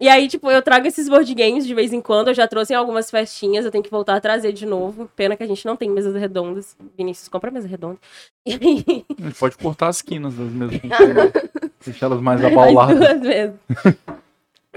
E 0.00 0.08
aí, 0.08 0.28
tipo, 0.28 0.50
eu 0.50 0.62
trago 0.62 0.86
esses 0.86 1.08
board 1.10 1.32
games 1.34 1.66
de 1.66 1.74
vez 1.74 1.92
em 1.92 2.00
quando. 2.00 2.28
Eu 2.28 2.34
já 2.34 2.48
trouxe 2.48 2.72
em 2.72 2.76
algumas 2.76 3.10
festinhas, 3.10 3.64
eu 3.66 3.70
tenho 3.70 3.84
que 3.84 3.90
voltar 3.90 4.14
a 4.16 4.20
trazer 4.20 4.50
de 4.52 4.64
novo. 4.64 5.10
Pena 5.14 5.36
que 5.36 5.42
a 5.42 5.46
gente 5.46 5.66
não 5.66 5.76
tem 5.76 5.90
mesas 5.90 6.14
redondas. 6.14 6.74
Vinícius, 6.96 7.28
compra 7.28 7.50
mesa 7.50 7.68
redonda. 7.68 7.98
E 8.46 8.52
aí, 8.54 9.04
A 9.18 9.22
gente 9.24 9.38
pode 9.38 9.58
cortar 9.58 9.88
as 9.88 10.00
quinas 10.00 10.34
das 10.34 10.48
mesmas. 10.50 10.80
Deixar 11.84 12.06
elas 12.06 12.20
mais 12.20 12.42
as 12.42 12.50
abauladas. 12.50 12.98
duas 12.98 13.20
vezes. 13.20 13.54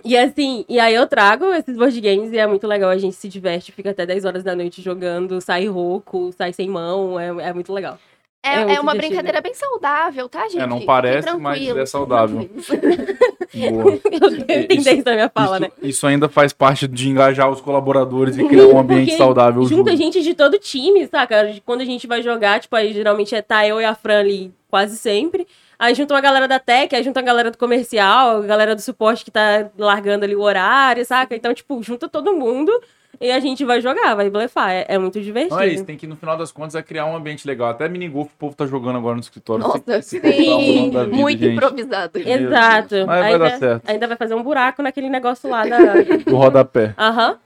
E 0.06 0.18
assim, 0.18 0.66
e 0.68 0.80
aí 0.80 0.94
eu 0.96 1.08
trago 1.08 1.46
esses 1.54 1.78
board 1.78 2.02
games 2.02 2.34
e 2.34 2.38
é 2.38 2.46
muito 2.46 2.68
legal. 2.68 2.90
A 2.90 2.98
gente 2.98 3.16
se 3.16 3.30
diverte, 3.30 3.72
fica 3.72 3.92
até 3.92 4.06
10 4.06 4.26
horas 4.26 4.44
da 4.44 4.54
noite 4.54 4.82
jogando, 4.82 5.40
sai 5.40 5.66
rouco, 5.68 6.34
sai 6.38 6.52
sem 6.52 6.68
mão, 6.68 7.18
é, 7.18 7.28
é 7.28 7.54
muito 7.54 7.72
legal. 7.72 7.98
É, 8.44 8.50
É 8.50 8.54
é 8.56 8.62
uma 8.82 8.92
divertido. 8.92 8.98
brincadeira 8.98 9.40
bem 9.40 9.54
saudável, 9.54 10.28
tá, 10.28 10.44
gente? 10.50 10.60
É, 10.60 10.68
não 10.68 10.82
parece, 10.82 11.32
mas 11.38 11.66
é 11.66 11.86
saudável. 11.86 12.50
Boa. 13.54 14.00
Eu 14.48 14.62
entendi 14.62 14.90
isso 14.90 15.04
da 15.04 15.14
minha 15.14 15.30
fala, 15.30 15.60
né? 15.60 15.68
Isso, 15.78 15.88
isso 15.88 16.08
ainda 16.08 16.28
faz 16.28 16.52
parte 16.52 16.88
de 16.88 17.10
engajar 17.10 17.50
os 17.50 17.62
colaboradores 17.62 18.38
e 18.38 18.44
criar 18.48 18.68
um 18.68 18.80
ambiente 18.80 19.10
Porque 19.10 19.18
saudável. 19.18 19.64
Junta 19.64 19.92
junto. 19.92 19.98
gente 19.98 20.22
de 20.22 20.34
todo 20.34 20.58
time, 20.58 21.08
saca? 21.08 21.54
Quando 21.66 21.82
a 21.82 21.86
gente 21.86 22.08
vai 22.08 22.22
jogar, 22.22 22.60
tipo, 22.60 22.76
aí 22.76 22.94
geralmente 22.94 23.36
é 23.36 23.42
tá 23.42 23.68
eu 23.68 23.80
e 23.80 23.86
a 23.86 23.94
Fran 23.94 24.20
ali 24.20 24.54
quase 24.70 24.98
sempre. 24.98 25.48
Aí 25.78 25.94
junta 25.94 26.14
uma 26.14 26.22
galera 26.22 26.48
da 26.48 26.60
tech, 26.60 26.96
aí 26.96 27.04
junta 27.04 27.20
a 27.20 27.24
galera 27.24 27.52
do 27.52 27.58
comercial, 27.58 28.38
a 28.38 28.46
galera 28.46 28.76
do 28.76 28.82
suporte 28.82 29.26
que 29.26 29.32
tá 29.32 29.70
largando 29.78 30.26
ali 30.26 30.36
o 30.36 30.42
horário, 30.42 31.06
saca? 31.06 31.36
Então, 31.36 31.54
tipo, 31.54 31.82
junta 31.84 32.08
todo 32.08 32.34
mundo 32.34 32.72
e 33.20 33.32
a 33.32 33.40
gente 33.40 33.64
vai 33.64 33.80
jogar, 33.82 34.16
vai 34.16 34.30
blefar. 34.30 34.72
É, 34.72 34.86
é 34.90 34.98
muito 34.98 35.22
divertido. 35.22 35.56
Não 35.56 35.62
é 35.62 35.68
isso, 35.68 35.86
tem 35.86 35.98
que 35.98 36.08
no 36.08 36.16
final 36.16 36.36
das 36.36 36.52
contas 36.52 36.76
é 36.76 36.82
criar 36.82 37.06
um 37.06 37.16
ambiente 37.16 37.48
legal. 37.48 37.70
Até 37.70 37.88
minigolf 37.88 38.32
o 38.34 38.38
povo 38.38 38.56
tá 38.56 38.66
jogando 38.66 38.98
agora 38.98 39.16
no 39.16 39.22
escritório. 39.22 39.64
Nossa, 39.64 40.02
sim, 40.02 40.20
vida, 40.20 41.06
muito 41.06 41.40
gente. 41.40 41.54
improvisado. 41.54 42.18
Exato. 42.18 42.96
Mas 42.96 43.06
vai 43.06 43.34
ainda, 43.34 43.40
dar 43.40 43.58
certo. 43.60 43.90
ainda 43.90 44.08
vai 44.08 44.18
fazer 44.18 44.36
um 44.36 44.44
buraco 44.44 44.82
naquele 44.82 45.10
negócio 45.10 45.50
lá 45.50 45.66
da. 45.66 45.78
Do 46.26 46.36
rodapé. 46.36 46.94
Aham. 46.98 47.38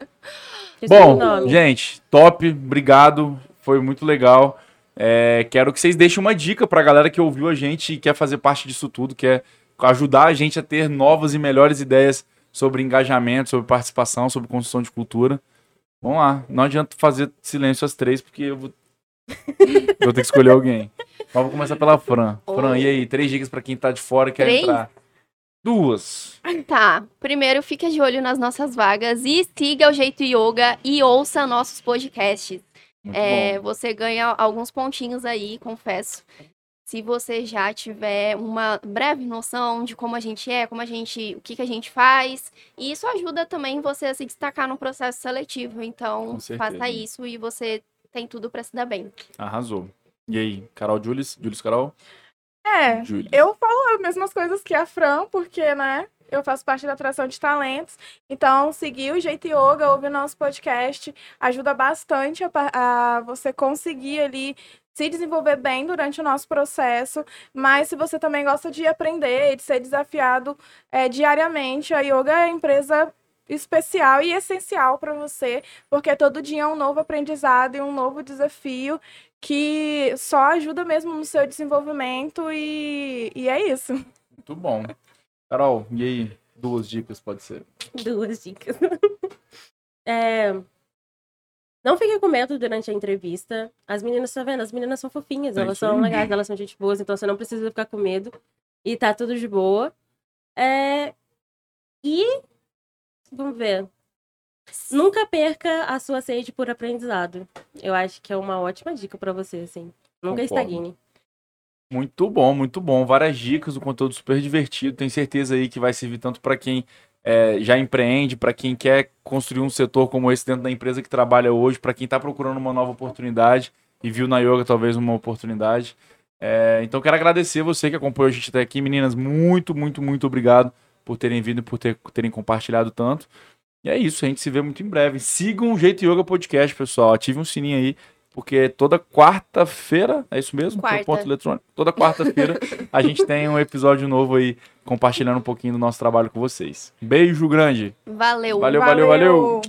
O 0.81 0.87
Bom, 0.87 1.47
gente, 1.47 2.01
top, 2.11 2.49
obrigado, 2.49 3.39
foi 3.61 3.81
muito 3.81 4.05
legal. 4.05 4.59
É, 4.95 5.45
quero 5.49 5.73
que 5.73 5.79
vocês 5.79 5.95
deixem 5.95 6.19
uma 6.19 6.33
dica 6.33 6.65
pra 6.65 6.81
galera 6.81 7.09
que 7.09 7.19
ouviu 7.21 7.47
a 7.47 7.55
gente 7.55 7.93
e 7.93 7.97
quer 7.97 8.13
fazer 8.15 8.37
parte 8.37 8.67
disso 8.67 8.87
tudo, 8.87 9.15
quer 9.15 9.43
ajudar 9.79 10.25
a 10.25 10.33
gente 10.33 10.59
a 10.59 10.63
ter 10.63 10.89
novas 10.89 11.33
e 11.33 11.39
melhores 11.39 11.81
ideias 11.81 12.25
sobre 12.51 12.81
engajamento, 12.81 13.49
sobre 13.49 13.67
participação, 13.67 14.29
sobre 14.29 14.49
construção 14.49 14.81
de 14.81 14.89
cultura. 14.89 15.39
Vamos 16.01 16.17
lá, 16.19 16.45
não 16.47 16.63
adianta 16.63 16.95
fazer 16.97 17.31
silêncio 17.41 17.85
às 17.85 17.95
três, 17.95 18.21
porque 18.21 18.43
eu 18.43 18.57
vou, 18.57 18.73
vou 20.01 20.13
ter 20.13 20.21
que 20.21 20.21
escolher 20.21 20.51
alguém. 20.51 20.91
Mas 21.33 21.43
vou 21.43 21.49
começar 21.49 21.75
pela 21.75 21.97
Fran. 21.97 22.39
Fran, 22.45 22.71
Oi. 22.71 22.81
e 22.81 22.87
aí? 22.87 23.05
Três 23.05 23.29
dicas 23.29 23.49
pra 23.49 23.61
quem 23.61 23.75
tá 23.75 23.91
de 23.91 24.01
fora 24.01 24.29
e 24.29 24.33
quer 24.33 24.43
Três? 24.45 24.61
entrar. 24.61 24.89
Duas. 25.63 26.39
Tá, 26.65 27.03
primeiro 27.19 27.61
fica 27.61 27.89
de 27.89 27.99
olho 27.99 28.21
nas 28.21 28.39
nossas 28.39 28.73
vagas 28.73 29.25
e 29.25 29.45
siga 29.57 29.89
o 29.89 29.93
Jeito 29.93 30.23
Yoga 30.23 30.79
e 30.83 31.03
ouça 31.03 31.45
nossos 31.45 31.81
podcasts. 31.81 32.61
É, 33.13 33.59
você 33.59 33.93
ganha 33.93 34.27
alguns 34.27 34.69
pontinhos 34.71 35.25
aí, 35.25 35.57
confesso. 35.59 36.23
Se 36.87 37.01
você 37.01 37.45
já 37.45 37.73
tiver 37.73 38.37
uma 38.37 38.79
breve 38.81 39.25
noção 39.25 39.83
de 39.83 39.93
como 39.93 40.15
a 40.15 40.21
gente 40.21 40.49
é, 40.49 40.65
como 40.65 40.79
a 40.79 40.85
gente, 40.85 41.35
o 41.35 41.41
que, 41.41 41.53
que 41.57 41.61
a 41.61 41.67
gente 41.67 41.91
faz, 41.91 42.49
e 42.77 42.93
isso 42.93 43.05
ajuda 43.05 43.45
também 43.45 43.81
você 43.81 44.05
a 44.05 44.13
se 44.13 44.25
destacar 44.25 44.69
no 44.69 44.77
processo 44.77 45.19
seletivo. 45.19 45.81
Então, 45.81 46.37
faça 46.57 46.89
isso 46.89 47.27
e 47.27 47.37
você 47.37 47.83
tem 48.09 48.25
tudo 48.25 48.49
pra 48.49 48.63
se 48.63 48.73
dar 48.73 48.85
bem. 48.85 49.11
Arrasou. 49.37 49.89
E 50.29 50.39
aí, 50.39 50.63
Carol 50.73 51.03
Julius? 51.03 51.37
Julius 51.37 51.61
Carol? 51.61 51.93
É, 52.65 53.03
Julius. 53.03 53.33
eu 53.33 53.53
falo 53.55 53.95
as 53.95 53.99
mesmas 53.99 54.33
coisas 54.33 54.63
que 54.63 54.73
a 54.73 54.85
Fran, 54.85 55.25
porque, 55.25 55.75
né, 55.75 56.07
eu 56.31 56.41
faço 56.41 56.63
parte 56.63 56.85
da 56.85 56.93
atração 56.93 57.27
de 57.27 57.37
talentos. 57.37 57.97
Então, 58.29 58.71
seguir 58.71 59.11
o 59.11 59.19
Jeito 59.19 59.45
Yoga, 59.45 59.91
ouvir 59.91 60.09
nosso 60.09 60.37
podcast, 60.37 61.13
ajuda 61.37 61.73
bastante 61.73 62.45
a, 62.45 62.49
a 62.73 63.19
você 63.21 63.51
conseguir 63.51 64.21
ali 64.21 64.55
se 64.97 65.09
desenvolver 65.09 65.57
bem 65.57 65.85
durante 65.85 66.19
o 66.19 66.23
nosso 66.23 66.47
processo. 66.47 67.23
Mas 67.53 67.87
se 67.87 67.95
você 67.95 68.17
também 68.17 68.43
gosta 68.43 68.71
de 68.71 68.87
aprender, 68.87 69.55
de 69.55 69.61
ser 69.61 69.79
desafiado 69.79 70.57
é, 70.91 71.07
diariamente, 71.07 71.93
a 71.93 71.99
Yoga 72.01 72.31
é 72.31 72.45
a 72.45 72.49
empresa 72.49 73.13
especial 73.47 74.23
e 74.23 74.33
essencial 74.33 74.97
para 74.97 75.13
você, 75.13 75.63
porque 75.87 76.15
todo 76.15 76.41
dia 76.41 76.63
é 76.63 76.67
um 76.67 76.75
novo 76.75 76.99
aprendizado 76.99 77.75
e 77.75 77.81
um 77.81 77.93
novo 77.93 78.23
desafio 78.23 78.99
que 79.39 80.15
só 80.17 80.53
ajuda 80.53 80.83
mesmo 80.83 81.13
no 81.13 81.23
seu 81.23 81.45
desenvolvimento 81.45 82.51
e, 82.51 83.31
e 83.35 83.47
é 83.47 83.71
isso. 83.71 83.93
Muito 83.93 84.55
bom. 84.55 84.83
Carol, 85.47 85.85
e 85.91 86.03
aí? 86.03 86.37
Duas 86.55 86.89
dicas, 86.89 87.19
pode 87.19 87.43
ser. 87.43 87.63
Duas 87.93 88.43
dicas. 88.43 88.75
É, 90.09 90.55
Não 91.87 91.97
fique 91.97 92.19
com 92.19 92.27
medo 92.27 92.59
durante 92.59 92.91
a 92.91 92.93
entrevista. 92.93 93.71
As 93.87 94.03
meninas, 94.03 94.33
tá 94.33 94.43
vendo? 94.43 94.59
As 94.61 94.73
meninas 94.73 94.99
são 94.99 95.09
fofinhas, 95.09 95.55
É 95.55 95.61
elas 95.61 95.77
são 95.77 96.01
legais, 96.01 96.29
elas 96.29 96.45
são 96.45 96.57
gente 96.57 96.75
boas, 96.77 96.99
então 96.99 97.15
você 97.15 97.25
não 97.25 97.37
precisa 97.37 97.69
ficar 97.69 97.85
com 97.85 97.95
medo. 97.95 98.29
E 98.83 98.97
tá 98.97 99.13
tudo 99.13 99.39
de 99.39 99.47
boa. 99.47 99.93
É, 100.53 101.13
E. 102.03 102.41
Vamos 103.31 103.57
ver. 103.57 103.87
Nunca 104.91 105.25
perca 105.27 105.85
a 105.85 105.97
sua 105.97 106.19
sede 106.19 106.51
por 106.51 106.69
aprendizado. 106.69 107.47
Eu 107.81 107.93
acho 107.93 108.21
que 108.21 108.33
é 108.33 108.35
uma 108.35 108.59
ótima 108.59 108.93
dica 108.93 109.17
pra 109.17 109.31
você, 109.31 109.59
assim. 109.59 109.93
Nunca 110.21 110.41
Concordo. 110.41 110.41
estagne. 110.41 110.97
Muito 111.89 112.29
bom, 112.29 112.53
muito 112.53 112.81
bom. 112.81 113.05
Várias 113.05 113.37
dicas, 113.37 113.77
um 113.77 113.79
conteúdo 113.79 114.13
super 114.13 114.41
divertido. 114.41 114.97
Tenho 114.97 115.09
certeza 115.09 115.55
aí 115.55 115.69
que 115.69 115.79
vai 115.79 115.93
servir 115.93 116.17
tanto 116.17 116.41
para 116.41 116.57
quem 116.57 116.83
é, 117.29 117.57
já 117.59 117.77
empreende, 117.77 118.37
para 118.37 118.53
quem 118.53 118.73
quer 118.73 119.11
construir 119.21 119.59
um 119.59 119.69
setor 119.69 120.07
como 120.07 120.31
esse 120.31 120.45
dentro 120.45 120.63
da 120.63 120.71
empresa 120.71 121.01
que 121.01 121.09
trabalha 121.09 121.51
hoje, 121.51 121.77
para 121.77 121.93
quem 121.93 122.05
está 122.05 122.17
procurando 122.17 122.55
uma 122.55 122.71
nova 122.71 122.91
oportunidade 122.91 123.73
e 124.01 124.09
viu 124.09 124.29
na 124.29 124.39
yoga 124.39 124.63
talvez 124.63 124.95
uma 124.95 125.13
oportunidade. 125.13 125.93
É, 126.39 126.79
então 126.83 127.01
quero 127.01 127.17
agradecer 127.17 127.61
você 127.63 127.89
que 127.89 127.97
acompanhou 127.97 128.29
a 128.29 128.31
gente 128.31 128.49
até 128.49 128.61
aqui, 128.61 128.79
meninas. 128.79 129.13
Muito, 129.13 129.75
muito, 129.75 130.01
muito 130.01 130.25
obrigado 130.25 130.71
por 131.03 131.17
terem 131.17 131.41
vindo 131.41 131.61
por 131.61 131.77
ter, 131.77 131.97
terem 132.13 132.31
compartilhado 132.31 132.91
tanto. 132.91 133.27
E 133.83 133.89
é 133.89 133.97
isso, 133.97 134.23
a 134.23 134.29
gente 134.29 134.39
se 134.39 134.49
vê 134.49 134.61
muito 134.61 134.81
em 134.81 134.87
breve. 134.87 135.19
Sigam 135.19 135.73
o 135.73 135.77
Jeito 135.77 136.05
Yoga 136.05 136.23
Podcast, 136.23 136.73
pessoal. 136.77 137.13
Ative 137.13 137.39
um 137.39 137.45
sininho 137.45 137.77
aí 137.77 137.97
porque 138.37 138.69
toda 138.69 138.99
quarta-feira, 138.99 140.23
é 140.29 140.37
isso 140.37 140.55
mesmo? 140.55 140.79
Quarta. 140.79 141.03
Ponto 141.03 141.25
eletrônico. 141.25 141.63
Toda 141.73 141.91
quarta-feira 141.91 142.59
a 142.93 143.01
gente 143.01 143.25
tem 143.25 143.49
um 143.49 143.57
episódio 143.57 144.07
novo 144.07 144.35
aí 144.35 144.55
compartilhando 144.85 145.39
um 145.39 145.41
pouquinho 145.41 145.73
do 145.73 145.79
nosso 145.79 145.97
trabalho 145.97 146.29
com 146.29 146.39
vocês. 146.39 146.93
Beijo 147.01 147.47
grande. 147.47 147.95
Valeu. 148.05 148.59
Valeu, 148.59 148.79
valeu, 148.79 149.07
valeu. 149.07 149.61